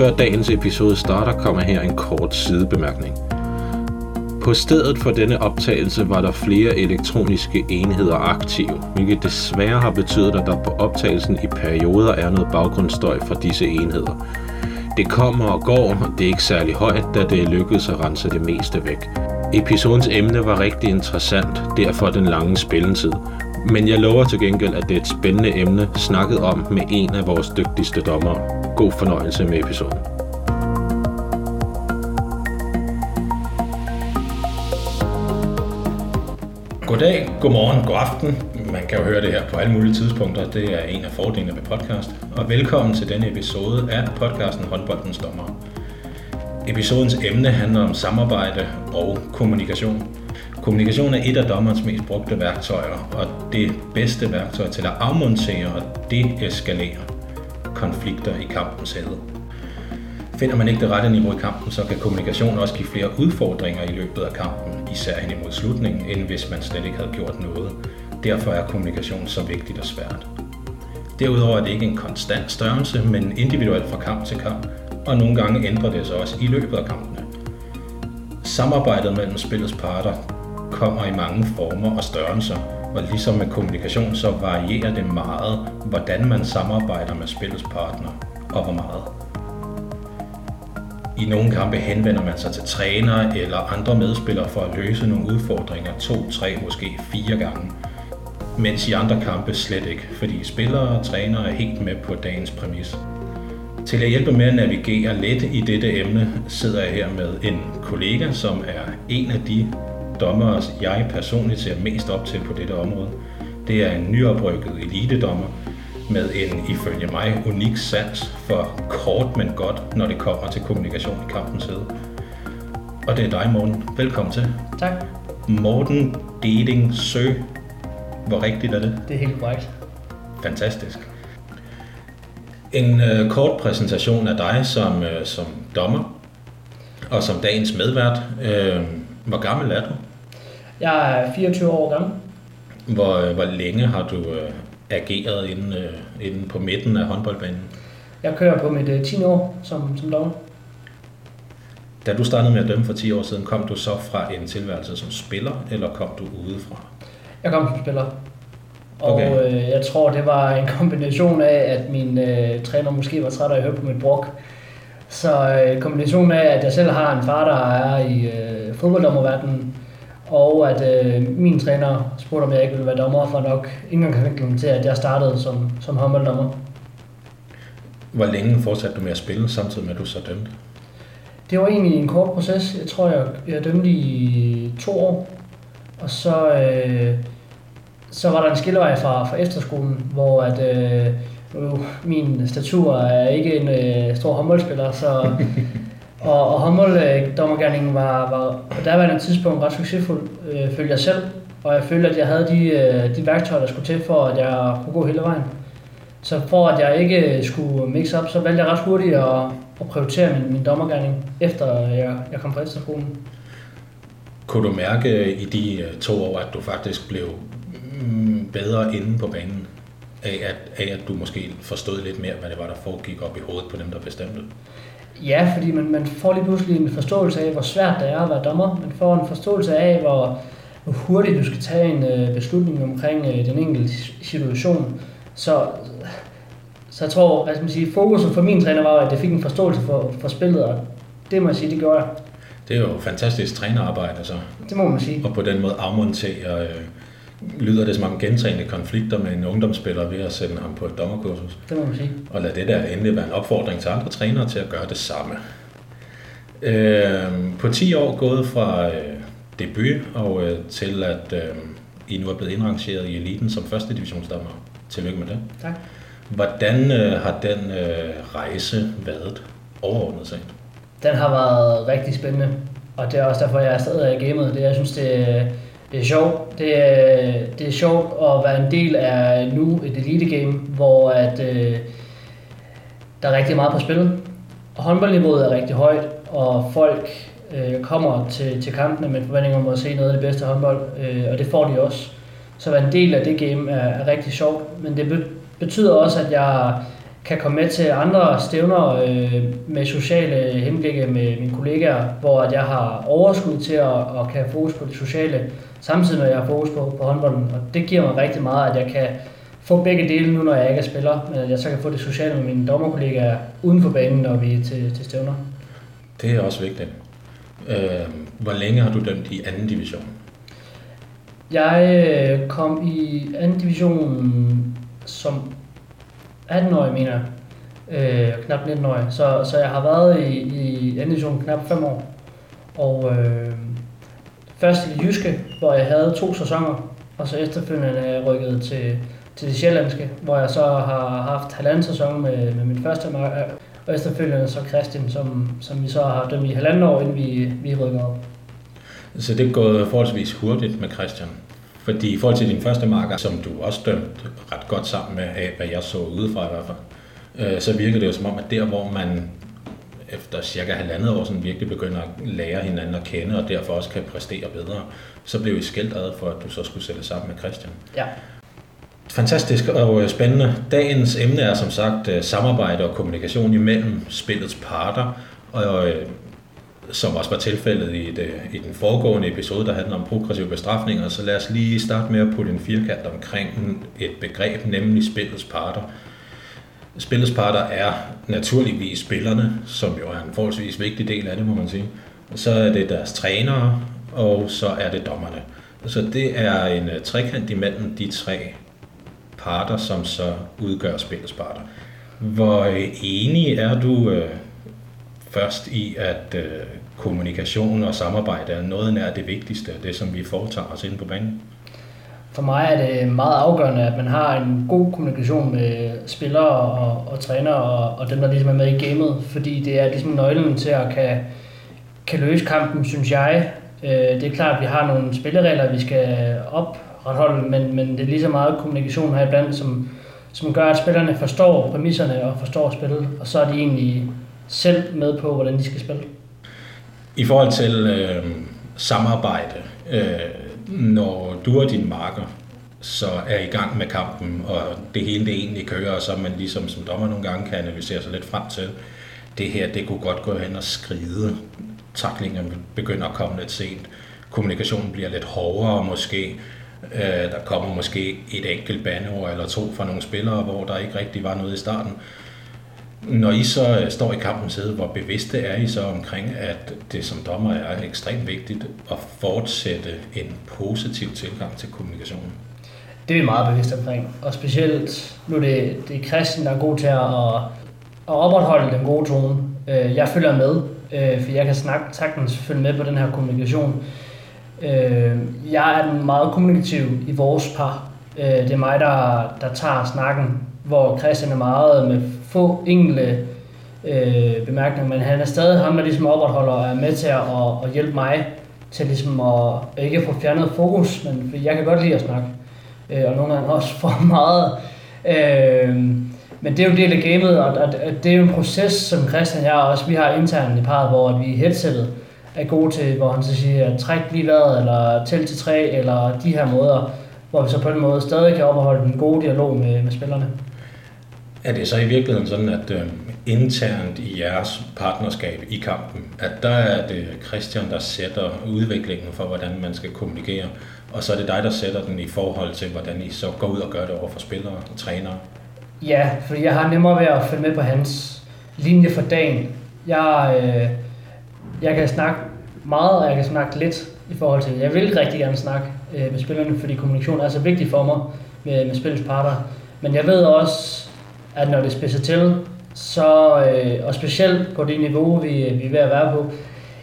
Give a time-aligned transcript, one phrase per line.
[0.00, 3.14] Før dagens episode starter, kommer her en kort sidebemærkning.
[4.42, 10.34] På stedet for denne optagelse var der flere elektroniske enheder aktive, hvilket desværre har betydet,
[10.34, 14.26] at der på optagelsen i perioder er noget baggrundsstøj fra disse enheder.
[14.96, 18.04] Det kommer og går, og det er ikke særlig højt, da det er lykkedes at
[18.04, 19.08] rense det meste væk.
[19.54, 23.12] Episodens emne var rigtig interessant, derfor den lange spilletid.
[23.70, 27.14] Men jeg lover til gengæld, at det er et spændende emne snakket om med en
[27.14, 28.59] af vores dygtigste dommere.
[28.80, 29.98] God fornøjelse med episoden.
[36.86, 38.42] Goddag, godmorgen, god aften.
[38.72, 40.50] Man kan jo høre det her på alle mulige tidspunkter.
[40.50, 42.10] Det er en af fordelene ved podcast.
[42.36, 45.60] Og velkommen til denne episode af podcasten Håndboldens Dommer.
[46.68, 50.16] Episodens emne handler om samarbejde og kommunikation.
[50.62, 55.66] Kommunikation er et af dommerens mest brugte værktøjer, og det bedste værktøj til at afmontere
[55.66, 57.09] og deeskalere
[57.80, 59.18] konflikter i kampens hede.
[60.38, 63.82] Finder man ikke det rette niveau i kampen, så kan kommunikation også give flere udfordringer
[63.82, 67.40] i løbet af kampen, især hen imod slutningen, end hvis man slet ikke havde gjort
[67.40, 67.72] noget.
[68.24, 70.26] Derfor er kommunikation så vigtigt og svært.
[71.18, 74.66] Derudover er det ikke en konstant størrelse, men individuelt fra kamp til kamp,
[75.06, 77.24] og nogle gange ændrer det sig også i løbet af kampene.
[78.42, 80.14] Samarbejdet mellem spillets parter
[80.70, 86.28] kommer i mange former og størrelser, og ligesom med kommunikation, så varierer det meget, hvordan
[86.28, 88.08] man samarbejder med spillets partner,
[88.52, 89.02] og hvor meget.
[91.18, 95.26] I nogle kampe henvender man sig til træner eller andre medspillere for at løse nogle
[95.32, 97.70] udfordringer to, tre, måske fire gange.
[98.58, 102.50] Mens i andre kampe slet ikke, fordi spillere og trænere er helt med på dagens
[102.50, 102.96] præmis.
[103.86, 107.60] Til at hjælpe med at navigere lidt i dette emne, sidder jeg her med en
[107.82, 109.72] kollega, som er en af de
[110.20, 113.08] dommere, jeg personligt ser mest op til på dette område.
[113.66, 115.46] Det er en nyoprykket elitedommer
[116.10, 121.16] med en, ifølge mig, unik sans for kort, men godt, når det kommer til kommunikation
[121.28, 121.86] i kampens side.
[123.08, 123.84] Og det er dig, Morten.
[123.96, 124.54] Velkommen til.
[124.78, 124.92] Tak.
[125.48, 127.32] Morten Deding Sø.
[128.26, 129.02] Hvor rigtigt er det?
[129.08, 129.70] Det er helt korrekt.
[130.42, 130.98] Fantastisk.
[132.72, 135.44] En øh, kort præsentation af dig som, øh, som
[135.76, 136.20] dommer
[137.10, 138.18] og som dagens medvært.
[138.42, 138.82] Øh,
[139.24, 139.94] hvor gammel er du?
[140.80, 142.10] Jeg er 24 år gammel.
[142.86, 144.50] Hvor, øh, hvor længe har du øh,
[144.90, 147.58] ageret inde, øh, inde på midten af håndboldbanen?
[148.22, 150.30] Jeg kører på mit øh, 10 år som, som dommer.
[152.06, 154.46] Da du startede med at dømme for 10 år siden, kom du så fra en
[154.46, 156.76] tilværelse som spiller, eller kom du udefra?
[157.44, 158.04] Jeg kom som spiller.
[159.00, 159.46] Og Okay.
[159.46, 163.50] øh, jeg tror, det var en kombination af, at min øh, træner måske var træt
[163.50, 164.26] af at høre på mit brok.
[165.08, 169.74] Så øh, kombinationen af, at jeg selv har en far, der er i øh, fodbolddommerverdenen,
[170.30, 174.58] og at øh, min træner spurgte, om jeg ikke ville være dommer, for nok indgangsvinklen
[174.58, 176.50] til, at jeg startede som, som håndbolddommer.
[178.12, 180.50] Hvor længe fortsatte du med at spille, samtidig med at du så dømte?
[181.50, 182.76] Det var egentlig en kort proces.
[182.80, 185.28] Jeg tror, jeg, jeg dømte i to år.
[186.00, 187.14] Og så, øh,
[188.10, 191.06] så var der en skillevej fra, fra efterskolen, hvor at, øh,
[191.54, 195.32] nu, min statur er ikke en øh, stor håndboldspiller, så,
[196.20, 201.22] og, og håndbolddommergærningen øh, var, var på daværende tidspunkt ret succesfuld, øh, følte jeg selv.
[201.64, 204.38] Og jeg følte, at jeg havde de, øh, de værktøjer, der skulle til for, at
[204.38, 205.42] jeg kunne gå hele vejen.
[206.22, 209.44] Så for at jeg ikke øh, skulle mix op, så valgte jeg ret hurtigt at,
[209.80, 213.16] at prioritere min, min dommergærning, efter jeg, jeg kom fra efterskolen.
[214.46, 217.26] Kunne du mærke øh, i de to år, at du faktisk blev
[218.00, 219.66] mm, bedre inde på banen?
[220.22, 223.36] Af at, af at du måske forstod lidt mere, hvad det var, der foregik op
[223.36, 224.40] i hovedet på dem, der bestemte?
[225.26, 228.30] Ja, fordi man, man får lige pludselig en forståelse af, hvor svært det er at
[228.30, 228.80] være dommer.
[228.80, 230.38] Man får en forståelse af, hvor,
[230.84, 235.00] hvor hurtigt du skal tage en øh, beslutning omkring øh, den enkelte situation.
[235.34, 235.66] Så,
[236.90, 239.32] så jeg tror, hvad skal man sige, fokuset for min træner var, at jeg fik
[239.32, 240.80] en forståelse for, for spillet, og
[241.30, 242.08] det må jeg sige, det gjorde jeg.
[242.68, 244.32] Det er jo fantastisk trænerarbejde, så.
[244.68, 245.20] Det må man sige.
[245.24, 246.80] Og på den måde afmontere, øh,
[247.58, 250.98] lyder det som om gentagende konflikter med en ungdomsspiller ved at sende ham på et
[250.98, 251.58] dommerkursus.
[251.68, 252.10] Det må man sige.
[252.30, 254.96] Og lad det der endelig være en opfordring til andre trænere til at gøre det
[254.96, 255.34] samme.
[256.62, 257.22] Øh,
[257.58, 259.14] på 10 år gået fra øh,
[259.58, 261.56] debut og øh, til at øh,
[262.08, 264.62] I nu er blevet indrangeret i eliten som første divisionsdommer.
[264.88, 265.38] Tillykke med det.
[265.62, 265.72] Tak.
[266.28, 269.42] Hvordan øh, har den øh, rejse været
[269.82, 270.40] overordnet set?
[271.02, 272.48] Den har været rigtig spændende,
[272.96, 274.54] og det er også derfor, jeg er stadig i gamet.
[274.54, 275.46] Det, jeg synes, det,
[275.92, 276.58] det er sjovt.
[276.58, 281.10] Det er, det er sjovt at være en del af nu et elite game, hvor
[281.10, 281.76] at, øh,
[283.22, 284.10] der er rigtig meget på spil.
[284.76, 287.08] Og håndboldniveauet er rigtig højt, og folk
[287.54, 290.80] øh, kommer til, til kampene med forventninger om at se noget af det bedste håndbold,
[291.00, 292.10] øh, og det får de også.
[292.58, 295.24] Så at være en del af det game er, er rigtig sjovt, men det
[295.58, 296.74] betyder også, at jeg
[297.24, 302.52] kan komme med til andre stævner øh, med sociale henblikke med mine kollegaer, hvor at
[302.52, 305.50] jeg har overskud til at, at kan have fokus på det sociale,
[305.80, 307.42] samtidig med at jeg har fokus på, på håndbolden.
[307.42, 309.06] Og det giver mig rigtig meget, at jeg kan
[309.60, 311.90] få begge dele nu, når jeg ikke er spiller, men at jeg så kan få
[311.90, 315.34] det sociale med mine dommerkollegaer uden for banen, når vi er til, til stævner.
[316.22, 316.88] Det er også vigtigt.
[317.68, 317.76] Øh,
[318.38, 320.02] hvor længe har du dømt i anden division?
[321.52, 324.74] Jeg øh, kom i anden division
[325.06, 325.52] som
[326.50, 327.22] 18-årig, mener jeg.
[327.90, 329.06] Øh, knap 19-årig.
[329.10, 332.14] Så, så jeg har været i, i anden division knap 5 år.
[332.78, 333.52] Og øh,
[334.56, 338.98] først i Jyske, hvor jeg havde to sæsoner, og så efterfølgende rykket til,
[339.36, 343.44] til det sjællandske, hvor jeg så har haft halvanden sæson med, med min første marker,
[343.86, 347.52] og efterfølgende så Christian, som, som vi så har dømt i halvanden år, inden vi,
[347.62, 348.16] vi rykker op.
[349.18, 351.28] Så det er gået forholdsvis hurtigt med Christian.
[351.84, 355.24] Fordi i forhold til din første marker, som du også dømt ret godt sammen med,
[355.24, 358.38] af hvad jeg så udefra i hvert fald, øh, så virker det jo som om,
[358.38, 359.30] at der hvor man
[360.08, 363.90] efter cirka halvandet år sådan virkelig begynder at lære hinanden at kende, og derfor også
[363.90, 364.82] kan præstere bedre,
[365.24, 367.72] så blev I skældt ad for, at du så skulle sætte sammen med Christian.
[367.96, 368.04] Ja.
[369.08, 370.54] Fantastisk og spændende.
[370.70, 375.12] Dagens emne er som sagt øh, samarbejde og kommunikation imellem spillets parter,
[375.52, 376.06] og øh,
[376.92, 380.48] som også var tilfældet i, det, øh, i den foregående episode, der handler om progressive
[380.48, 383.48] bestrafninger, så lad os lige starte med at putte en firkant omkring
[383.98, 385.82] et begreb, nemlig spillets parter.
[386.98, 387.92] Spillets parter er
[388.26, 391.84] naturligvis spillerne, som jo er en forholdsvis vigtig del af det, må man sige.
[392.34, 393.82] Så er det deres trænere,
[394.12, 395.42] og så er det dommerne.
[395.86, 398.54] Så det er en øh, trekant imellem de tre
[399.38, 401.60] parter, som så udgør spillets parter.
[402.18, 404.30] Hvor øh, enig er du øh,
[405.30, 406.36] først i, at
[407.00, 411.04] kommunikation og samarbejde er noget nær det vigtigste, det som vi foretager os inde på
[411.04, 411.42] banen?
[412.32, 417.12] For mig er det meget afgørende, at man har en god kommunikation med spillere og,
[417.12, 420.10] og trænere og, og dem, der ligesom er med i gamet, fordi det er ligesom
[420.10, 421.18] nøglen til at kan,
[422.06, 423.50] kan løse kampen, synes jeg.
[423.82, 428.00] Øh, det er klart, at vi har nogle spilleregler, vi skal opretholde, men, men det
[428.00, 429.88] er lige så meget kommunikation her iblandt, som,
[430.32, 434.02] som gør, at spillerne forstår præmisserne og forstår spillet, og så er de egentlig
[434.48, 436.02] selv med på, hvordan de skal spille.
[437.16, 438.26] I forhold til øh,
[438.76, 440.20] samarbejde, øh,
[440.68, 442.22] når du og din marker
[442.80, 444.62] så er i gang med kampen, og
[444.94, 448.02] det hele det egentlig kører, og så man ligesom som dommer nogle gange kan analysere
[448.02, 448.68] sig lidt frem til,
[449.38, 451.36] det her, det kunne godt gå hen og skride.
[451.94, 453.90] Taklingen begynder at komme lidt sent.
[454.30, 456.40] Kommunikationen bliver lidt hårdere måske.
[456.94, 460.98] Øh, der kommer måske et enkelt bandeord eller to fra nogle spillere, hvor der ikke
[460.98, 461.92] rigtig var noget i starten.
[463.08, 466.74] Når I så øh, står i kampens side, hvor bevidste er I så omkring, at
[466.92, 472.32] det som dommer er ekstremt vigtigt at fortsætte en positiv tilgang til kommunikationen?
[473.08, 476.52] Det er vi meget bevidste omkring, og specielt nu er det, det er Christian, der
[476.52, 477.00] er god til at,
[478.08, 479.36] at opretholde den gode tone.
[479.68, 480.62] Øh, jeg følger med,
[480.92, 483.84] øh, for jeg kan snakke, sagtens følge med på den her kommunikation.
[485.50, 487.90] Jeg er meget kommunikativ i vores par.
[488.16, 493.18] Det er mig, der, der tager snakken, hvor Christian er meget med få enkelte
[493.84, 497.20] øh, bemærkninger, men han er stadig ham, der ligesom opretholder og er med til at,
[497.64, 498.26] at hjælpe mig
[498.70, 502.26] til ligesom at ikke få fjernet fokus, men jeg kan godt lide at snakke,
[502.90, 504.52] øh, og nogle gange også for meget.
[505.04, 505.76] Øh,
[506.40, 508.72] men det er jo en del af gamet, og, og, det er jo en proces,
[508.72, 511.88] som Christian og jeg også, vi har internt i parret, hvor vi i headsettet
[512.36, 516.18] er gode til, hvor han så siger, træk lige vejret, eller tæl til tre, eller
[516.24, 516.90] de her måder,
[517.30, 520.26] hvor vi så på den måde stadig kan opretholde en god dialog med, med spillerne.
[521.44, 522.82] Er det så i virkeligheden sådan, at øh,
[523.26, 529.24] internt i jeres partnerskab i kampen, at der er det Christian, der sætter udviklingen for,
[529.24, 530.44] hvordan man skal kommunikere,
[530.92, 533.46] og så er det dig, der sætter den i forhold til, hvordan I så går
[533.46, 535.14] ud og gør det over for spillere og trænere?
[535.82, 538.22] Ja, for jeg har nemmere ved at følge med på hans
[538.56, 539.48] linje for dagen.
[539.86, 540.70] Jeg, øh,
[541.62, 542.20] jeg kan snakke
[542.64, 546.12] meget, og jeg kan snakke lidt i forhold til, jeg vil rigtig gerne snakke øh,
[546.12, 547.98] med spillerne, fordi kommunikation er så vigtig for mig
[548.44, 549.44] med, med spillets parter.
[549.80, 550.79] Men jeg ved også,
[551.40, 552.34] at når det spidser til,
[552.74, 556.30] så, øh, og specielt på det niveau, vi, øh, vi er ved at være på,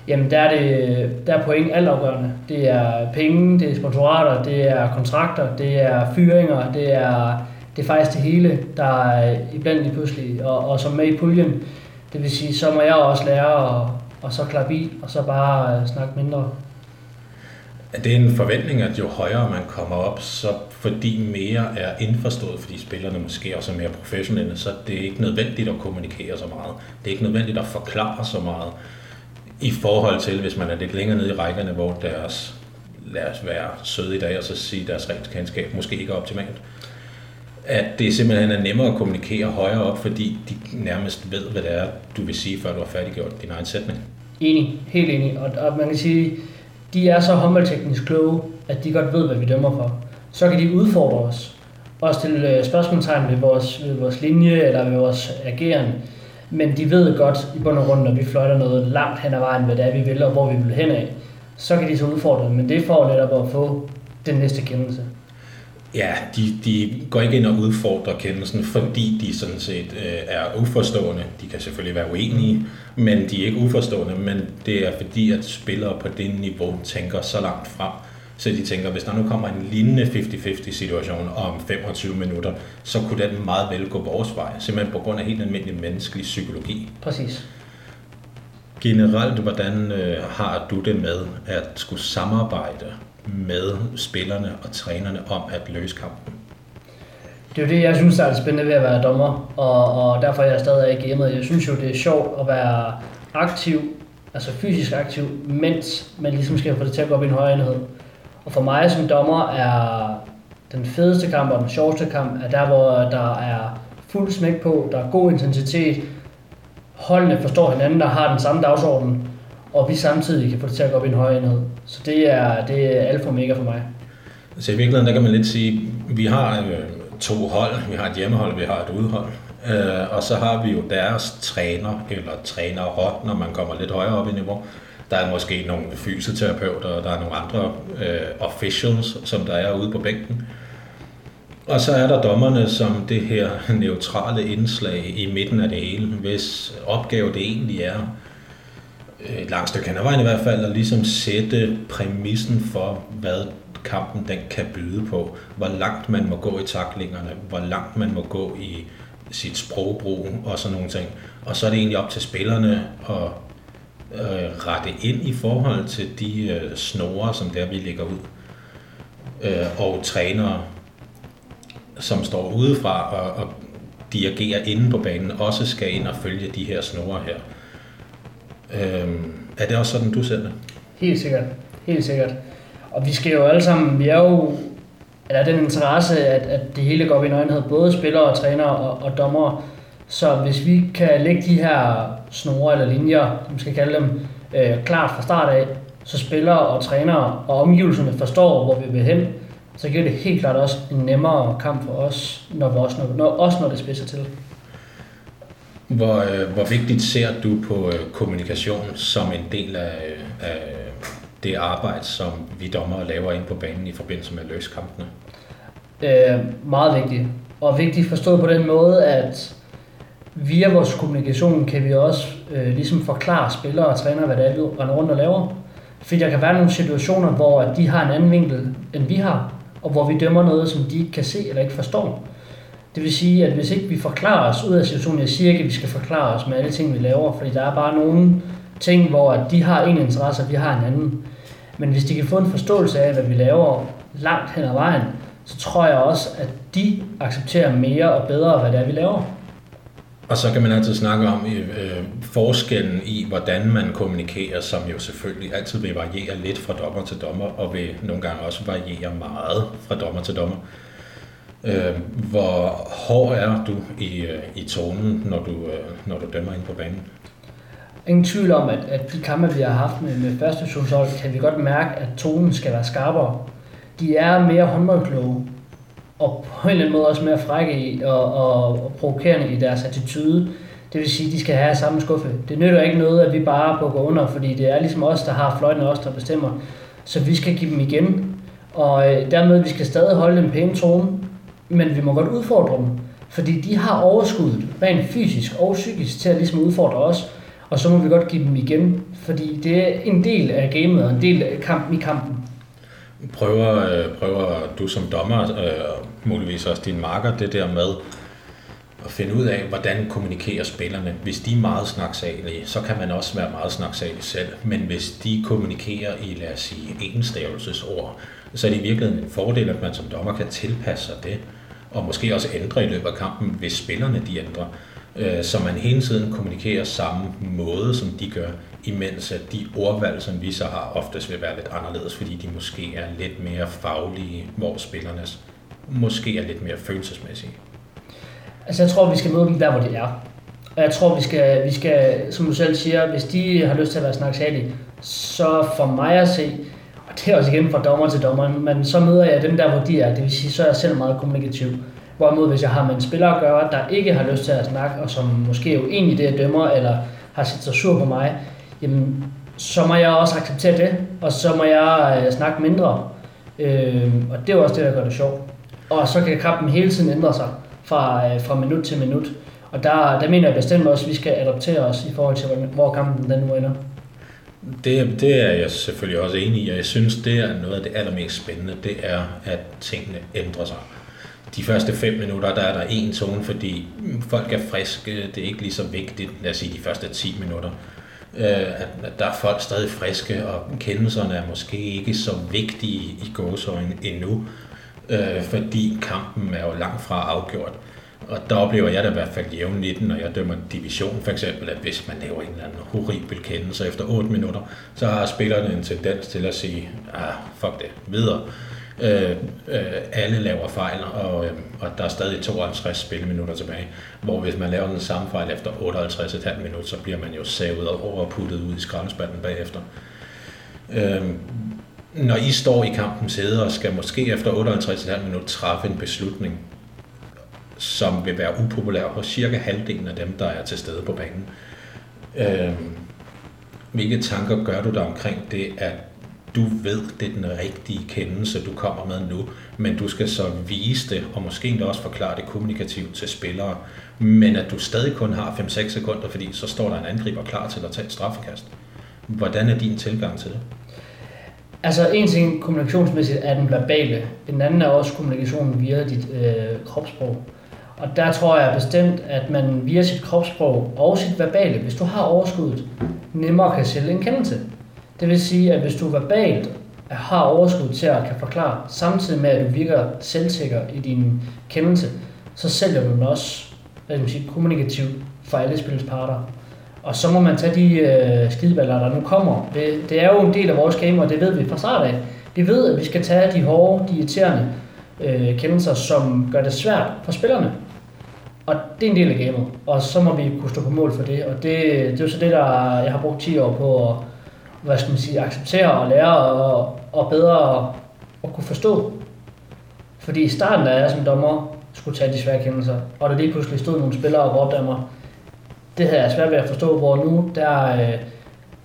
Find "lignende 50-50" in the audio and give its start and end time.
79.72-80.72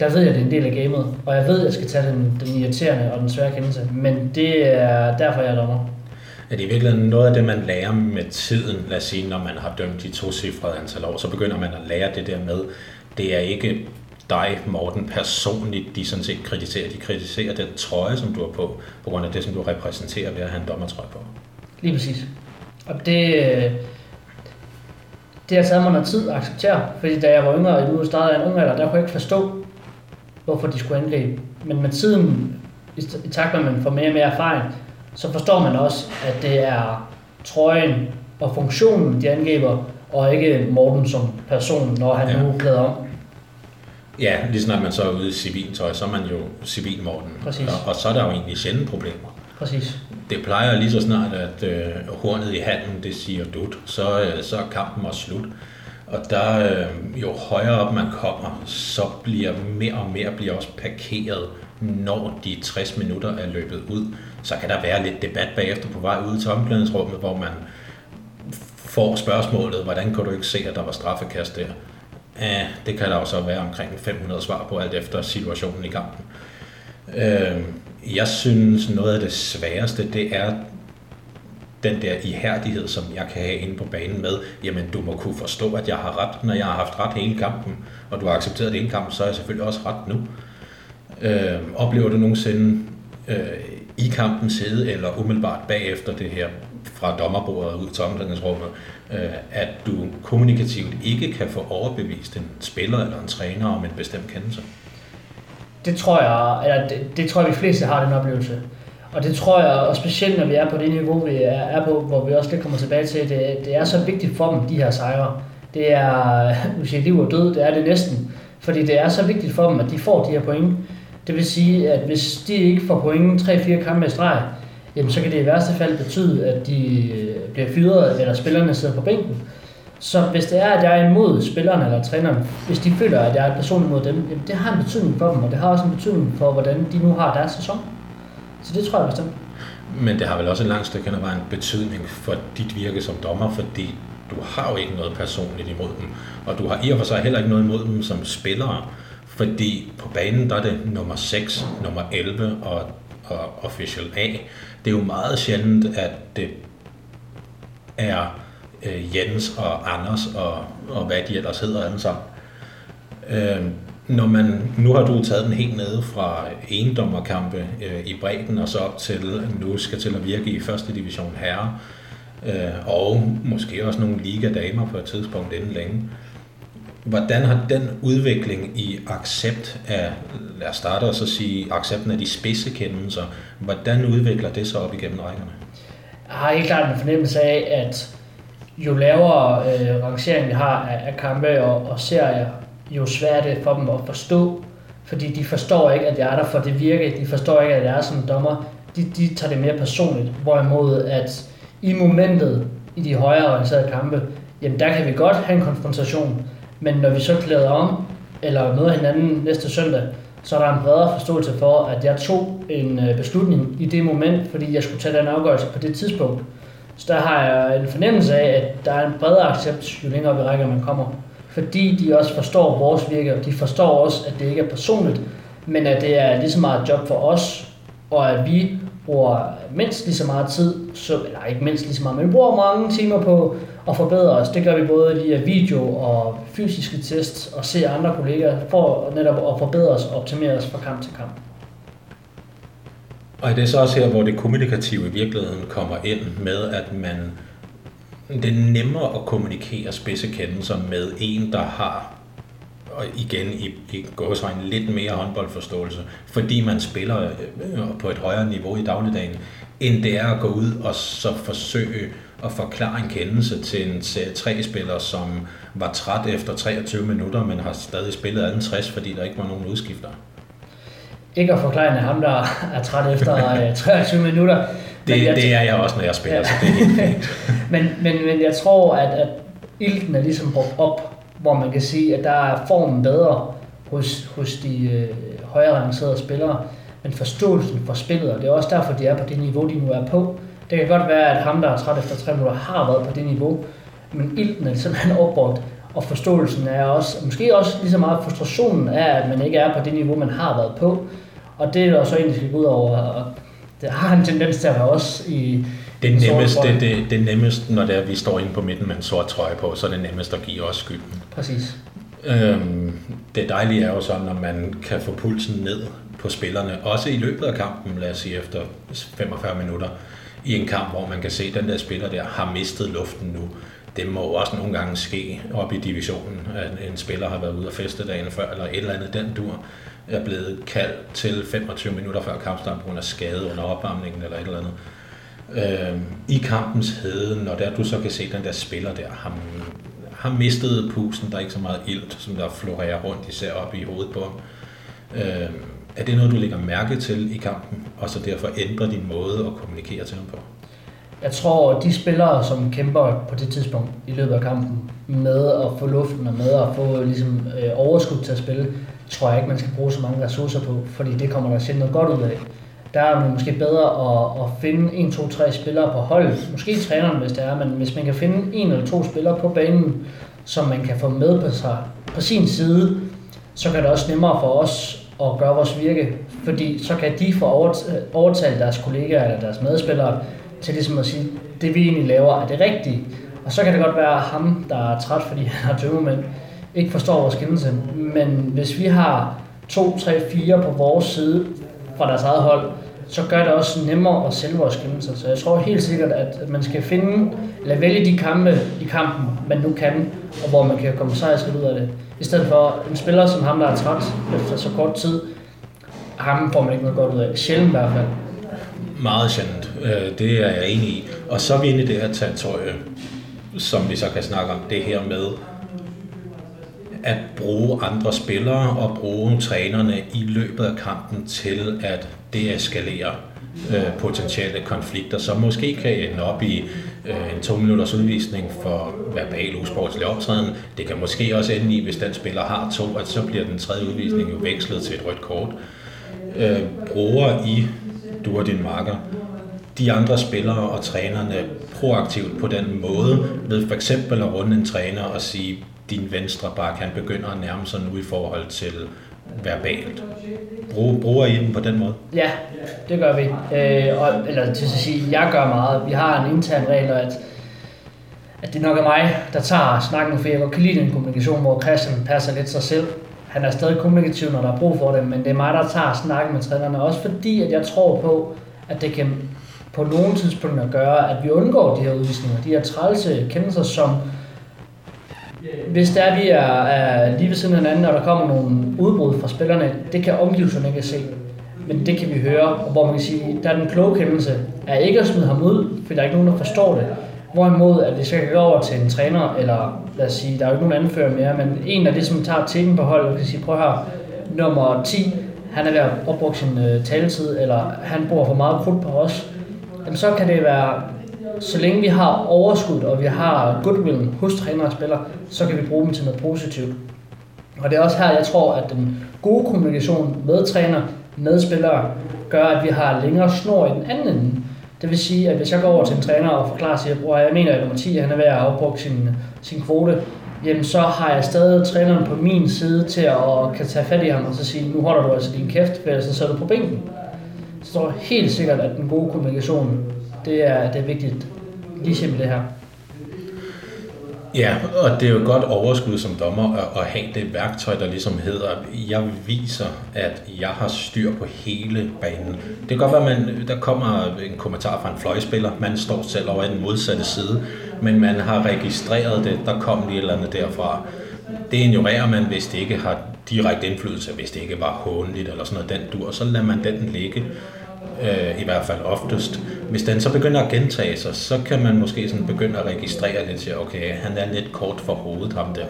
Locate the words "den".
2.06-2.42, 2.46-2.62, 3.20-3.28, 17.54-17.66, 81.82-82.02, 108.04-108.12, 165.44-165.52, 177.68-177.90, 215.18-215.26, 321.54-321.68, 329.14-329.32, 338.32-338.44, 431.96-432.14, 433.44-433.58, 442.46-442.80, 451.36-451.52, 451.60-451.78, 460.80-460.90, 483.58-483.68, 508.70-508.96, 513.70-513.90, 528.76-528.88, 546.48-546.62, 555.80-556.00, 556.64-556.88, 559.82-560.00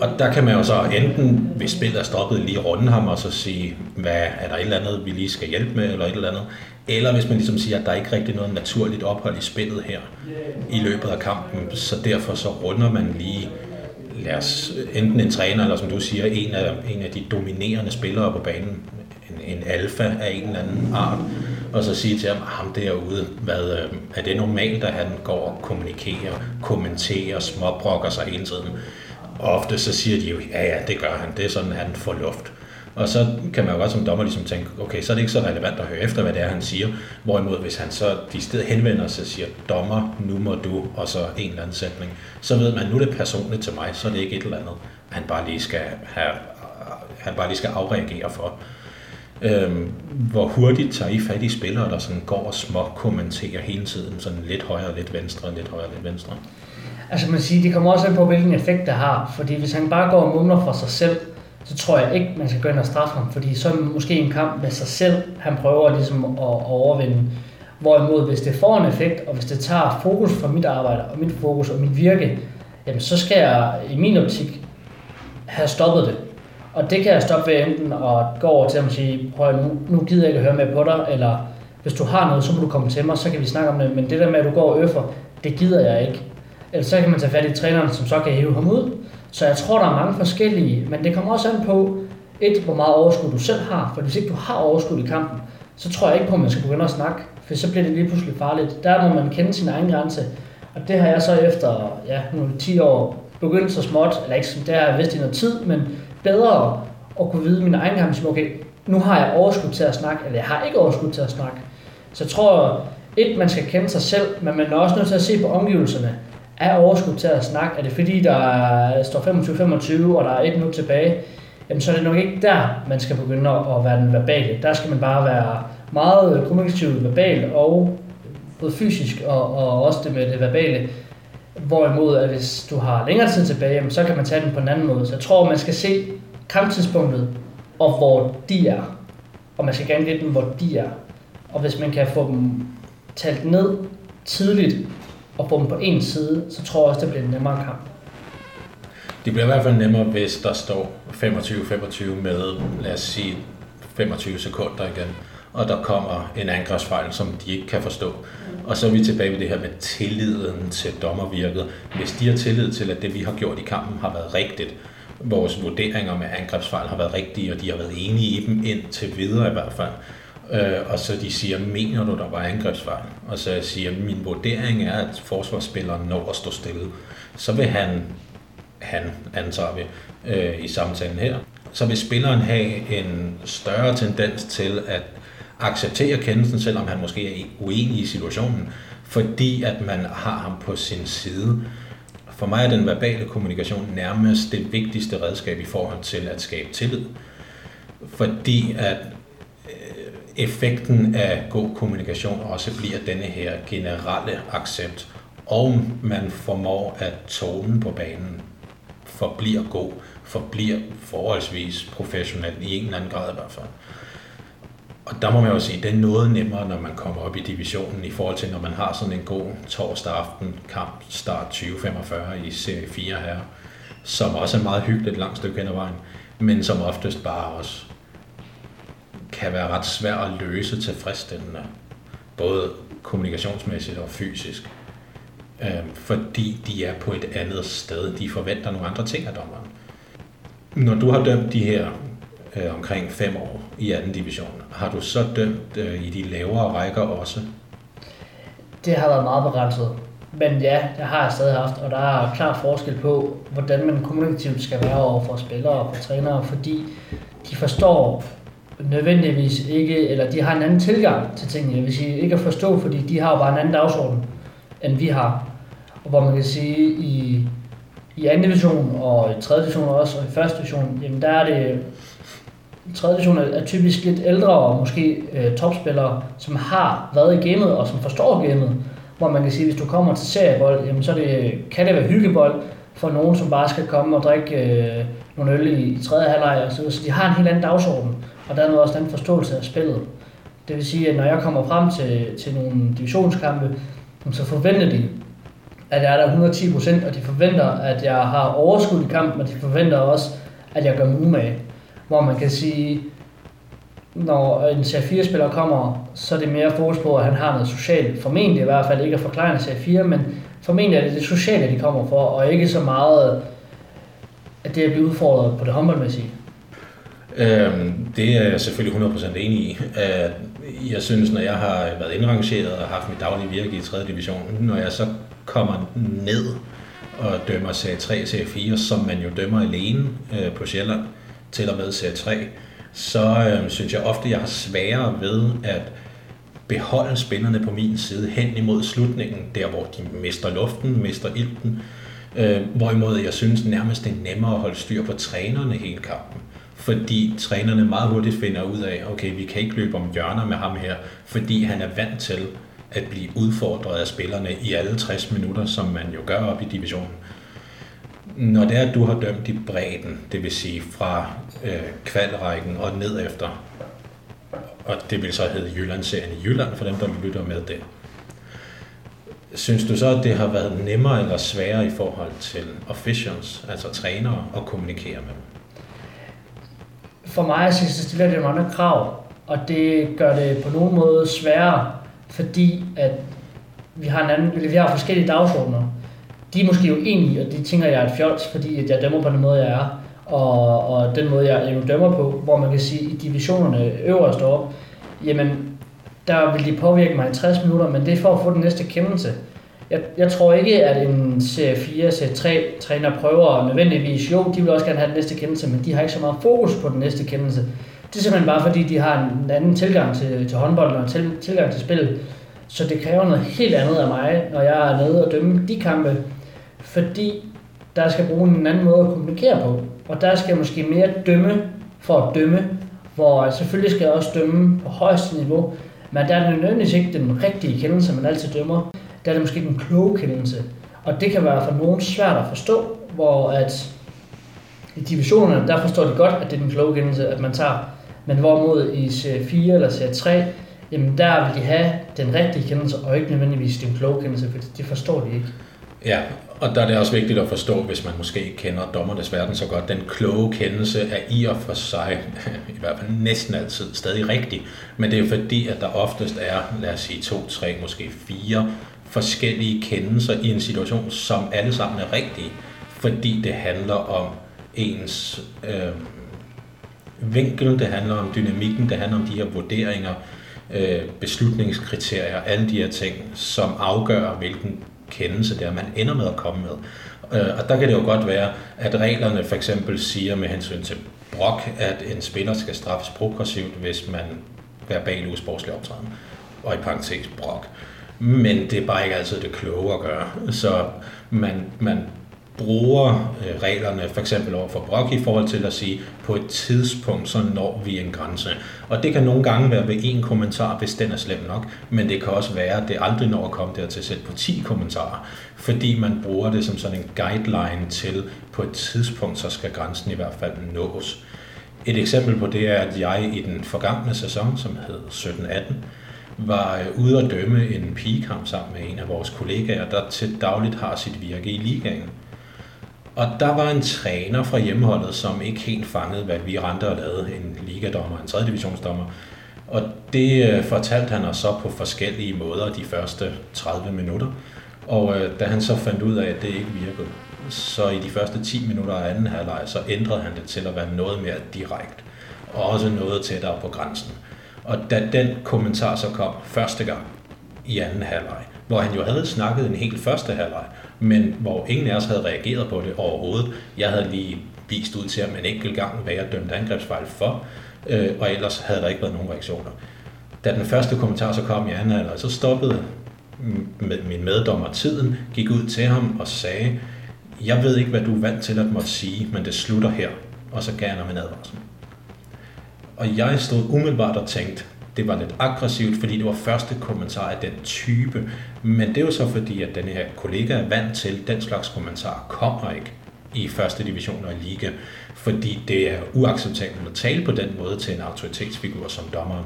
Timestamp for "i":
9.38-9.40, 10.70-10.78, 51.10-51.20, 51.42-51.48, 73.90-73.96, 87.44-87.52, 94.98-95.06, 105.14-105.18, 149.44-149.46, 163.58-163.62, 168.40-168.46, 169.48-169.52, 180.64-180.68, 187.98-188.06, 195.58-195.64, 212.60-212.78, 213.30-213.34, 217.36-217.40, 218.04-218.10, 222.46-222.50, 243.78-243.92, 246.02-246.10, 266.88-267.48, 268.16-268.26, 269.38-269.42, 270.24-270.30, 277.44-277.48, 285.66-285.82, 285.82-286.02, 299.02-299.06, 308.60-308.64, 319.58-319.78, 323.76-323.80, 354.62-354.72, 356.62-356.64, 359.48-359.58, 366.32-366.44, 371.86-371.90, 393.12-393.16, 397.30-397.34, 434.96-435.00, 438.92-439.10, 451.30-451.44, 452.76-452.78, 460.42-460.50, 486.74-486.78, 495.12-495.22, 510.10-510.14, 513.34-513.42, 521.50-521.58, 537.88-537.98, 547.66-547.78, 561.68-561.72, 583.34-583.48, 584.32-584.48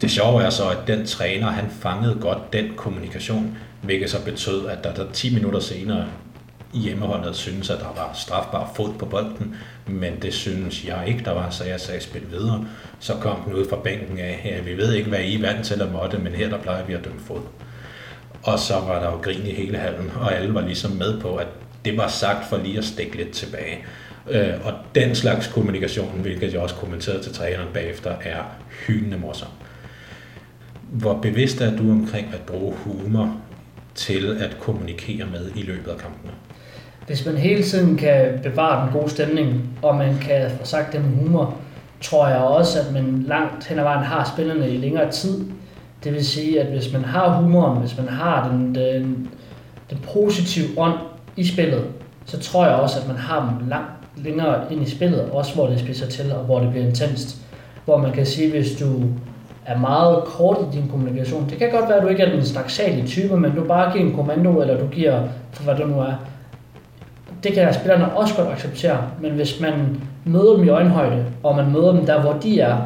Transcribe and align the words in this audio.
Det 0.00 0.10
sjove 0.10 0.42
er 0.42 0.50
så, 0.50 0.68
at 0.70 0.78
den 0.86 1.06
træner, 1.06 1.46
han 1.46 1.70
fangede 1.70 2.18
godt 2.20 2.52
den 2.52 2.72
kommunikation, 2.76 3.58
hvilket 3.82 4.10
så 4.10 4.24
betød, 4.24 4.66
at 4.66 4.84
der, 4.84 4.94
der 4.94 5.12
10 5.12 5.34
minutter 5.34 5.60
senere 5.60 6.06
hjemmeholdet 6.74 7.36
synes, 7.36 7.70
at 7.70 7.78
der 7.78 7.92
var 7.96 8.10
strafbar 8.14 8.72
fod 8.76 8.92
på 8.98 9.06
bolden, 9.06 9.56
men 9.86 10.22
det 10.22 10.34
synes 10.34 10.84
jeg 10.84 11.04
ikke, 11.06 11.24
der 11.24 11.30
var, 11.30 11.50
så 11.50 11.64
jeg 11.64 11.80
sagde 11.80 12.00
spil 12.00 12.30
videre. 12.30 12.66
Så 13.00 13.14
kom 13.14 13.36
den 13.46 13.54
ud 13.54 13.68
fra 13.68 13.76
bænken 13.76 14.18
af, 14.18 14.40
ja, 14.44 14.60
vi 14.60 14.76
ved 14.76 14.92
ikke, 14.92 15.08
hvad 15.08 15.20
I 15.20 15.34
er 15.34 15.40
vant 15.52 15.66
til 15.66 15.82
at 15.82 15.92
måtte, 15.92 16.18
men 16.18 16.32
her 16.32 16.48
der 16.48 16.58
plejer 16.58 16.84
vi 16.84 16.92
at 16.92 17.04
dømme 17.04 17.20
fod. 17.20 17.40
Og 18.42 18.58
så 18.58 18.74
var 18.74 19.00
der 19.00 19.10
jo 19.10 19.16
grin 19.16 19.46
i 19.46 19.50
hele 19.50 19.78
hallen, 19.78 20.12
og 20.20 20.34
alle 20.34 20.54
var 20.54 20.60
ligesom 20.60 20.90
med 20.90 21.20
på, 21.20 21.36
at 21.36 21.46
det 21.84 21.96
var 21.96 22.08
sagt 22.08 22.48
for 22.48 22.56
lige 22.56 22.78
at 22.78 22.84
stikke 22.84 23.16
lidt 23.16 23.30
tilbage. 23.30 23.84
Øh, 24.30 24.54
og 24.64 24.72
den 24.94 25.14
slags 25.14 25.46
kommunikation, 25.46 26.20
hvilket 26.20 26.52
jeg 26.52 26.60
også 26.60 26.74
kommenterede 26.74 27.22
til 27.22 27.32
træneren 27.32 27.68
bagefter, 27.74 28.10
er 28.10 28.42
hyldende 28.86 29.18
morsom. 29.18 29.48
Hvor 30.90 31.14
bevidst 31.14 31.60
er 31.60 31.76
du 31.76 31.90
omkring 31.90 32.34
at 32.34 32.40
bruge 32.40 32.74
humor 32.74 33.36
til 33.94 34.36
at 34.40 34.56
kommunikere 34.60 35.26
med 35.26 35.50
i 35.56 35.62
løbet 35.62 35.90
af 35.90 35.98
kampene? 35.98 36.32
Hvis 37.06 37.26
man 37.26 37.36
hele 37.36 37.62
tiden 37.62 37.96
kan 37.96 38.40
bevare 38.42 38.86
den 38.86 39.00
gode 39.00 39.10
stemning, 39.10 39.70
og 39.82 39.96
man 39.96 40.18
kan 40.22 40.50
få 40.50 40.64
sagt 40.64 40.92
det 40.92 41.00
med 41.00 41.10
humor, 41.10 41.54
tror 42.00 42.28
jeg 42.28 42.38
også, 42.38 42.80
at 42.80 42.92
man 42.92 43.24
langt 43.28 43.66
hen 43.66 43.78
ad 43.78 43.82
vejen 43.82 44.04
har 44.04 44.30
spillerne 44.34 44.70
i 44.70 44.76
længere 44.76 45.10
tid. 45.10 45.44
Det 46.04 46.12
vil 46.12 46.26
sige, 46.26 46.60
at 46.60 46.66
hvis 46.66 46.92
man 46.92 47.04
har 47.04 47.28
humoren, 47.28 47.80
hvis 47.80 47.98
man 47.98 48.08
har 48.08 48.48
den, 48.48 48.74
den, 48.74 49.28
den 49.90 49.98
positive 50.12 50.66
ånd 50.76 50.94
i 51.36 51.46
spillet, 51.46 51.84
så 52.24 52.40
tror 52.40 52.66
jeg 52.66 52.74
også, 52.74 53.00
at 53.00 53.08
man 53.08 53.16
har 53.16 53.56
dem 53.60 53.68
langt 53.68 53.90
længere 54.16 54.72
ind 54.72 54.82
i 54.82 54.90
spillet, 54.90 55.20
også 55.20 55.54
hvor 55.54 55.66
det 55.66 55.80
spidser 55.80 56.06
til, 56.06 56.32
og 56.32 56.44
hvor 56.44 56.60
det 56.60 56.70
bliver 56.70 56.86
intenst. 56.86 57.36
Hvor 57.84 57.96
man 57.96 58.12
kan 58.12 58.26
sige, 58.26 58.50
hvis 58.50 58.76
du 58.80 59.02
er 59.66 59.78
meget 59.78 60.24
kort 60.24 60.56
i 60.60 60.76
din 60.76 60.88
kommunikation, 60.88 61.46
det 61.50 61.58
kan 61.58 61.70
godt 61.70 61.88
være, 61.88 61.96
at 61.96 62.02
du 62.02 62.08
ikke 62.08 62.22
er 62.22 62.30
den 62.30 62.44
snaksalige 62.44 63.06
type, 63.06 63.36
men 63.36 63.54
du 63.54 63.64
bare 63.64 63.92
giver 63.92 64.04
en 64.04 64.16
kommando, 64.16 64.60
eller 64.60 64.78
du 64.78 64.86
giver, 64.86 65.22
for 65.52 65.62
hvad 65.62 65.74
du 65.74 65.86
nu 65.86 66.00
er, 66.00 66.14
det 67.44 67.52
kan 67.52 67.74
spillerne 67.74 68.16
også 68.16 68.34
godt 68.34 68.48
acceptere, 68.48 69.10
men 69.20 69.32
hvis 69.32 69.60
man 69.60 70.00
møder 70.24 70.56
dem 70.56 70.64
i 70.64 70.68
øjenhøjde, 70.68 71.24
og 71.42 71.56
man 71.56 71.72
møder 71.72 71.92
dem 71.92 72.06
der, 72.06 72.20
hvor 72.20 72.32
de 72.32 72.60
er, 72.60 72.76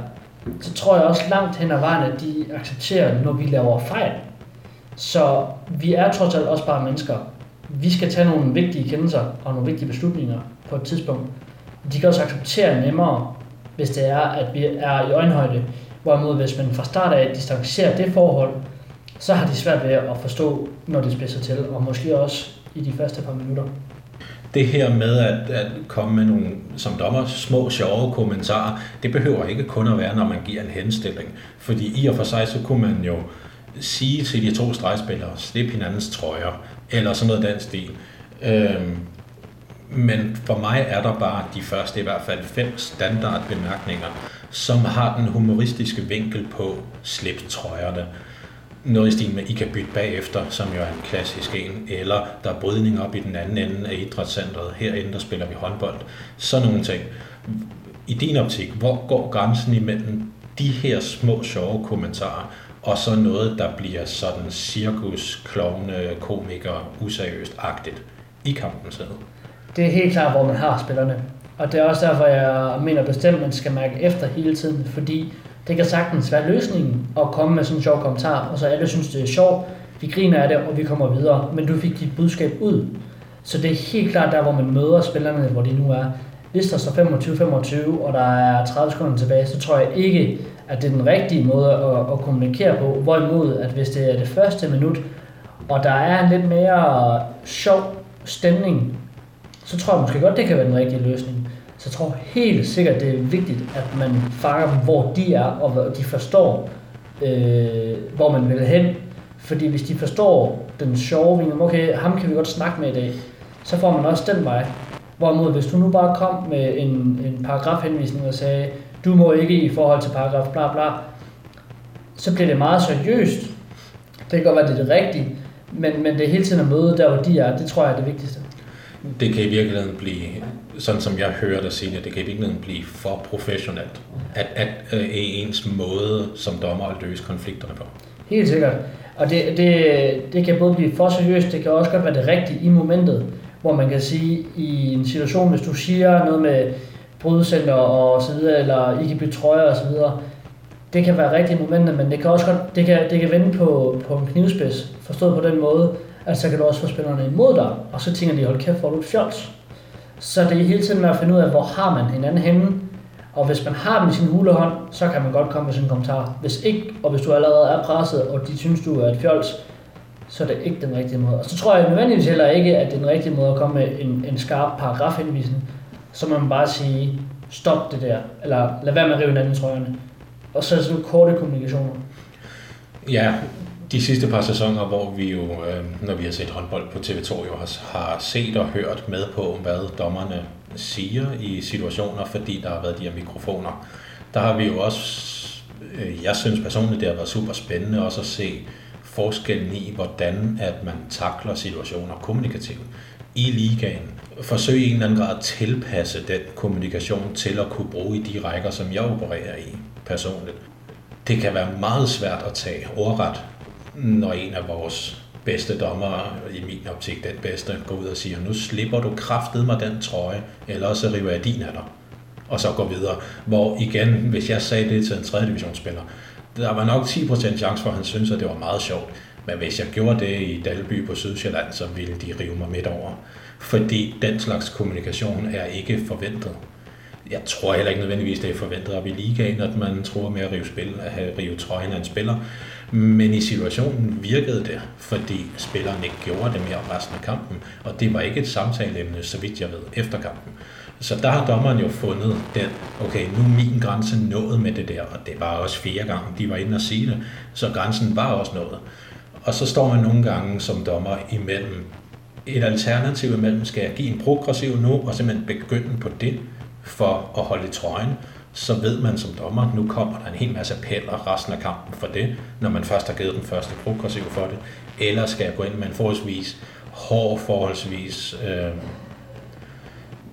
så 0.61 0.75
tror 0.75 0.97
jeg 0.97 1.05
også 1.05 1.23
langt 1.31 1.57
hen 1.57 1.71
ad 1.71 1.81
vejen, 1.81 2.13
at 2.13 2.21
de 2.21 2.45
accepterer, 2.55 3.23
når 3.25 3.33
vi 3.33 3.47
laver 3.47 3.79
fejl. 3.79 4.13
Så 4.97 5.47
vi 5.69 5.95
er 5.95 6.13
trods 6.13 6.35
alt 6.35 6.47
også 6.47 6.67
bare 6.67 6.85
mennesker. 6.85 7.15
Vi 7.69 7.91
skal 7.91 8.11
tage 8.11 8.31
nogle 8.31 8.55
vigtige 8.55 8.89
kendelser 8.89 9.25
og 9.45 9.55
nogle 9.55 9.67
vigtige 9.67 9.89
beslutninger 9.89 10.39
på 10.71 10.77
et 10.77 10.83
tidspunkt. 10.83 11.23
De 11.93 12.01
kan 12.01 12.09
også 12.09 12.23
acceptere 12.23 12.81
nemmere, 12.81 13.35
hvis 13.77 13.91
det 13.91 14.09
er, 14.09 14.19
at 14.21 14.55
vi 14.55 14.67
er 14.67 15.09
i 15.09 15.13
øjenhøjde. 15.13 15.65
Hvorimod 16.03 16.37
hvis 16.37 16.59
man 16.59 16.71
fra 16.73 16.85
start 16.85 17.13
af 17.13 17.35
distancerer 17.35 17.97
det 17.97 18.13
forhold, 18.13 18.51
så 19.19 19.35
har 19.35 19.47
de 19.47 19.57
svært 19.57 19.85
ved 19.85 19.91
at 19.91 20.17
forstå, 20.21 20.69
når 20.87 21.01
det 21.01 21.13
spidser 21.13 21.41
til, 21.41 21.69
og 21.69 21.83
måske 21.83 22.19
også 22.19 22.51
i 22.75 22.81
de 22.81 22.93
første 22.93 23.23
par 23.23 23.33
minutter 23.33 23.65
det 24.55 24.67
her 24.67 24.95
med 24.95 25.19
at, 25.19 25.51
at 25.51 25.67
komme 25.89 26.17
med 26.17 26.25
nogle, 26.25 26.47
som 26.77 26.93
dommer, 26.99 27.27
små, 27.27 27.71
sjove 27.71 28.15
kommentarer, 28.15 28.79
det 29.03 29.13
behøver 29.13 29.47
ikke 29.47 29.65
kun 29.65 29.89
at 29.89 29.99
være, 29.99 30.17
når 30.17 30.25
man 30.25 30.39
giver 30.45 30.63
en 30.63 30.71
henstilling. 30.71 31.29
Fordi 31.59 32.03
i 32.03 32.07
og 32.07 32.17
for 32.17 32.25
sig, 32.25 32.49
så 32.49 32.59
kunne 32.65 32.83
man 32.83 33.05
jo 33.05 33.17
sige 33.81 34.25
til 34.25 34.43
de 34.43 34.57
to 34.57 34.73
stregspillere, 34.73 35.31
slip 35.37 35.71
hinandens 35.71 36.11
trøjer, 36.11 36.63
eller 36.91 37.13
sådan 37.13 37.29
noget 37.29 37.53
den 37.53 37.61
stil. 37.61 37.91
Øhm, 38.43 38.97
men 39.91 40.41
for 40.45 40.59
mig 40.59 40.85
er 40.89 41.03
der 41.03 41.19
bare 41.19 41.45
de 41.55 41.63
første 41.63 42.01
i 42.01 42.03
hvert 42.03 42.23
fald 42.27 42.45
fem 42.45 42.79
standardbemærkninger, 42.79 44.07
som 44.51 44.79
har 44.79 45.17
den 45.17 45.29
humoristiske 45.29 46.03
vinkel 46.03 46.47
på 46.51 46.79
slip 47.03 47.49
trøjerne 47.49 48.07
noget 48.89 49.09
i 49.09 49.11
stil 49.11 49.35
med, 49.35 49.43
I 49.43 49.53
kan 49.53 49.69
bytte 49.73 49.91
bagefter, 49.95 50.41
som 50.51 50.67
jo 50.77 50.81
er 50.81 50.87
en 50.87 51.03
klassisk 51.05 51.55
en, 51.55 51.87
eller 51.89 52.27
der 52.45 52.51
er 52.51 52.61
brydning 52.61 53.01
op 53.03 53.15
i 53.15 53.21
den 53.21 53.37
anden 53.37 53.59
ende 53.59 53.89
af 53.89 53.95
idrætscentret, 53.95 54.75
herinde 54.77 55.13
der 55.13 55.19
spiller 55.19 55.47
vi 55.47 55.55
håndbold, 55.55 55.97
sådan 56.37 56.69
nogle 56.69 56.85
ting. 56.85 57.03
I 58.07 58.15
din 58.15 58.37
optik, 58.37 58.73
hvor 58.73 59.07
går 59.09 59.31
grænsen 59.31 59.75
imellem 59.75 60.23
de 60.59 60.69
her 60.69 61.01
små, 61.01 61.43
sjove 61.43 61.85
kommentarer, 61.85 62.53
og 62.83 62.99
så 62.99 63.17
noget, 63.17 63.59
der 63.59 63.77
bliver 63.77 64.05
sådan 64.05 64.51
cirkus, 64.51 65.43
klovne, 65.45 65.95
komiker, 66.21 66.93
useriøst-agtigt 67.01 68.03
i 68.45 68.53
kampen 68.53 68.93
selv? 68.93 69.09
Det 69.77 69.85
er 69.85 69.91
helt 69.91 70.13
klart, 70.13 70.33
hvor 70.33 70.47
man 70.47 70.57
har 70.57 70.83
spillerne. 70.85 71.23
Og 71.59 71.73
det 71.73 71.81
er 71.81 71.85
også 71.85 72.07
derfor, 72.07 72.25
jeg 72.25 72.81
mener 72.83 73.05
bestemt, 73.05 73.37
at 73.37 73.43
man 73.43 73.53
skal 73.53 73.73
mærke 73.73 74.03
efter 74.03 74.27
hele 74.27 74.57
tiden, 74.57 74.85
fordi 74.85 75.33
det 75.69 75.77
kan 75.77 75.85
sagtens 75.85 76.33
være 76.33 76.51
løsningen 76.51 77.07
at 77.17 77.27
komme 77.33 77.55
med 77.55 77.65
sådan 77.65 77.79
en 77.79 77.83
sjov 77.83 78.01
kommentar, 78.01 78.49
og 78.53 78.59
så 78.59 78.67
alle 78.67 78.89
synes, 78.89 79.09
det 79.09 79.23
er 79.23 79.27
sjovt, 79.27 79.67
vi 80.01 80.07
griner 80.07 80.43
af 80.43 80.49
det, 80.49 80.57
og 80.57 80.77
vi 80.77 80.85
kommer 80.85 81.15
videre, 81.15 81.49
men 81.53 81.67
du 81.67 81.77
fik 81.77 82.01
dit 82.01 82.17
budskab 82.17 82.53
ud. 82.61 82.87
Så 83.43 83.59
det 83.59 83.71
er 83.71 83.93
helt 83.93 84.11
klart 84.11 84.33
der, 84.33 84.43
hvor 84.43 84.53
man 84.53 84.75
møder 84.75 85.01
spillerne, 85.01 85.49
hvor 85.49 85.63
de 85.63 85.73
nu 85.73 85.93
er. 85.93 86.05
Hvis 86.53 86.71
der 86.71 86.79
står 86.79 86.93
25-25, 86.93 88.03
og 88.07 88.13
der 88.13 88.25
er 88.25 88.67
30 88.67 88.93
sekunder 88.93 89.17
tilbage, 89.17 89.47
så 89.47 89.59
tror 89.59 89.79
jeg 89.79 89.89
ikke, 89.95 90.39
at 90.69 90.83
det 90.83 90.93
er 90.93 90.97
den 90.97 91.07
rigtige 91.07 91.45
måde 91.45 91.73
at, 91.73 92.13
at 92.13 92.21
kommunikere 92.21 92.77
på. 92.77 93.01
Hvorimod, 93.01 93.57
at 93.57 93.71
hvis 93.71 93.89
det 93.89 94.15
er 94.15 94.19
det 94.19 94.29
første 94.29 94.69
minut, 94.69 94.99
og 95.69 95.83
der 95.83 95.91
er 95.91 96.25
en 96.25 96.31
lidt 96.31 96.49
mere 96.49 97.21
sjov 97.45 97.95
stemning, 98.25 98.99
så 99.65 99.79
tror 99.79 99.95
jeg 99.95 100.01
måske 100.01 100.21
godt, 100.21 100.37
det 100.37 100.47
kan 100.47 100.57
være 100.57 100.67
den 100.67 100.77
rigtige 100.77 101.03
løsning. 101.03 101.49
Så 101.79 101.89
jeg 101.89 101.93
tror 101.93 102.17
helt 102.21 102.67
sikkert, 102.67 103.01
det 103.01 103.09
er 103.09 103.23
vigtigt, 103.23 103.59
at 103.77 103.99
man 103.99 104.11
fanger 104.31 104.71
dem, 104.71 104.79
hvor 104.85 105.13
de 105.17 105.35
er, 105.35 105.45
og 105.45 105.71
hvor 105.71 105.83
de 105.83 106.05
forstår, 106.05 106.71
øh, 107.23 107.97
hvor 108.17 108.33
man 108.33 108.49
vil 108.49 108.67
hen. 108.67 108.87
Fordi 109.39 109.67
hvis 109.67 109.83
de 109.83 109.95
forstår 109.95 110.67
den 110.81 110.97
sjove 110.97 111.39
vinkel, 111.39 111.63
okay, 111.63 111.95
ham 111.95 112.21
kan 112.21 112.31
vi 112.31 112.35
godt 112.35 112.49
snakke 112.49 112.81
med 112.81 112.89
i 112.89 112.93
dag, 112.93 113.13
så 113.65 113.77
får 113.77 113.91
man 113.91 114.07
også 114.07 114.33
den 114.35 114.45
vej. 114.45 114.67
Hvorimod, 115.19 115.53
hvis 115.53 115.67
du 115.67 115.77
nu 115.77 115.91
bare 115.91 116.17
kom 116.17 116.49
med 116.49 116.75
en, 116.79 116.91
en 117.27 117.43
paragrafhenvisning 117.45 118.27
og 118.27 118.35
sagde, 118.35 118.69
du 119.05 119.15
må 119.15 119.33
ikke 119.33 119.55
i 119.55 119.69
forhold 119.69 120.03
til 120.03 120.11
paragraf 120.11 120.53
bla 120.53 120.73
bla, 120.73 120.89
så 122.17 122.35
bliver 122.35 122.49
det 122.49 122.59
meget 122.59 122.83
seriøst. 122.83 123.41
Det 124.19 124.31
kan 124.31 124.43
godt 124.43 124.57
være, 124.57 124.67
det 124.67 124.81
er 124.81 124.85
det 124.85 124.93
rigtige, 125.07 125.37
men, 125.73 126.03
men 126.03 126.15
det 126.15 126.27
er 126.27 126.31
hele 126.31 126.45
tiden 126.45 126.61
at 126.61 126.69
møde 126.69 126.95
der, 126.97 127.15
hvor 127.15 127.23
de 127.23 127.39
er, 127.39 127.57
det 127.57 127.67
tror 127.67 127.83
jeg 127.85 127.93
er 127.93 127.97
det 127.97 128.07
vigtigste. 128.07 128.41
Det 129.21 129.35
kan 129.35 129.45
i 129.45 129.49
virkeligheden 129.49 129.97
blive, 129.99 130.27
sådan 130.79 131.01
som 131.01 131.19
jeg 131.19 131.29
hører 131.29 131.61
dig 131.61 131.73
sige 131.73 131.97
det, 131.97 132.05
det 132.05 132.13
kan 132.13 132.23
i 132.23 132.27
virkeligheden 132.27 132.61
blive 132.63 132.85
for 132.85 133.27
professionelt, 133.31 134.01
at, 134.35 134.47
at 134.55 134.69
øh, 134.93 135.07
ens 135.13 135.69
måde 135.77 136.29
som 136.35 136.55
dommer 136.63 136.87
at 136.87 136.97
løse 137.03 137.25
konflikterne 137.25 137.75
på. 137.75 137.85
Helt 138.31 138.49
sikkert. 138.49 138.75
Og 139.17 139.31
det, 139.31 139.57
det, 139.57 140.33
det 140.33 140.45
kan 140.45 140.59
både 140.59 140.75
blive 140.75 140.97
for 140.97 141.09
seriøst, 141.09 141.53
det 141.53 141.63
kan 141.63 141.73
også 141.73 141.91
godt 141.91 142.05
være 142.05 142.15
det 142.15 142.29
rigtige 142.29 142.61
i 142.63 142.69
momentet, 142.69 143.27
hvor 143.63 143.73
man 143.73 143.89
kan 143.89 144.01
sige, 144.01 144.47
i 144.57 144.93
en 144.95 145.07
situation, 145.07 145.49
hvis 145.49 145.61
du 145.61 145.75
siger 145.75 146.25
noget 146.25 146.43
med 146.43 146.73
brydecenter 147.21 147.73
og 147.73 148.23
så 148.23 148.33
videre, 148.35 148.61
eller 148.61 148.99
ikke 148.99 149.09
kan 149.09 149.19
blive 149.19 149.33
trøjer 149.33 149.71
og 149.71 149.77
så 149.77 149.83
videre, 149.89 150.21
det 150.93 151.05
kan 151.05 151.17
være 151.17 151.37
rigtige 151.37 151.59
momentet, 151.59 151.97
men 151.97 152.11
det 152.11 152.21
kan 152.21 152.31
også 152.31 152.47
godt, 152.47 152.77
det 152.77 152.87
kan, 152.87 153.11
det 153.11 153.21
kan 153.21 153.31
vende 153.31 153.59
på, 153.59 154.01
på 154.09 154.15
en 154.15 154.27
knivspids, 154.27 154.93
forstået 155.03 155.35
på 155.43 155.49
den 155.49 155.61
måde, 155.61 155.95
at 156.27 156.39
så 156.39 156.49
kan 156.49 156.59
du 156.59 156.65
også 156.65 156.81
få 156.81 156.87
spillerne 156.87 157.27
imod 157.27 157.55
dig, 157.55 157.71
og 157.93 158.01
så 158.01 158.15
tænker 158.15 158.37
de, 158.37 158.45
hold 158.45 158.61
kæft, 158.61 158.79
hvor 158.79 158.91
du 158.91 159.03
fjols. 159.03 159.51
Så 160.19 160.45
det 160.45 160.53
er 160.53 160.65
hele 160.65 160.83
tiden 160.83 161.01
med 161.01 161.09
at 161.09 161.17
finde 161.17 161.35
ud 161.35 161.41
af, 161.41 161.51
hvor 161.51 161.63
har 161.63 161.95
man 161.95 162.05
hinanden 162.05 162.43
henne, 162.43 162.67
og 163.35 163.47
hvis 163.47 163.65
man 163.65 163.75
har 163.75 164.01
dem 164.01 164.11
i 164.11 164.13
sin 164.13 164.27
hulehånd, 164.27 164.73
så 164.91 165.09
kan 165.09 165.23
man 165.23 165.33
godt 165.33 165.51
komme 165.51 165.67
med 165.67 165.75
sin 165.75 165.89
kommentar. 165.89 166.33
Hvis 166.41 166.63
ikke, 166.63 166.95
og 167.03 167.11
hvis 167.11 167.21
du 167.21 167.33
allerede 167.33 167.69
er 167.69 167.83
presset, 167.83 168.23
og 168.23 168.49
de 168.49 168.59
synes, 168.59 168.81
du 168.85 169.01
er 169.01 169.09
et 169.11 169.17
fjols, 169.17 169.57
så 170.29 170.45
er 170.45 170.49
det 170.49 170.57
ikke 170.65 170.87
den 170.87 170.97
rigtige 170.97 171.19
måde. 171.19 171.39
Og 171.39 171.45
så 171.45 171.57
tror 171.57 171.77
jeg 171.77 171.89
nødvendigvis 171.89 172.27
heller 172.27 172.47
ikke, 172.47 172.77
at 172.77 172.87
det 172.87 172.95
er 172.95 172.99
den 172.99 173.09
rigtige 173.09 173.35
måde 173.35 173.51
at 173.51 173.57
komme 173.57 173.75
med 173.75 173.89
en, 173.99 174.25
en 174.29 174.39
skarp 174.39 174.79
paragrafhenvisning. 174.79 175.69
Så 176.13 176.29
må 176.29 176.39
man 176.39 176.49
bare 176.49 176.69
sige, 176.69 177.21
stop 177.51 177.93
det 177.93 178.03
der, 178.03 178.19
eller 178.43 178.71
lad 178.83 178.95
være 178.95 179.09
med 179.09 179.15
at 179.15 179.21
rive 179.21 179.29
hinanden 179.29 179.53
i 179.53 179.57
trøjerne. 179.57 179.97
Og 180.55 180.65
så 180.65 180.75
er 180.75 180.79
det 180.79 180.87
sådan 180.87 181.03
korte 181.03 181.37
kommunikationer. 181.39 181.93
Ja, 183.11 183.35
de 183.93 184.03
sidste 184.03 184.27
par 184.27 184.41
sæsoner, 184.41 184.85
hvor 184.85 185.11
vi 185.11 185.31
jo, 185.31 185.65
øh, 185.65 185.85
når 186.03 186.15
vi 186.15 186.25
har 186.25 186.33
set 186.33 186.51
håndbold 186.51 186.91
på 186.93 186.99
TV2, 186.99 187.47
jo 187.47 187.57
har, 187.57 187.99
har 187.99 188.19
set 188.19 188.57
og 188.57 188.67
hørt 188.67 189.09
med 189.09 189.25
på, 189.35 189.59
hvad 189.63 189.97
dommerne 189.99 190.43
siger 190.77 191.27
i 191.41 191.61
situationer, 191.61 192.25
fordi 192.25 192.61
der 192.63 192.69
har 192.69 192.83
været 192.83 192.99
de 192.99 193.03
her 193.03 193.15
mikrofoner. 193.15 193.89
Der 194.35 194.41
har 194.41 194.57
vi 194.57 194.65
jo 194.65 194.81
også, 194.81 195.63
øh, 195.95 196.25
jeg 196.25 196.37
synes 196.37 196.61
personligt, 196.61 197.01
det 197.01 197.09
har 197.09 197.15
været 197.15 197.29
super 197.29 197.53
spændende 197.53 198.05
også 198.05 198.21
at 198.21 198.27
se 198.27 198.61
forskellen 199.03 199.75
i, 199.75 199.93
hvordan 199.95 200.59
at 200.61 200.85
man 200.85 200.95
takler 201.11 201.55
situationer 201.55 202.15
kommunikativt 202.15 202.87
i 203.35 203.51
ligaen. 203.51 204.11
Forsøge 204.43 204.85
i 204.85 204.87
en 204.89 204.93
eller 204.93 205.07
anden 205.07 205.19
grad 205.19 205.37
at 205.37 205.43
tilpasse 205.43 206.27
den 206.29 206.41
kommunikation 206.55 207.35
til 207.35 207.59
at 207.59 207.69
kunne 207.71 207.91
bruge 207.91 208.17
i 208.17 208.23
de 208.23 208.41
rækker, 208.45 208.71
som 208.71 208.93
jeg 208.93 209.03
opererer 209.03 209.57
i 209.57 209.77
personligt. 210.07 210.57
Det 211.29 211.41
kan 211.41 211.55
være 211.55 211.69
meget 211.81 212.09
svært 212.09 212.43
at 212.43 212.55
tage 212.55 212.87
ordret, 212.97 213.45
når 214.05 214.33
en 214.33 214.55
af 214.55 214.69
vores 214.69 215.23
bedste 215.45 215.79
dommer, 215.79 216.37
i 216.55 216.65
min 216.65 216.87
optik 216.91 217.25
den 217.25 217.39
bedste, 217.43 217.77
går 217.87 217.95
ud 217.95 218.07
og 218.07 218.17
siger, 218.17 218.37
nu 218.47 218.55
slipper 218.55 219.01
du 219.01 219.13
kraftet 219.17 219.67
mig 219.67 219.81
den 219.81 220.01
trøje, 220.01 220.43
eller 220.69 220.95
så 220.95 221.09
river 221.15 221.31
jeg 221.31 221.45
din 221.45 221.63
af 221.63 221.73
dig, 221.73 221.83
og 222.49 222.61
så 222.61 222.73
går 222.73 222.89
videre. 222.89 223.17
Hvor 223.47 223.77
igen, 223.81 224.09
hvis 224.09 224.51
jeg 224.51 224.63
sagde 224.63 224.89
det 224.89 225.07
til 225.07 225.17
en 225.17 225.25
3. 225.25 225.47
divisionsspiller, 225.47 226.03
der 226.57 226.75
var 226.75 226.85
nok 226.85 227.05
10% 227.05 227.57
chance 227.57 227.83
for, 227.83 227.91
at 227.91 227.97
han 227.97 228.05
synes, 228.05 228.31
at 228.31 228.41
det 228.41 228.49
var 228.49 228.59
meget 228.59 228.83
sjovt. 228.83 229.11
Men 229.47 229.59
hvis 229.59 229.79
jeg 229.79 229.87
gjorde 229.93 230.21
det 230.21 230.41
i 230.41 230.63
Dalby 230.65 231.07
på 231.07 231.15
Sydsjælland, 231.15 231.73
så 231.73 231.87
ville 231.87 232.15
de 232.15 232.35
rive 232.41 232.57
mig 232.57 232.69
midt 232.71 232.87
over. 232.87 233.13
Fordi 233.59 234.15
den 234.23 234.41
slags 234.41 234.69
kommunikation 234.69 235.51
er 235.55 235.65
ikke 235.65 236.01
forventet. 236.09 236.53
Jeg 237.31 237.41
tror 237.47 237.75
heller 237.75 237.91
ikke 237.91 238.01
nødvendigvis, 238.01 238.39
det 238.39 238.51
er 238.51 238.55
forventet 238.55 238.95
op 238.95 239.07
i 239.07 239.11
ligaen, 239.11 239.61
at 239.61 239.77
man 239.77 240.03
tror 240.03 240.29
med 240.29 240.41
at 240.41 240.53
rive, 240.53 240.67
spil, 240.67 240.95
at 241.01 241.39
rive 241.39 241.57
trøjen 241.57 241.93
af 241.93 241.99
en 241.99 242.05
spiller. 242.05 242.37
Men 242.91 243.35
i 243.35 243.41
situationen 243.41 244.19
virkede 244.23 244.65
det, 244.65 244.81
fordi 244.97 245.47
spilleren 245.57 246.05
ikke 246.05 246.17
gjorde 246.25 246.53
det 246.53 246.61
mere 246.69 246.97
resten 246.97 247.15
af 247.15 247.23
kampen. 247.23 247.57
Og 247.85 248.01
det 248.01 248.15
var 248.15 248.21
ikke 248.21 248.41
et 248.41 248.49
samtaleemne, 248.49 249.23
så 249.23 249.39
vidt 249.41 249.61
jeg 249.61 249.69
ved, 249.69 249.79
efter 250.05 250.21
kampen. 250.21 250.53
Så 251.01 251.17
der 251.23 251.31
har 251.31 251.47
dommeren 251.47 251.79
jo 251.79 251.89
fundet 251.89 252.37
den, 252.55 252.69
okay, 253.01 253.27
nu 253.27 253.45
er 253.45 253.49
min 253.49 253.79
grænse 253.81 254.29
nået 254.29 254.61
med 254.61 254.73
det 254.73 254.89
der, 254.89 255.03
og 255.03 255.19
det 255.27 255.41
var 255.41 255.47
også 255.47 255.79
fire 255.79 256.05
gange, 256.05 256.25
de 256.39 256.51
var 256.51 256.57
inde 256.57 256.75
og 256.75 256.81
sige 256.81 257.07
det, 257.07 257.17
så 257.55 257.71
grænsen 257.75 258.17
var 258.17 258.27
også 258.27 258.53
nået. 258.55 258.79
Og 259.43 259.55
så 259.55 259.67
står 259.67 259.95
man 259.95 260.05
nogle 260.05 260.23
gange 260.23 260.61
som 260.61 260.85
dommer 260.85 261.17
imellem 261.31 261.85
et 262.47 262.65
alternativ 262.65 263.35
imellem, 263.35 263.65
skal 263.65 263.83
jeg 263.83 263.93
give 263.97 264.09
en 264.09 264.21
progressiv 264.25 264.77
nu, 264.77 264.93
og 264.93 265.15
simpelthen 265.15 265.47
begynde 265.47 265.99
på 266.01 266.09
det, 266.21 266.41
for 266.83 267.31
at 267.39 267.45
holde 267.45 267.69
trøjen, 267.69 268.11
så 268.59 268.75
ved 268.75 269.01
man 269.01 269.19
som 269.19 269.31
dommer, 269.39 269.63
at 269.63 269.75
nu 269.75 269.87
kommer 269.89 270.19
der 270.19 270.27
en 270.27 270.35
hel 270.35 270.53
masse 270.53 270.75
appeller 270.75 271.33
resten 271.33 271.53
af 271.53 271.61
kampen 271.61 271.95
for 271.95 272.07
det, 272.07 272.37
når 272.61 272.71
man 272.71 272.85
først 272.85 273.07
har 273.07 273.15
givet 273.15 273.35
den 273.35 273.43
første 273.43 273.75
progressiv 273.85 274.23
for 274.23 274.47
det. 274.47 274.59
Eller 274.99 275.27
skal 275.27 275.45
jeg 275.45 275.57
gå 275.57 275.63
ind 275.63 275.75
med 275.75 275.87
en 275.87 275.93
forholdsvis 275.93 276.57
hård, 276.93 277.39
forholdsvis, 277.39 278.37
øh, 278.49 278.71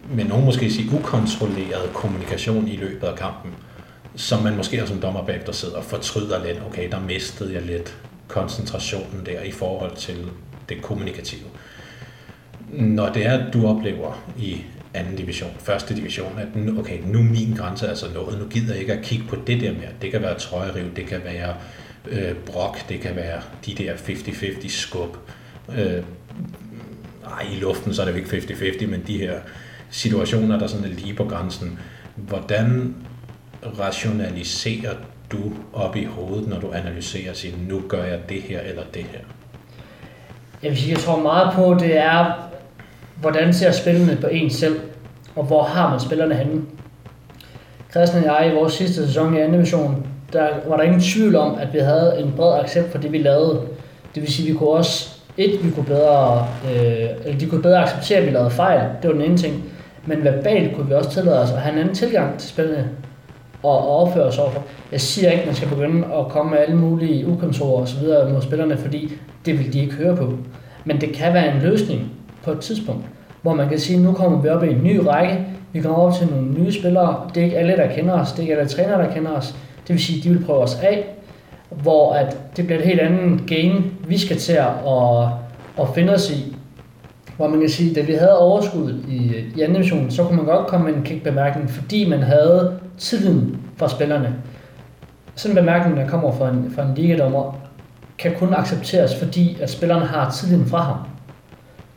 men 0.09 0.27
nogen 0.27 0.45
måske 0.45 0.71
sige 0.71 0.99
ukontrolleret 0.99 1.93
kommunikation 1.93 2.67
i 2.67 2.75
løbet 2.75 3.07
af 3.07 3.15
kampen, 3.15 3.51
som 4.15 4.43
man 4.43 4.57
måske 4.57 4.87
som 4.87 5.01
dommer 5.01 5.25
bagefter 5.25 5.51
sidder 5.51 5.77
og 5.77 5.83
fortryder 5.83 6.45
lidt, 6.45 6.61
okay, 6.67 6.91
der 6.91 6.99
mistede 6.99 7.53
jeg 7.53 7.61
lidt 7.61 7.97
koncentrationen 8.27 9.25
der 9.25 9.41
i 9.41 9.51
forhold 9.51 9.95
til 9.95 10.25
det 10.69 10.81
kommunikative. 10.81 11.47
Når 12.69 13.09
det 13.09 13.25
er, 13.25 13.37
at 13.37 13.53
du 13.53 13.67
oplever 13.67 14.23
i 14.37 14.61
anden 14.95 15.15
division, 15.15 15.51
første 15.59 15.95
division, 15.95 16.39
at 16.39 16.55
nu, 16.55 16.79
okay, 16.79 16.99
nu 17.05 17.19
er 17.19 17.23
min 17.23 17.55
grænse 17.57 17.89
altså 17.89 18.05
nået, 18.13 18.39
nu 18.39 18.45
gider 18.45 18.73
jeg 18.73 18.81
ikke 18.81 18.93
at 18.93 19.01
kigge 19.01 19.25
på 19.27 19.35
det 19.47 19.61
der 19.61 19.71
mere. 19.71 19.89
Det 20.01 20.11
kan 20.11 20.21
være 20.21 20.39
trøjeriv, 20.39 20.95
det 20.95 21.07
kan 21.07 21.21
være 21.23 21.55
øh, 22.07 22.35
brok, 22.35 22.89
det 22.89 23.01
kan 23.01 23.15
være 23.15 23.41
de 23.65 23.73
der 23.73 23.93
50-50 23.93 24.69
skub. 24.69 25.17
Øh, 25.77 26.03
ej, 27.25 27.45
i 27.53 27.59
luften 27.59 27.93
så 27.93 28.01
er 28.01 28.05
det 28.05 28.13
jo 28.13 28.17
ikke 28.17 28.37
50-50, 28.83 28.87
men 28.87 29.03
de 29.07 29.17
her 29.17 29.39
situationer, 29.89 30.59
der 30.59 30.67
sådan 30.67 30.85
er 30.85 30.89
lige 30.89 31.13
på 31.13 31.23
grænsen. 31.23 31.79
Hvordan 32.15 32.95
rationaliserer 33.79 34.93
du 35.31 35.53
op 35.73 35.95
i 35.95 36.03
hovedet, 36.03 36.47
når 36.47 36.59
du 36.59 36.71
analyserer 36.71 37.29
og 37.29 37.35
siger, 37.35 37.55
nu 37.67 37.83
gør 37.87 38.03
jeg 38.03 38.29
det 38.29 38.41
her 38.41 38.59
eller 38.59 38.83
det 38.93 39.03
her? 39.03 39.19
Jeg 40.63 40.71
vil 40.71 40.79
sige, 40.79 40.91
jeg 40.91 40.99
tror 40.99 41.21
meget 41.21 41.53
på, 41.53 41.73
det 41.79 41.97
er, 41.97 42.49
hvordan 43.21 43.53
ser 43.53 43.71
spillerne 43.71 44.17
på 44.21 44.27
en 44.27 44.49
selv, 44.49 44.79
og 45.35 45.43
hvor 45.43 45.63
har 45.63 45.89
man 45.89 45.99
spillerne 45.99 46.35
henne. 46.35 46.61
Christian 47.91 48.23
og 48.23 48.29
jeg 48.29 48.51
i 48.51 48.55
vores 48.55 48.73
sidste 48.73 49.07
sæson 49.07 49.35
i 49.35 49.39
anden 49.39 49.53
division, 49.53 50.07
der 50.33 50.47
var 50.67 50.77
der 50.77 50.83
ingen 50.83 51.01
tvivl 51.01 51.35
om, 51.35 51.55
at 51.59 51.73
vi 51.73 51.79
havde 51.79 52.15
en 52.19 52.33
bred 52.35 52.59
accept 52.59 52.91
for 52.91 52.97
det, 52.97 53.11
vi 53.11 53.17
lavede. 53.17 53.61
Det 54.15 54.23
vil 54.23 54.33
sige, 54.33 54.47
at 54.47 54.53
vi 54.53 54.57
kunne 54.57 54.69
også, 54.69 55.09
et, 55.37 55.59
vi 55.63 55.71
kunne 55.71 55.85
bedre, 55.85 56.47
øh, 56.65 57.09
eller 57.25 57.39
de 57.39 57.45
kunne 57.45 57.61
bedre 57.61 57.83
acceptere, 57.83 58.17
at 58.19 58.25
vi 58.25 58.31
lavede 58.31 58.49
fejl. 58.49 58.81
Det 59.01 59.07
var 59.07 59.13
den 59.13 59.21
ene 59.21 59.37
ting. 59.37 59.63
Men 60.05 60.23
verbalt 60.23 60.75
kunne 60.75 60.87
vi 60.87 60.93
også 60.93 61.09
tillade 61.09 61.41
os 61.41 61.51
at 61.51 61.57
have 61.57 61.73
en 61.73 61.79
anden 61.79 61.95
tilgang 61.95 62.39
til 62.39 62.49
spillet 62.49 62.85
og, 63.63 63.77
og 63.77 64.01
opføre 64.01 64.23
os 64.23 64.37
overfor. 64.37 64.63
Jeg 64.91 65.01
siger 65.01 65.31
ikke, 65.31 65.41
at 65.41 65.47
man 65.47 65.55
skal 65.55 65.69
begynde 65.69 66.07
at 66.15 66.27
komme 66.29 66.51
med 66.51 66.59
alle 66.59 66.75
mulige 66.75 67.27
ukontorer 67.27 67.81
og 67.81 67.87
så 67.87 67.99
videre 67.99 68.29
mod 68.29 68.41
spillerne, 68.41 68.77
fordi 68.77 69.13
det 69.45 69.59
vil 69.59 69.73
de 69.73 69.79
ikke 69.79 69.93
høre 69.93 70.15
på. 70.15 70.33
Men 70.85 71.01
det 71.01 71.13
kan 71.13 71.33
være 71.33 71.55
en 71.55 71.61
løsning 71.61 72.11
på 72.45 72.51
et 72.51 72.59
tidspunkt, 72.59 73.05
hvor 73.41 73.53
man 73.53 73.69
kan 73.69 73.79
sige, 73.79 73.97
at 73.97 74.03
nu 74.03 74.13
kommer 74.13 74.41
vi 74.41 74.49
op 74.49 74.63
i 74.63 74.69
en 74.69 74.83
ny 74.83 74.95
række, 74.97 75.39
vi 75.73 75.81
kommer 75.81 75.97
op 75.97 76.13
til 76.13 76.27
nogle 76.27 76.51
nye 76.51 76.71
spillere, 76.71 77.29
det 77.35 77.41
er 77.41 77.45
ikke 77.45 77.57
alle, 77.57 77.77
der 77.77 77.95
kender 77.95 78.13
os, 78.13 78.31
det 78.31 78.37
er 78.37 78.41
ikke 78.41 78.57
alle 78.57 78.69
trænere, 78.69 79.01
der 79.01 79.13
kender 79.13 79.31
os, 79.31 79.55
det 79.87 79.93
vil 79.93 79.99
sige, 79.99 80.17
at 80.17 80.23
de 80.23 80.29
vil 80.29 80.45
prøve 80.45 80.59
os 80.59 80.77
af, 80.83 81.05
hvor 81.69 82.13
at 82.13 82.37
det 82.57 82.65
bliver 82.65 82.79
et 82.79 82.85
helt 82.85 82.99
andet 82.99 83.41
game, 83.47 83.83
vi 84.07 84.17
skal 84.17 84.37
til 84.37 84.53
at, 84.53 84.67
at 85.79 85.87
finde 85.95 86.13
os 86.13 86.31
i, 86.31 86.55
hvor 87.37 87.47
man 87.47 87.59
kan 87.59 87.69
sige, 87.69 87.89
at 87.89 87.95
da 87.95 88.01
vi 88.01 88.13
havde 88.13 88.39
overskud 88.39 89.03
i, 89.07 89.31
i 89.55 89.61
anden 89.61 89.75
division, 89.75 90.11
så 90.11 90.23
kunne 90.23 90.37
man 90.37 90.45
godt 90.45 90.67
komme 90.67 90.85
med 90.85 90.97
en 90.97 91.03
kickbemærkning, 91.03 91.69
fordi 91.69 92.09
man 92.09 92.19
havde 92.19 92.79
tilliden 92.97 93.57
fra 93.77 93.89
spillerne. 93.89 94.35
Sådan 95.35 95.57
en 95.57 95.63
bemærkning, 95.63 95.97
der 95.97 96.07
kommer 96.07 96.31
fra 96.31 96.49
en, 96.49 96.71
fra 96.75 96.83
en 96.83 96.95
ligadommer, 96.95 97.57
kan 98.17 98.31
kun 98.39 98.53
accepteres, 98.53 99.15
fordi 99.15 99.57
at 99.61 99.69
spillerne 99.69 100.05
har 100.05 100.31
tilliden 100.31 100.65
fra 100.65 100.81
ham. 100.81 100.97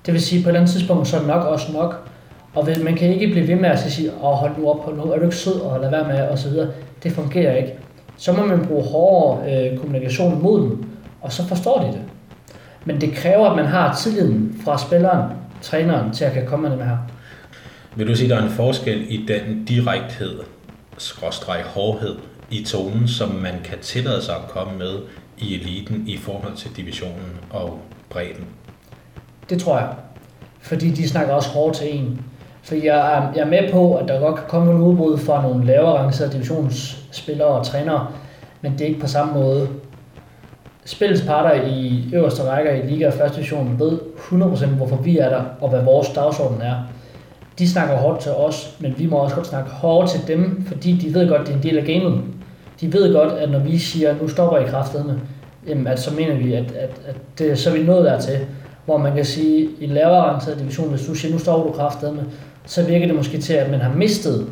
Det 0.08 0.14
vil 0.14 0.22
sige, 0.22 0.42
på 0.42 0.48
et 0.48 0.50
eller 0.50 0.60
andet 0.60 0.74
tidspunkt, 0.74 1.08
så 1.08 1.16
er 1.16 1.26
nok 1.26 1.44
også 1.44 1.72
nok. 1.72 2.08
Og 2.54 2.68
man 2.84 2.96
kan 2.96 3.08
ikke 3.08 3.26
blive 3.26 3.48
ved 3.48 3.56
med 3.56 3.68
at 3.68 3.78
sige, 3.78 4.10
åh, 4.22 4.32
hold 4.32 4.52
nu 4.58 4.70
op, 4.70 4.84
hold 4.84 4.96
nu, 4.96 5.02
er 5.02 5.18
du 5.18 5.24
ikke 5.24 5.36
sød, 5.36 5.60
og 5.60 5.80
lad 5.80 5.90
være 5.90 6.08
med, 6.08 6.28
og 6.28 6.38
så 6.38 6.48
videre. 6.48 6.68
Det 7.02 7.12
fungerer 7.12 7.56
ikke. 7.56 7.72
Så 8.16 8.32
må 8.32 8.46
man 8.46 8.66
bruge 8.66 8.84
hårdere 8.84 9.70
øh, 9.70 9.78
kommunikation 9.78 10.42
mod 10.42 10.60
dem, 10.60 10.84
og 11.20 11.32
så 11.32 11.46
forstår 11.46 11.80
de 11.80 11.86
det. 11.86 12.02
Men 12.84 13.00
det 13.00 13.12
kræver, 13.12 13.50
at 13.50 13.56
man 13.56 13.66
har 13.66 13.96
tilliden 14.02 14.60
fra 14.64 14.78
spilleren, 14.78 15.32
træneren, 15.62 16.12
til 16.12 16.24
at 16.24 16.32
kan 16.32 16.46
komme 16.46 16.68
med 16.68 16.78
det 16.78 16.86
her. 16.86 16.96
Vil 17.96 18.08
du 18.08 18.14
sige, 18.14 18.24
at 18.24 18.30
der 18.30 18.42
er 18.42 18.46
en 18.46 18.54
forskel 18.54 19.04
i 19.08 19.26
den 19.28 19.64
direkthed, 19.64 20.40
skråstreg 20.98 21.62
hårdhed 21.66 22.16
i 22.50 22.64
tonen, 22.64 23.08
som 23.08 23.28
man 23.28 23.54
kan 23.64 23.78
tillade 23.82 24.22
sig 24.22 24.34
at 24.34 24.48
komme 24.48 24.78
med 24.78 24.94
i 25.38 25.54
eliten 25.54 26.04
i 26.06 26.16
forhold 26.16 26.54
til 26.56 26.70
divisionen 26.76 27.32
og 27.50 27.80
bredden? 28.10 28.44
Det 29.50 29.60
tror 29.60 29.78
jeg. 29.78 29.88
Fordi 30.60 30.90
de 30.90 31.08
snakker 31.08 31.34
også 31.34 31.48
hårdt 31.48 31.76
til 31.76 31.98
en. 31.98 32.20
For 32.62 32.74
jeg 32.74 33.16
er, 33.16 33.32
jeg 33.34 33.40
er 33.40 33.46
med 33.46 33.72
på, 33.72 33.94
at 33.94 34.08
der 34.08 34.20
godt 34.20 34.34
kan 34.34 34.44
komme 34.48 34.66
nogle 34.66 34.84
udbrud 34.84 35.18
fra 35.18 35.42
nogle 35.42 35.66
lavere 35.66 35.98
rangerede 35.98 36.32
divisionsspillere 36.32 37.48
og 37.48 37.66
trænere, 37.66 38.06
men 38.60 38.72
det 38.72 38.80
er 38.80 38.86
ikke 38.86 39.00
på 39.00 39.06
samme 39.06 39.34
måde. 39.34 39.68
Spillets 40.84 41.22
parter 41.22 41.62
i 41.66 42.04
øverste 42.12 42.42
rækker 42.42 42.72
i 42.72 42.86
Liga 42.86 43.06
og 43.06 43.12
første 43.12 43.36
division 43.36 43.78
ved 43.78 43.98
100% 44.30 44.66
hvorfor 44.66 44.96
vi 44.96 45.18
er 45.18 45.28
der, 45.28 45.42
og 45.60 45.68
hvad 45.68 45.82
vores 45.82 46.08
dagsorden 46.08 46.62
er. 46.62 46.74
De 47.58 47.68
snakker 47.68 47.96
hårdt 47.96 48.20
til 48.20 48.32
os, 48.32 48.76
men 48.80 48.94
vi 48.98 49.06
må 49.06 49.16
også 49.16 49.34
godt 49.34 49.46
snakke 49.46 49.70
hårdt 49.70 50.10
til 50.10 50.20
dem, 50.28 50.64
fordi 50.66 50.92
de 50.92 51.14
ved 51.14 51.28
godt, 51.28 51.40
at 51.40 51.46
det 51.46 51.52
er 51.52 51.56
en 51.56 51.62
del 51.62 51.78
af 51.78 51.84
gamet. 51.84 52.20
De 52.80 52.92
ved 52.92 53.14
godt, 53.14 53.32
at 53.32 53.50
når 53.50 53.58
vi 53.58 53.78
siger, 53.78 54.10
at 54.10 54.22
nu 54.22 54.28
stopper 54.28 54.58
I 54.58 54.64
kraftedeme, 54.64 55.20
jamen, 55.68 55.86
at 55.86 56.00
så 56.00 56.14
mener 56.14 56.34
vi, 56.34 56.52
at, 56.52 56.72
at, 56.72 56.90
at 57.06 57.16
det, 57.38 57.58
så 57.58 57.70
er 57.70 57.74
vi 57.74 57.82
nået 57.82 58.04
dertil, 58.04 58.38
hvor 58.88 58.98
man 58.98 59.14
kan 59.14 59.24
sige, 59.24 59.68
i 59.80 59.86
lavere 59.86 60.20
rangeret 60.20 60.58
division, 60.58 60.90
hvis 60.90 61.06
du 61.06 61.14
siger, 61.14 61.32
nu 61.32 61.38
står 61.38 61.66
du 61.66 61.72
kraftedeme, 61.72 62.24
så 62.66 62.86
virker 62.86 63.06
det 63.06 63.16
måske 63.16 63.38
til, 63.38 63.52
at 63.52 63.70
man 63.70 63.80
har 63.80 63.92
mistet 63.94 64.46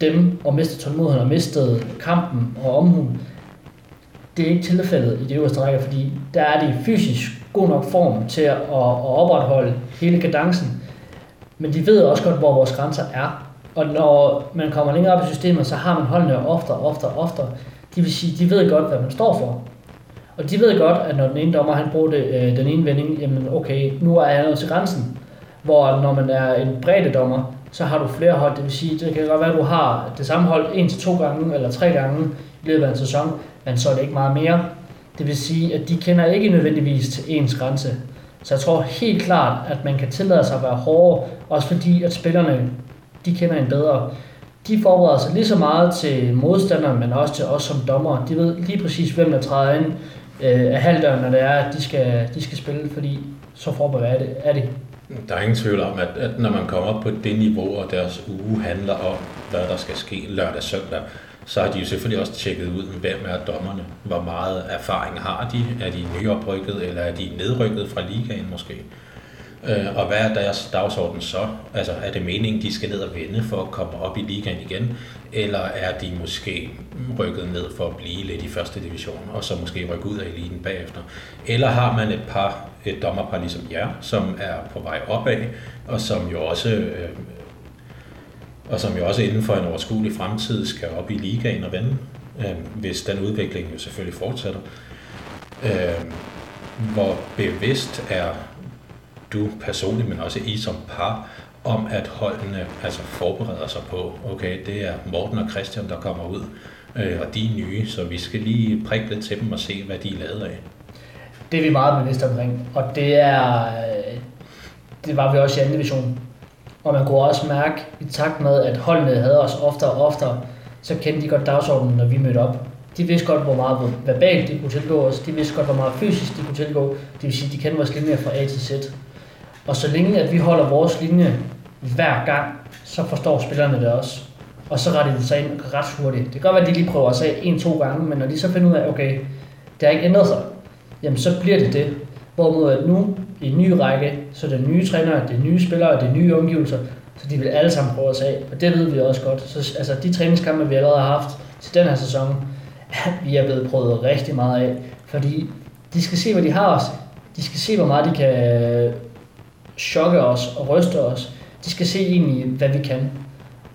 dem, 0.00 0.40
og 0.44 0.54
mistet 0.54 0.78
tålmodigheden, 0.78 1.22
og 1.22 1.28
mistet 1.28 1.86
kampen 2.00 2.56
og 2.64 2.76
omhuden. 2.76 3.20
Det 4.36 4.46
er 4.46 4.50
ikke 4.50 4.62
tilfældet 4.62 5.20
i 5.20 5.24
de 5.24 5.34
øverste 5.34 5.60
rækker, 5.60 5.80
fordi 5.80 6.12
der 6.34 6.42
er 6.42 6.66
de 6.66 6.74
fysisk 6.84 7.30
god 7.52 7.68
nok 7.68 7.84
form 7.84 8.28
til 8.28 8.42
at, 8.42 8.56
at 8.56 9.04
opretholde 9.04 9.74
hele 10.00 10.20
kadencen. 10.20 10.82
Men 11.58 11.72
de 11.72 11.86
ved 11.86 12.02
også 12.02 12.24
godt, 12.24 12.38
hvor 12.38 12.54
vores 12.54 12.72
grænser 12.72 13.04
er. 13.14 13.48
Og 13.74 13.86
når 13.86 14.50
man 14.54 14.70
kommer 14.70 14.92
længere 14.92 15.14
op 15.14 15.22
i 15.22 15.26
systemet, 15.26 15.66
så 15.66 15.74
har 15.74 15.98
man 15.98 16.06
holdene 16.06 16.48
oftere, 16.48 16.76
oftere, 16.76 17.10
oftere. 17.10 17.48
De 17.94 18.02
vil 18.02 18.12
sige, 18.12 18.44
de 18.44 18.50
ved 18.50 18.70
godt, 18.70 18.88
hvad 18.88 19.00
man 19.00 19.10
står 19.10 19.38
for. 19.38 19.71
Og 20.36 20.50
de 20.50 20.60
ved 20.60 20.78
godt, 20.78 20.98
at 20.98 21.16
når 21.16 21.28
den 21.28 21.36
ene 21.36 21.52
dommer 21.52 21.72
han 21.72 21.90
bruger 21.92 22.10
det, 22.10 22.24
øh, 22.24 22.56
den 22.56 22.66
ene 22.66 22.84
vending, 22.84 23.18
jamen 23.18 23.48
okay, 23.52 23.92
nu 24.00 24.16
er 24.16 24.26
jeg 24.26 24.44
nået 24.44 24.58
til 24.58 24.68
grænsen. 24.68 25.18
Hvor 25.62 26.00
når 26.00 26.12
man 26.12 26.30
er 26.30 26.54
en 26.54 26.68
bredde 26.82 27.12
dommer, 27.12 27.54
så 27.70 27.84
har 27.84 27.98
du 27.98 28.08
flere 28.08 28.32
hold. 28.32 28.56
Det 28.56 28.64
vil 28.64 28.72
sige, 28.72 28.98
det 28.98 29.14
kan 29.14 29.26
godt 29.26 29.40
være, 29.40 29.52
at 29.52 29.58
du 29.58 29.62
har 29.62 30.10
det 30.18 30.26
samme 30.26 30.48
hold 30.48 30.66
en 30.74 30.88
til 30.88 31.00
to 31.00 31.16
gange 31.16 31.54
eller 31.54 31.70
tre 31.70 31.90
gange 31.90 32.24
i 32.64 32.66
løbet 32.66 32.84
af 32.84 32.90
en 32.90 32.96
sæson, 32.96 33.40
men 33.64 33.78
så 33.78 33.90
er 33.90 33.94
det 33.94 34.02
ikke 34.02 34.14
meget 34.14 34.34
mere. 34.34 34.64
Det 35.18 35.26
vil 35.26 35.36
sige, 35.36 35.74
at 35.74 35.88
de 35.88 35.96
kender 35.96 36.24
ikke 36.24 36.48
nødvendigvis 36.48 37.08
til 37.08 37.24
ens 37.26 37.54
grænse. 37.54 37.88
Så 38.42 38.54
jeg 38.54 38.60
tror 38.60 38.80
helt 38.80 39.22
klart, 39.22 39.58
at 39.68 39.84
man 39.84 39.98
kan 39.98 40.10
tillade 40.10 40.44
sig 40.44 40.56
at 40.56 40.62
være 40.62 40.76
hårdere, 40.76 41.28
også 41.50 41.68
fordi 41.68 42.02
at 42.02 42.12
spillerne, 42.12 42.70
de 43.26 43.34
kender 43.34 43.56
en 43.56 43.66
bedre. 43.68 44.10
De 44.68 44.82
forbereder 44.82 45.18
sig 45.18 45.34
lige 45.34 45.46
så 45.46 45.58
meget 45.58 45.94
til 45.94 46.34
modstanderen, 46.34 47.00
men 47.00 47.12
også 47.12 47.34
til 47.34 47.44
os 47.44 47.62
som 47.62 47.76
dommer. 47.88 48.24
De 48.28 48.36
ved 48.36 48.56
lige 48.56 48.82
præcis, 48.82 49.10
hvem 49.10 49.30
der 49.30 49.40
træder 49.40 49.74
ind 49.74 49.92
øh, 50.42 50.74
af 50.74 50.82
halvdøren, 50.82 51.22
når 51.22 51.30
det 51.30 51.42
er, 51.42 51.50
at 51.50 51.74
de 51.74 51.82
skal, 51.82 52.28
de 52.34 52.42
skal 52.42 52.58
spille, 52.58 52.90
fordi 52.94 53.18
så 53.54 53.72
forberedt 53.72 54.22
er 54.22 54.26
det. 54.26 54.36
Er 54.44 54.52
det. 54.52 54.68
Der 55.28 55.34
er 55.34 55.40
ingen 55.40 55.56
tvivl 55.56 55.80
om, 55.80 55.98
at, 55.98 56.08
at 56.16 56.38
når 56.38 56.50
man 56.50 56.66
kommer 56.66 56.88
op 56.88 57.02
på 57.02 57.10
det 57.24 57.38
niveau, 57.38 57.76
og 57.76 57.90
deres 57.90 58.22
uge 58.28 58.62
handler 58.62 58.94
om, 58.94 59.16
hvad 59.50 59.60
der 59.60 59.76
skal 59.76 59.96
ske 59.96 60.26
lørdag 60.28 60.62
søndag, 60.62 61.00
så 61.46 61.60
har 61.62 61.72
de 61.72 61.78
jo 61.78 61.84
selvfølgelig 61.84 62.20
også 62.20 62.32
tjekket 62.32 62.66
ud, 62.66 62.84
hvem 63.00 63.18
er 63.26 63.44
dommerne, 63.52 63.82
hvor 64.02 64.20
meget 64.20 64.64
erfaring 64.70 65.20
har 65.20 65.50
de, 65.52 65.84
er 65.86 65.90
de 65.90 66.04
nyoprykket, 66.20 66.88
eller 66.88 67.02
er 67.02 67.14
de 67.14 67.30
nedrykket 67.38 67.88
fra 67.88 68.00
ligaen 68.10 68.48
måske. 68.50 68.74
Øh, 69.68 69.96
og 69.96 70.06
hvad 70.06 70.18
er 70.18 70.34
deres 70.34 70.68
dagsorden 70.72 71.20
så? 71.20 71.48
Altså 71.74 71.92
er 71.92 72.12
det 72.12 72.22
meningen, 72.22 72.62
de 72.62 72.74
skal 72.74 72.88
ned 72.90 73.00
og 73.00 73.14
vinde 73.14 73.42
for 73.42 73.62
at 73.62 73.70
komme 73.70 74.02
op 74.02 74.18
i 74.18 74.20
ligaen 74.20 74.60
igen? 74.70 74.96
Eller 75.32 75.58
er 75.58 75.98
de 75.98 76.12
måske 76.20 76.70
rykket 77.18 77.52
ned 77.52 77.76
for 77.76 77.88
at 77.88 77.96
blive 77.96 78.24
lidt 78.24 78.42
i 78.42 78.48
første 78.48 78.80
division, 78.80 79.30
og 79.32 79.44
så 79.44 79.54
måske 79.60 79.88
rykke 79.92 80.06
ud 80.06 80.18
af 80.18 80.26
eliten 80.26 80.58
bagefter? 80.58 81.00
Eller 81.46 81.68
har 81.68 81.96
man 81.96 82.12
et 82.12 82.22
par, 82.28 82.68
et 82.84 83.02
dommerpar 83.02 83.38
ligesom 83.38 83.62
jer, 83.70 83.88
som 84.00 84.36
er 84.40 84.54
på 84.72 84.80
vej 84.80 85.00
opad, 85.08 85.44
og 85.88 86.00
som 86.00 86.28
jo 86.28 86.44
også 86.44 86.68
øh, 86.68 87.08
og 88.70 88.80
som 88.80 88.96
jo 88.96 89.06
også 89.06 89.22
inden 89.22 89.42
for 89.42 89.54
en 89.54 89.64
overskuelig 89.64 90.12
fremtid 90.16 90.66
skal 90.66 90.88
op 90.98 91.10
i 91.10 91.14
ligaen 91.14 91.64
og 91.64 91.72
vende, 91.72 91.96
øh, 92.38 92.54
hvis 92.74 93.02
den 93.02 93.18
udvikling 93.18 93.72
jo 93.72 93.78
selvfølgelig 93.78 94.18
fortsætter. 94.18 94.60
Øh, 95.64 96.04
hvor 96.94 97.16
bevidst 97.36 98.04
er 98.10 98.28
du 99.32 99.48
personligt, 99.60 100.08
men 100.08 100.20
også 100.20 100.40
I 100.46 100.56
som 100.56 100.76
par, 100.88 101.28
om 101.64 101.88
at 101.90 102.08
holdene 102.08 102.66
altså 102.84 103.00
forbereder 103.02 103.66
sig 103.66 103.80
på, 103.90 104.12
okay, 104.32 104.66
det 104.66 104.88
er 104.88 104.92
Morten 105.06 105.38
og 105.38 105.50
Christian, 105.50 105.88
der 105.88 106.00
kommer 106.00 106.28
ud, 106.28 106.42
øh, 106.96 107.20
og 107.20 107.34
de 107.34 107.46
er 107.46 107.56
nye, 107.56 107.86
så 107.86 108.04
vi 108.04 108.18
skal 108.18 108.40
lige 108.40 108.84
prikke 108.86 109.08
lidt 109.08 109.24
til 109.24 109.40
dem 109.40 109.52
og 109.52 109.58
se, 109.58 109.84
hvad 109.86 109.98
de 109.98 110.08
er 110.14 110.18
lavet 110.18 110.42
af. 110.42 110.58
Det 111.52 111.60
er 111.60 111.64
vi 111.64 111.70
meget 111.70 112.02
bevidste 112.02 112.30
omkring, 112.30 112.68
og 112.74 112.84
det 112.94 113.14
er, 113.14 113.66
øh, 113.66 114.18
det 115.06 115.16
var 115.16 115.32
vi 115.32 115.38
også 115.38 115.60
i 115.60 115.62
anden 115.62 115.76
division. 115.76 116.18
Og 116.84 116.92
man 116.92 117.06
kunne 117.06 117.18
også 117.18 117.46
mærke, 117.46 117.82
i 118.00 118.04
takt 118.04 118.40
med, 118.40 118.62
at 118.62 118.76
holdene 118.76 119.14
havde 119.14 119.40
os 119.40 119.54
oftere 119.62 119.90
og 119.90 120.06
oftere, 120.06 120.40
så 120.82 120.94
kendte 120.94 121.22
de 121.22 121.28
godt 121.28 121.46
dagsordenen, 121.46 121.96
når 121.96 122.04
vi 122.04 122.16
mødte 122.16 122.38
op. 122.38 122.66
De 122.96 123.04
vidste 123.04 123.26
godt, 123.26 123.42
hvor 123.42 123.54
meget 123.54 123.94
verbalt 124.06 124.48
de 124.48 124.58
kunne 124.58 124.70
tilgå 124.70 125.06
os. 125.06 125.18
De 125.18 125.32
vidste 125.32 125.54
godt, 125.54 125.66
hvor 125.66 125.74
meget 125.74 125.92
fysisk 125.94 126.36
de 126.36 126.42
kunne 126.42 126.56
tilgå. 126.56 126.88
Det 126.88 127.22
vil 127.22 127.32
sige, 127.32 127.52
de 127.52 127.62
kendte 127.62 127.76
vores 127.76 127.94
mere 128.06 128.16
fra 128.16 128.36
A 128.36 128.46
til 128.46 128.60
Z. 128.60 128.70
Og 129.66 129.76
så 129.76 129.90
længe 129.90 130.20
at 130.20 130.32
vi 130.32 130.38
holder 130.38 130.68
vores 130.68 131.00
linje 131.00 131.38
hver 131.80 132.24
gang, 132.26 132.44
så 132.84 133.04
forstår 133.04 133.38
spillerne 133.38 133.80
det 133.80 133.92
også. 133.92 134.20
Og 134.70 134.78
så 134.78 134.90
retter 134.90 135.16
de 135.16 135.24
sig 135.24 135.38
ind 135.38 135.60
ret 135.74 135.84
hurtigt. 135.98 136.24
Det 136.24 136.32
kan 136.32 136.40
godt 136.40 136.54
være, 136.54 136.62
at 136.62 136.68
de 136.68 136.80
lige 136.80 136.90
prøver 136.90 137.10
at 137.10 137.16
sige 137.16 137.42
en-to 137.42 137.78
gange, 137.78 138.06
men 138.06 138.18
når 138.18 138.26
de 138.26 138.40
så 138.40 138.52
finder 138.52 138.70
ud 138.70 138.74
af, 138.74 138.88
okay, 138.88 139.18
det 139.80 139.88
har 139.88 139.88
ikke 139.88 140.04
ændret 140.04 140.26
sig, 140.26 140.38
jamen 141.02 141.18
så 141.18 141.40
bliver 141.40 141.58
det 141.58 141.72
det. 141.72 141.94
Hvorimod 142.34 142.72
at 142.72 142.88
nu, 142.88 143.16
i 143.40 143.50
en 143.50 143.58
ny 143.58 143.70
række, 143.70 144.18
så 144.32 144.46
er 144.46 144.50
det 144.50 144.68
nye 144.68 144.86
trænere, 144.86 145.28
det 145.28 145.36
er 145.36 145.44
nye 145.44 145.66
spillere, 145.66 146.00
det 146.00 146.08
er 146.08 146.12
nye 146.12 146.38
omgivelser, 146.38 146.78
så 147.16 147.28
de 147.30 147.36
vil 147.36 147.48
alle 147.48 147.70
sammen 147.70 147.94
prøve 147.94 148.10
at 148.10 148.16
sige, 148.16 148.36
og 148.52 148.60
det 148.60 148.72
ved 148.78 148.90
vi 148.90 149.00
også 149.00 149.20
godt. 149.20 149.40
Så 149.40 149.74
altså, 149.78 149.94
de 150.02 150.12
træningskampe, 150.12 150.68
vi 150.68 150.74
allerede 150.74 151.00
har 151.00 151.18
haft 151.18 151.36
til 151.60 151.74
den 151.74 151.84
her 151.84 151.94
sæson, 151.94 152.36
vi 153.26 153.36
er 153.36 153.44
blevet 153.44 153.70
prøvet 153.70 154.02
rigtig 154.02 154.34
meget 154.34 154.62
af, 154.62 154.74
fordi 155.06 155.50
de 155.94 156.02
skal 156.02 156.18
se, 156.18 156.32
hvad 156.32 156.42
de 156.42 156.50
har 156.50 156.76
os. 156.76 156.82
De 157.36 157.42
skal 157.42 157.58
se, 157.58 157.76
hvor 157.76 157.86
meget 157.86 158.04
de 158.04 158.16
kan 158.16 158.34
chokke 159.78 160.20
os 160.20 160.40
og 160.56 160.68
ryste 160.68 161.00
os. 161.00 161.32
De 161.64 161.70
skal 161.70 161.86
se 161.86 161.98
egentlig, 161.98 162.44
hvad 162.44 162.68
vi 162.68 162.78
kan. 162.84 163.10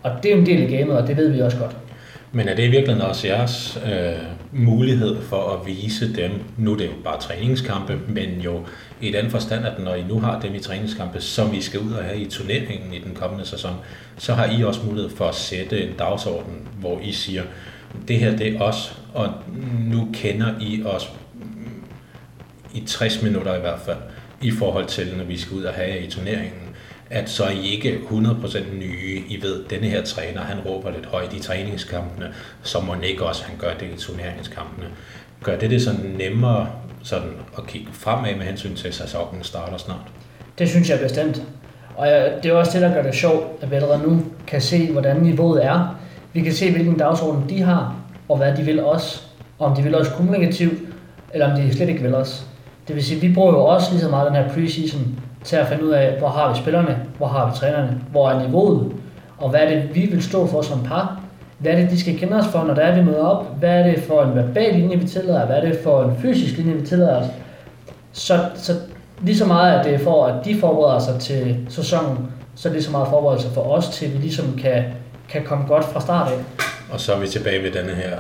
Og 0.03 0.11
det 0.23 0.31
er 0.31 0.35
en 0.35 0.45
del 0.45 0.61
af 0.61 0.69
gamet, 0.69 0.97
og 0.97 1.07
det 1.07 1.17
ved 1.17 1.29
vi 1.29 1.41
også 1.41 1.57
godt. 1.57 1.75
Men 2.31 2.47
er 2.47 2.55
det 2.55 2.63
i 2.63 2.69
virkeligheden 2.69 3.09
også 3.09 3.27
jeres 3.27 3.79
øh, 3.85 4.13
mulighed 4.51 5.21
for 5.21 5.49
at 5.53 5.67
vise 5.67 6.13
dem, 6.15 6.31
nu 6.57 6.73
er 6.73 6.77
det 6.77 6.85
jo 6.85 6.91
bare 7.03 7.19
træningskampe, 7.19 7.99
men 8.07 8.41
jo 8.41 8.61
i 9.01 9.11
den 9.11 9.29
forstand, 9.29 9.65
at 9.65 9.79
når 9.79 9.95
I 9.95 10.03
nu 10.03 10.19
har 10.19 10.39
dem 10.39 10.55
i 10.55 10.59
træningskampe, 10.59 11.21
som 11.21 11.53
I 11.53 11.61
skal 11.61 11.79
ud 11.79 11.91
og 11.91 12.03
have 12.03 12.17
i 12.17 12.29
turneringen 12.29 12.93
i 12.93 12.99
den 12.99 13.15
kommende 13.15 13.45
sæson, 13.45 13.73
så 14.17 14.33
har 14.33 14.59
I 14.59 14.63
også 14.63 14.81
mulighed 14.85 15.09
for 15.09 15.25
at 15.25 15.35
sætte 15.35 15.83
en 15.83 15.93
dagsorden, 15.99 16.67
hvor 16.79 16.99
I 17.03 17.11
siger, 17.11 17.43
det 18.07 18.19
her 18.19 18.37
det 18.37 18.55
er 18.55 18.61
os, 18.61 18.99
og 19.13 19.33
nu 19.79 20.07
kender 20.13 20.47
I 20.61 20.83
os 20.85 21.11
i 22.73 22.83
60 22.85 23.21
minutter 23.21 23.55
i 23.55 23.59
hvert 23.59 23.79
fald, 23.79 23.97
i 24.41 24.51
forhold 24.51 24.85
til, 24.85 25.13
når 25.17 25.23
vi 25.23 25.37
skal 25.37 25.57
ud 25.57 25.63
og 25.63 25.73
have 25.73 25.99
i 25.99 26.09
turneringen 26.09 26.67
at 27.09 27.29
så 27.29 27.43
er 27.43 27.49
I 27.49 27.67
ikke 27.67 27.99
100% 28.09 28.75
nye. 28.79 29.23
I 29.29 29.39
ved, 29.41 29.63
at 29.63 29.69
denne 29.69 29.87
her 29.87 30.03
træner, 30.03 30.41
han 30.41 30.59
råber 30.59 30.91
lidt 30.91 31.05
højt 31.05 31.33
i 31.33 31.39
træningskampene, 31.39 32.33
så 32.63 32.79
må 32.79 32.95
ikke 33.03 33.25
også 33.25 33.43
han 33.43 33.55
gør 33.59 33.73
det 33.79 33.87
i 33.95 33.97
turneringskampene. 33.97 34.87
Gør 35.43 35.57
det 35.57 35.69
det 35.69 35.81
sådan 35.81 36.15
nemmere 36.17 36.69
sådan 37.03 37.29
at 37.57 37.67
kigge 37.67 37.87
fremad 37.91 38.35
med 38.35 38.45
hensyn 38.45 38.75
til, 38.75 38.87
at 38.87 38.93
sæsonen 38.93 39.43
starter 39.43 39.77
snart? 39.77 40.07
Det 40.59 40.69
synes 40.69 40.89
jeg 40.89 40.99
bestemt. 40.99 41.41
Og 41.95 42.07
det 42.43 42.45
er 42.51 42.53
også 42.53 42.71
det, 42.73 42.81
der 42.81 42.93
gør 42.93 43.03
det 43.03 43.15
sjovt, 43.15 43.45
at 43.61 43.71
vi 43.71 43.75
allerede 43.75 44.03
nu 44.03 44.25
kan 44.47 44.61
se, 44.61 44.91
hvordan 44.91 45.17
niveauet 45.17 45.65
er. 45.65 45.99
Vi 46.33 46.41
kan 46.41 46.53
se, 46.53 46.71
hvilken 46.71 46.97
dagsorden 46.97 47.49
de 47.49 47.61
har, 47.61 47.95
og 48.29 48.37
hvad 48.37 48.57
de 48.57 48.63
vil 48.63 48.79
os. 48.79 49.27
Om 49.59 49.75
de 49.75 49.83
vil 49.83 49.95
os 49.95 50.07
kommunikativt, 50.07 50.79
eller 51.33 51.51
om 51.51 51.61
de 51.61 51.73
slet 51.73 51.89
ikke 51.89 52.01
vil 52.01 52.15
os. 52.15 52.47
Det 52.87 52.95
vil 52.95 53.03
sige, 53.03 53.15
at 53.15 53.21
vi 53.21 53.33
bruger 53.33 53.51
jo 53.51 53.65
også 53.65 53.91
lige 53.91 54.01
så 54.01 54.09
meget 54.09 54.27
den 54.27 54.35
her 54.35 54.53
preseason 54.53 55.19
til 55.43 55.55
at 55.55 55.67
finde 55.67 55.85
ud 55.85 55.89
af, 55.89 56.19
hvor 56.19 56.27
har 56.27 56.53
vi 56.53 56.59
spillerne, 56.59 56.97
hvor 57.17 57.27
har 57.27 57.49
vi 57.49 57.57
trænerne, 57.57 58.01
hvor 58.11 58.29
er 58.29 58.47
niveauet, 58.47 58.91
og 59.37 59.49
hvad 59.49 59.59
er 59.59 59.69
det, 59.69 59.95
vi 59.95 60.05
vil 60.05 60.23
stå 60.23 60.47
for 60.47 60.61
som 60.61 60.83
par. 60.83 61.19
hvad 61.59 61.71
er 61.71 61.75
det, 61.75 61.89
de 61.91 61.99
skal 61.99 62.19
kende 62.19 62.37
os 62.37 62.47
for, 62.47 62.63
når 62.63 62.73
der 62.73 62.81
er, 62.81 62.95
vi 62.95 63.05
møder 63.05 63.25
op? 63.25 63.59
Hvad 63.59 63.69
er 63.69 63.83
det 63.83 64.03
for 64.03 64.23
en 64.23 64.35
verbal 64.35 64.75
linje, 64.75 64.97
vi 64.97 65.07
tillader? 65.07 65.45
Hvad 65.45 65.55
er 65.55 65.61
det 65.61 65.79
for 65.83 66.03
en 66.03 66.17
fysisk 66.21 66.57
linje, 66.57 66.73
vi 66.73 66.87
tillader 66.87 67.21
os? 67.21 67.25
Så, 68.11 68.39
så 68.55 68.73
lige 69.21 69.37
så 69.37 69.45
meget, 69.45 69.79
at 69.79 69.85
det 69.85 69.93
er 69.93 69.99
for, 69.99 70.25
at 70.25 70.45
de 70.45 70.59
forbereder 70.59 70.99
sig 70.99 71.19
til 71.19 71.57
sæsonen, 71.69 72.17
så 72.55 72.67
er 72.67 72.71
det 72.71 72.77
lige 72.77 72.85
så 72.85 72.91
meget 72.91 73.07
forberedelse 73.07 73.49
for 73.49 73.61
os 73.61 73.89
til, 73.89 74.05
at 74.05 74.13
vi 74.13 74.17
ligesom 74.17 74.57
kan, 74.61 74.83
kan 75.29 75.43
komme 75.43 75.65
godt 75.67 75.85
fra 75.85 76.01
start 76.01 76.31
af. 76.31 76.63
Og 76.91 76.99
så 76.99 77.13
er 77.13 77.19
vi 77.19 77.27
tilbage 77.27 77.63
ved 77.63 77.71
denne 77.71 77.91
her 77.91 78.17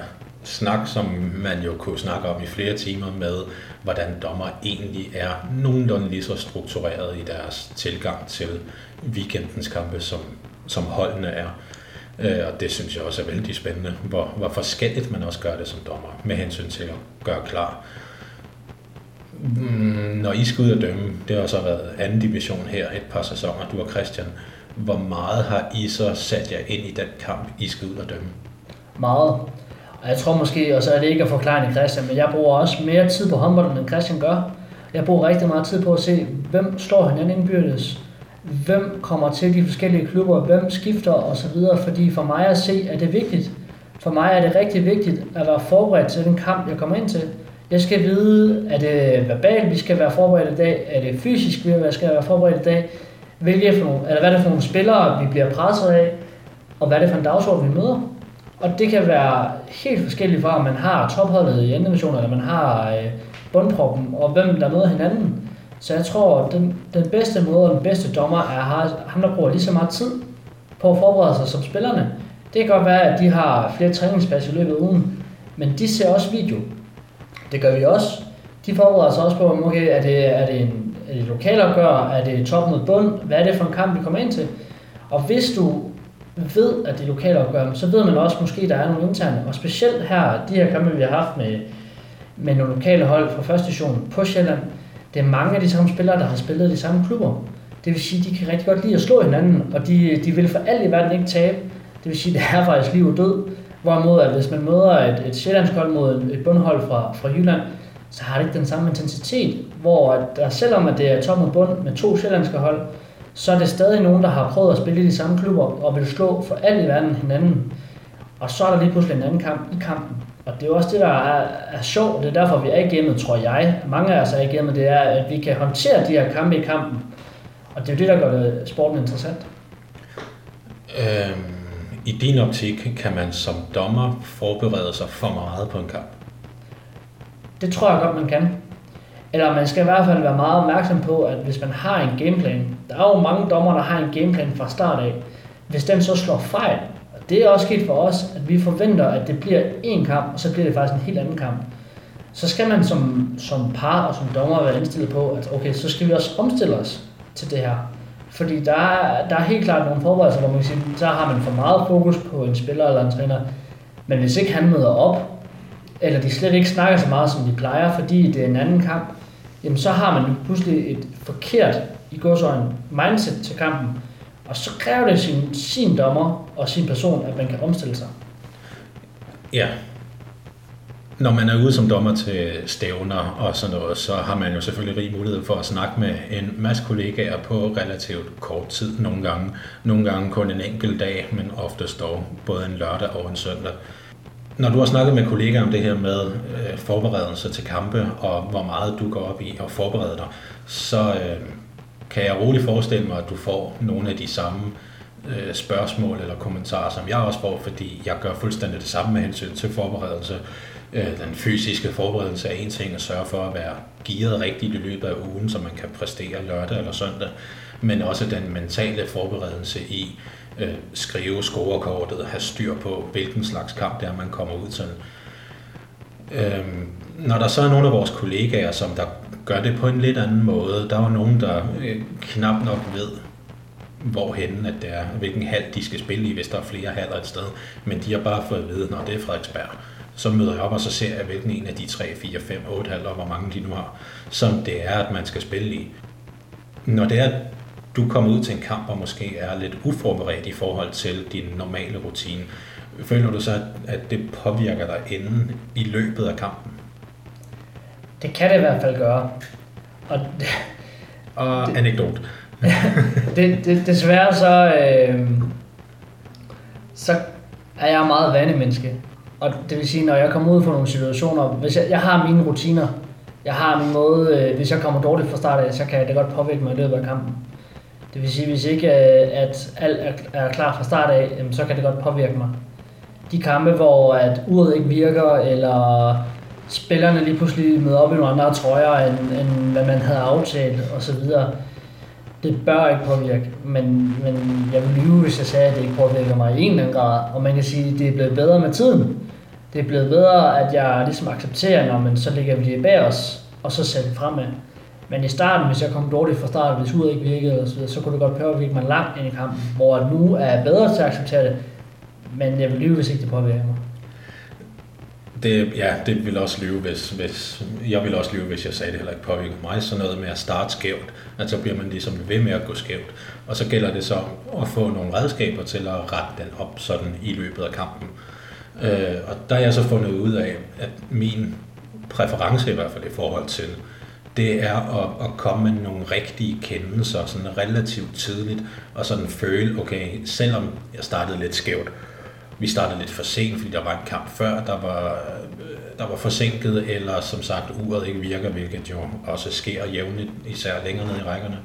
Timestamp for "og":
12.47-12.59, 20.71-20.81, 23.81-23.89, 27.95-28.09, 30.07-30.13, 30.77-30.83, 56.79-56.87, 58.59-58.79, 64.17-64.29, 67.69-67.75, 85.09-85.21, 89.47-89.55, 99.73-99.87, 103.07-103.17, 111.41-111.51, 115.63-115.95, 118.39-118.51, 120.45-120.53, 127.75-127.81, 147.13-147.29, 150.33-150.39, 154.01-154.15, 174.45-174.55, 176.55-176.69, 183.39-183.55, 193.09-193.29, 198.19-198.41, 240.71-240.81, 248.89-248.97, 260.09-260.19, 261.35-261.67, 269.39-269.53, 297.35-297.41, 303.63-303.71, 307.61-307.67, 323.47-323.55, 329.27-329.35, 338.95-339.05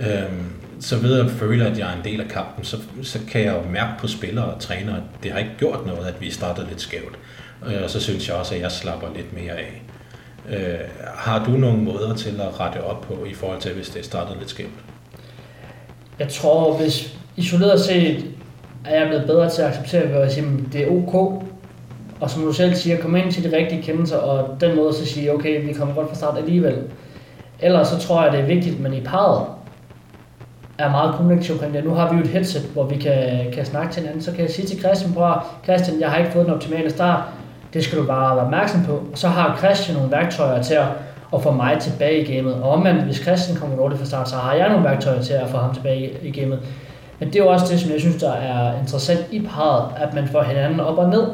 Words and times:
Øhm, 0.00 0.52
så 0.80 0.98
ved 0.98 1.20
at 1.20 1.30
føle, 1.30 1.66
at 1.66 1.78
jeg 1.78 1.92
er 1.92 1.96
en 1.96 2.04
del 2.04 2.20
af 2.20 2.28
kampen, 2.28 2.64
så, 2.64 2.76
så 3.02 3.18
kan 3.28 3.40
jeg 3.40 3.54
jo 3.54 3.70
mærke 3.70 3.92
på 3.98 4.08
spillere 4.08 4.44
og 4.44 4.60
trænere, 4.60 4.96
at 4.96 5.02
det 5.22 5.32
har 5.32 5.38
ikke 5.38 5.54
gjort 5.58 5.86
noget, 5.86 6.06
at 6.06 6.20
vi 6.20 6.30
startede 6.30 6.66
lidt 6.68 6.80
skævt. 6.80 7.18
Og 7.60 7.90
så 7.90 8.00
synes 8.00 8.28
jeg 8.28 8.36
også, 8.36 8.54
at 8.54 8.60
jeg 8.60 8.72
slapper 8.72 9.08
lidt 9.16 9.32
mere 9.32 9.52
af. 9.52 9.83
Øh, 10.48 10.74
har 11.16 11.44
du 11.44 11.50
nogle 11.50 11.78
måder 11.78 12.14
til 12.14 12.40
at 12.40 12.60
rette 12.60 12.84
op 12.84 13.00
på, 13.00 13.24
i 13.24 13.34
forhold 13.34 13.60
til, 13.60 13.72
hvis 13.72 13.88
det 13.88 14.04
startede 14.04 14.38
lidt 14.38 14.50
skævt? 14.50 14.70
Jeg 16.18 16.28
tror, 16.28 16.76
hvis 16.76 17.18
isoleret 17.36 17.80
set 17.80 18.24
er 18.84 18.98
jeg 19.00 19.08
blevet 19.08 19.26
bedre 19.26 19.50
til 19.50 19.62
at 19.62 19.68
acceptere, 19.68 20.02
at 20.02 20.32
sige, 20.32 20.46
det 20.72 20.80
er 20.80 20.90
ok, 20.90 21.42
og 22.20 22.30
som 22.30 22.42
du 22.42 22.52
selv 22.52 22.74
siger, 22.74 23.00
komme 23.00 23.22
ind 23.22 23.32
til 23.32 23.50
de 23.50 23.56
rigtige 23.56 23.82
kendelser, 23.82 24.16
og 24.16 24.60
den 24.60 24.76
måde 24.76 24.94
så 24.94 25.06
sige, 25.06 25.34
okay, 25.34 25.66
vi 25.66 25.72
kommer 25.72 25.94
godt 25.94 26.08
fra 26.08 26.14
start 26.14 26.38
alligevel. 26.38 26.78
Ellers 27.60 27.88
så 27.88 27.98
tror 27.98 28.22
jeg, 28.22 28.32
det 28.32 28.40
er 28.40 28.46
vigtigt, 28.46 28.74
at 28.74 28.80
man 28.80 28.94
i 28.94 29.00
parret 29.00 29.46
er 30.78 30.90
meget 30.90 31.14
kommunikativ 31.14 31.54
omkring 31.54 31.74
det. 31.74 31.84
Nu 31.84 31.90
har 31.90 32.12
vi 32.12 32.16
jo 32.16 32.22
et 32.22 32.28
headset, 32.30 32.62
hvor 32.62 32.86
vi 32.86 32.96
kan, 32.96 33.50
kan 33.52 33.66
snakke 33.66 33.92
til 33.92 34.00
hinanden. 34.00 34.22
Så 34.22 34.30
kan 34.32 34.40
jeg 34.40 34.50
sige 34.50 34.68
til 34.68 34.78
Christian, 34.78 35.12
bror, 35.12 35.46
Christian, 35.64 36.00
jeg 36.00 36.10
har 36.10 36.18
ikke 36.18 36.32
fået 36.32 36.46
den 36.46 36.54
optimale 36.54 36.90
start. 36.90 37.22
Det 37.74 37.84
skal 37.84 37.98
du 37.98 38.06
bare 38.06 38.36
være 38.36 38.44
opmærksom 38.44 38.84
på. 38.84 38.92
Og 38.92 39.18
så 39.18 39.28
har 39.28 39.56
Christian 39.58 39.96
nogle 39.96 40.12
værktøjer 40.12 40.62
til 40.62 40.74
at, 40.74 40.86
at 41.34 41.42
få 41.42 41.50
mig 41.50 41.78
tilbage 41.80 42.20
i 42.20 42.36
gamet. 42.36 42.54
Og 42.54 42.70
omvendt, 42.70 43.02
hvis 43.02 43.16
Christian 43.16 43.56
kommer 43.58 43.76
dårligt 43.76 44.00
fra 44.00 44.06
start, 44.06 44.28
så 44.28 44.36
har 44.36 44.54
jeg 44.54 44.68
nogle 44.68 44.84
værktøjer 44.84 45.22
til 45.22 45.32
at 45.32 45.48
få 45.48 45.56
ham 45.56 45.74
tilbage 45.74 46.12
i 46.22 46.30
gamet. 46.30 46.58
Men 47.18 47.28
det 47.28 47.36
er 47.36 47.44
jo 47.44 47.50
også 47.50 47.66
det, 47.70 47.80
som 47.80 47.92
jeg 47.92 48.00
synes, 48.00 48.16
der 48.16 48.32
er 48.32 48.80
interessant 48.80 49.26
i 49.30 49.40
parret, 49.40 49.84
at 49.96 50.14
man 50.14 50.28
får 50.28 50.42
hinanden 50.42 50.80
op 50.80 50.98
og 50.98 51.10
ned. 51.10 51.26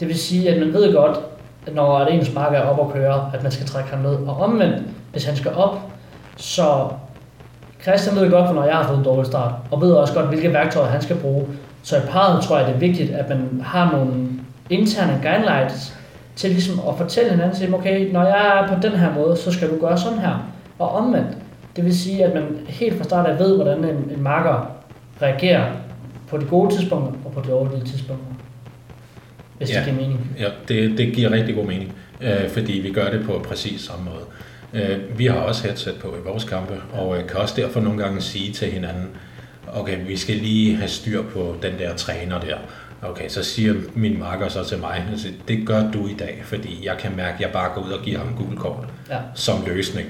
Det 0.00 0.08
vil 0.08 0.18
sige, 0.18 0.50
at 0.50 0.60
man 0.60 0.72
ved 0.72 0.94
godt, 0.94 1.18
at 1.66 1.74
når 1.74 2.06
ens 2.06 2.34
marker 2.34 2.58
er 2.58 2.62
op 2.62 2.78
og 2.78 2.92
køre, 2.92 3.30
at 3.34 3.42
man 3.42 3.52
skal 3.52 3.66
trække 3.66 3.90
ham 3.90 3.98
ned. 3.98 4.14
Og 4.14 4.36
omvendt, 4.36 4.82
hvis 5.12 5.24
han 5.24 5.36
skal 5.36 5.54
op, 5.54 5.78
så 6.36 6.88
Christian 7.82 8.16
ved 8.16 8.30
godt, 8.30 8.54
når 8.54 8.64
jeg 8.64 8.74
har 8.74 8.86
fået 8.86 8.98
en 8.98 9.04
dårlig 9.04 9.26
start, 9.26 9.52
og 9.70 9.80
ved 9.80 9.92
også 9.92 10.14
godt, 10.14 10.26
hvilke 10.26 10.52
værktøjer 10.52 10.90
han 10.90 11.02
skal 11.02 11.16
bruge. 11.16 11.46
Så 11.82 11.96
i 11.96 12.00
parret 12.00 12.42
tror 12.42 12.58
jeg, 12.58 12.66
det 12.66 12.74
er 12.74 12.78
vigtigt, 12.78 13.10
at 13.10 13.28
man 13.28 13.62
har 13.64 13.92
nogle 13.92 14.28
interne 14.70 15.20
guidelines 15.22 15.94
til 16.36 16.50
ligesom 16.50 16.80
at 16.88 16.98
fortælle 16.98 17.30
hinanden, 17.30 17.74
okay, 17.74 18.12
når 18.12 18.22
jeg 18.22 18.58
er 18.58 18.74
på 18.74 18.82
den 18.82 18.92
her 18.92 19.14
måde, 19.14 19.36
så 19.36 19.52
skal 19.52 19.70
du 19.70 19.80
gøre 19.80 19.98
sådan 19.98 20.18
her. 20.18 20.50
Og 20.78 20.90
omvendt. 20.90 21.36
Det 21.76 21.84
vil 21.84 21.98
sige, 21.98 22.24
at 22.24 22.34
man 22.34 22.58
helt 22.68 22.96
fra 22.96 23.04
start 23.04 23.26
af 23.26 23.38
ved, 23.38 23.56
hvordan 23.56 23.84
en, 23.84 24.10
en 24.16 24.22
marker 24.22 24.76
reagerer 25.22 25.72
på 26.28 26.38
de 26.38 26.44
gode 26.44 26.74
tidspunkter 26.74 27.12
og 27.24 27.32
på 27.32 27.40
de 27.40 27.48
dårlige 27.48 27.84
tidspunkter. 27.84 28.26
Hvis 29.58 29.70
ja, 29.70 29.76
det 29.76 29.84
giver 29.84 29.96
mening. 29.96 30.30
Ja, 30.38 30.48
det, 30.68 30.98
det 30.98 31.14
giver 31.14 31.30
rigtig 31.30 31.54
god 31.54 31.64
mening, 31.64 31.92
øh, 32.20 32.48
fordi 32.48 32.72
vi 32.72 32.92
gør 32.92 33.10
det 33.10 33.26
på 33.26 33.44
præcis 33.48 33.80
samme 33.80 34.04
måde. 34.04 34.24
Øh, 34.84 35.18
vi 35.18 35.26
har 35.26 35.34
også 35.34 35.62
headset 35.62 35.94
på 36.02 36.08
i 36.08 36.28
vores 36.30 36.44
kampe, 36.44 36.74
og 36.92 37.18
øh, 37.18 37.28
kan 37.28 37.36
også 37.36 37.54
derfor 37.56 37.80
nogle 37.80 38.02
gange 38.02 38.20
sige 38.20 38.52
til 38.52 38.68
hinanden, 38.68 39.08
okay, 39.74 40.06
vi 40.06 40.16
skal 40.16 40.36
lige 40.36 40.76
have 40.76 40.88
styr 40.88 41.22
på 41.22 41.56
den 41.62 41.72
der 41.78 41.94
træner 41.94 42.40
der. 42.40 42.56
Okay, 43.04 43.28
så 43.28 43.42
siger 43.42 43.74
min 43.94 44.18
marker 44.18 44.48
så 44.48 44.64
til 44.64 44.78
mig, 44.78 45.06
altså, 45.10 45.28
det 45.48 45.66
gør 45.66 45.90
du 45.90 46.06
i 46.06 46.14
dag, 46.18 46.42
fordi 46.44 46.86
jeg 46.86 46.96
kan 46.98 47.16
mærke, 47.16 47.34
at 47.34 47.40
jeg 47.40 47.50
bare 47.52 47.70
går 47.74 47.86
ud 47.86 47.90
og 47.90 48.04
giver 48.04 48.18
ham 48.18 48.34
gul 48.36 48.56
kort 48.56 48.86
ja. 49.10 49.18
som 49.34 49.64
løsning. 49.66 50.08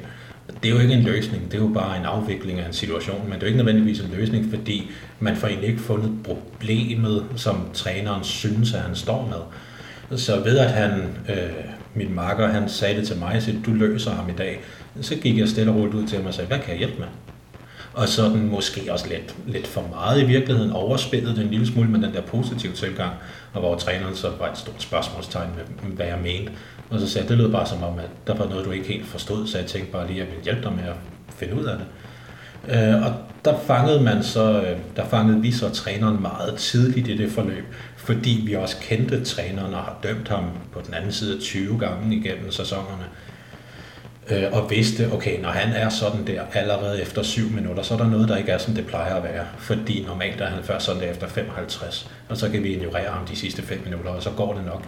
Det 0.62 0.70
er 0.70 0.74
jo 0.74 0.80
ikke 0.80 0.95
en 0.95 1.03
løsning, 1.03 1.45
det 1.45 1.55
er 1.55 1.62
jo 1.62 1.70
bare 1.74 1.99
en 1.99 2.05
afvikling 2.05 2.61
af 2.61 2.66
en 2.66 2.72
situation, 2.72 3.22
men 3.24 3.32
det 3.32 3.36
er 3.36 3.40
jo 3.40 3.47
ikke 3.47 3.57
nødvendigvis 3.57 4.01
en 4.01 4.11
løsning, 4.16 4.51
fordi 4.51 4.90
man 5.20 5.36
får 5.36 5.49
egentlig 5.49 5.70
ikke 5.70 5.82
fundet 5.82 6.12
problemet, 6.24 7.24
som 7.36 7.68
træneren 7.74 8.24
synes, 8.24 8.74
at 8.74 8.80
han 8.80 8.97
står 8.97 9.28
med. 9.30 10.18
Så 10.18 10.40
ved 10.40 10.59
at 10.59 10.70
han 10.70 10.90
øh, 11.28 11.36
min 11.95 12.14
marker, 12.14 12.47
han 12.47 12.68
sagde 12.68 12.99
det 13.01 13.07
til 13.07 13.18
mig, 13.18 13.34
at 13.34 13.55
du 13.66 13.70
løser 13.70 14.11
ham 14.11 14.28
i 14.28 14.32
dag. 14.32 14.61
Så 15.01 15.16
gik 15.16 15.38
jeg 15.38 15.49
stille 15.49 15.72
og 15.72 15.76
roligt 15.76 15.95
ud 15.95 16.07
til 16.07 16.18
ham 16.18 16.26
og 16.26 16.34
sagde, 16.34 16.49
hvad 16.49 16.59
kan 16.59 16.70
jeg 16.70 16.78
hjælpe 16.78 16.99
med? 16.99 17.07
Og 17.95 18.09
sådan 18.09 18.49
måske 18.49 18.92
også 18.92 19.09
lidt, 19.09 19.34
lidt 19.47 19.66
for 19.66 19.84
meget 19.90 20.22
i 20.22 20.24
virkeligheden 20.24 20.72
overspillet 20.72 21.38
en 21.38 21.51
lille 21.51 21.66
smule 21.66 21.88
med 21.88 22.01
den 22.01 22.14
der 22.14 22.20
positive 22.20 22.72
tilgang, 22.72 23.12
og 23.53 23.61
hvor 23.61 23.76
træneren 23.76 24.16
så 24.16 24.30
var 24.38 24.51
et 24.51 24.59
stort 24.59 24.82
spørgsmålstegn 24.82 25.51
med, 25.57 25.90
hvad 25.90 26.07
jeg 26.07 26.18
mente. 26.22 26.53
Og 26.90 27.01
så 27.01 27.09
sagde 27.09 27.24
jeg, 27.24 27.28
det 27.28 27.38
lød 27.38 27.53
bare 27.53 27.66
som 27.66 27.82
om, 27.82 27.99
at 27.99 28.11
der 28.26 28.34
var 28.34 28.49
noget, 28.49 28.64
du 28.64 28.70
ikke 28.70 28.88
helt 28.88 29.07
forstod, 29.07 29.47
så 29.47 29.59
jeg 29.59 29.66
tænkte 29.66 29.92
bare 29.92 30.07
lige, 30.07 30.20
at 30.20 30.26
jeg 30.26 30.32
ville 30.32 30.45
hjælpe 30.45 30.62
dig 30.62 30.72
med 30.72 30.84
at 30.84 30.97
finde 31.36 31.55
ud 31.55 31.64
af 31.64 31.76
det. 31.78 31.86
Øh, 32.68 33.03
og 33.03 33.14
der 33.45 33.59
fangede 33.66 34.03
man 34.03 34.22
så, 34.22 34.62
øh, 34.62 34.78
der 34.97 35.05
fangede 35.05 35.40
vi 35.40 35.53
så 35.53 35.68
træneren 35.68 36.22
meget 36.22 36.55
tidligt 36.55 37.09
i 37.09 37.16
det 37.16 37.32
forløb, 37.32 37.64
fordi 37.97 38.42
vi 38.47 38.55
også 38.55 38.76
kendte 38.80 39.24
træneren 39.24 39.74
og 39.74 39.80
har 39.80 39.97
dømt 40.03 40.28
ham 40.28 40.45
på 40.72 40.80
den 40.86 40.95
anden 40.95 41.12
side 41.12 41.40
20 41.40 41.78
gange 41.78 42.16
igennem 42.16 42.51
sæsonerne. 42.51 43.05
Øh, 44.31 44.45
og 44.53 44.70
vidste, 44.70 45.12
okay, 45.12 45.41
når 45.41 45.49
han 45.49 45.72
er 45.72 45.89
sådan 45.89 46.27
der 46.27 46.43
allerede 46.53 47.03
efter 47.03 47.22
7 47.22 47.51
minutter, 47.51 47.83
så 47.83 47.95
er 47.95 47.99
der 47.99 48.11
noget, 48.11 48.29
der 48.29 48.37
ikke 48.37 48.53
er, 48.53 48.59
som 48.59 48.75
det 48.75 48.87
plejer 48.87 49.14
at 49.14 49.22
være. 49.22 49.45
Fordi 49.59 50.05
normalt 50.07 50.41
er 50.41 50.47
han 50.47 50.62
først 50.62 50.87
sådan 50.87 51.03
der 51.03 51.11
efter 51.11 51.29
55, 51.29 52.11
og 52.29 52.37
så 52.37 52.51
kan 52.51 52.62
vi 52.62 52.68
ignorere 52.68 53.11
ham 53.11 53.27
de 53.27 53.37
sidste 53.37 53.62
5 53.62 53.83
minutter, 53.85 54.11
og 54.11 54.22
så 54.22 54.31
går 54.31 54.55
det 54.55 54.64
nok. 54.64 54.85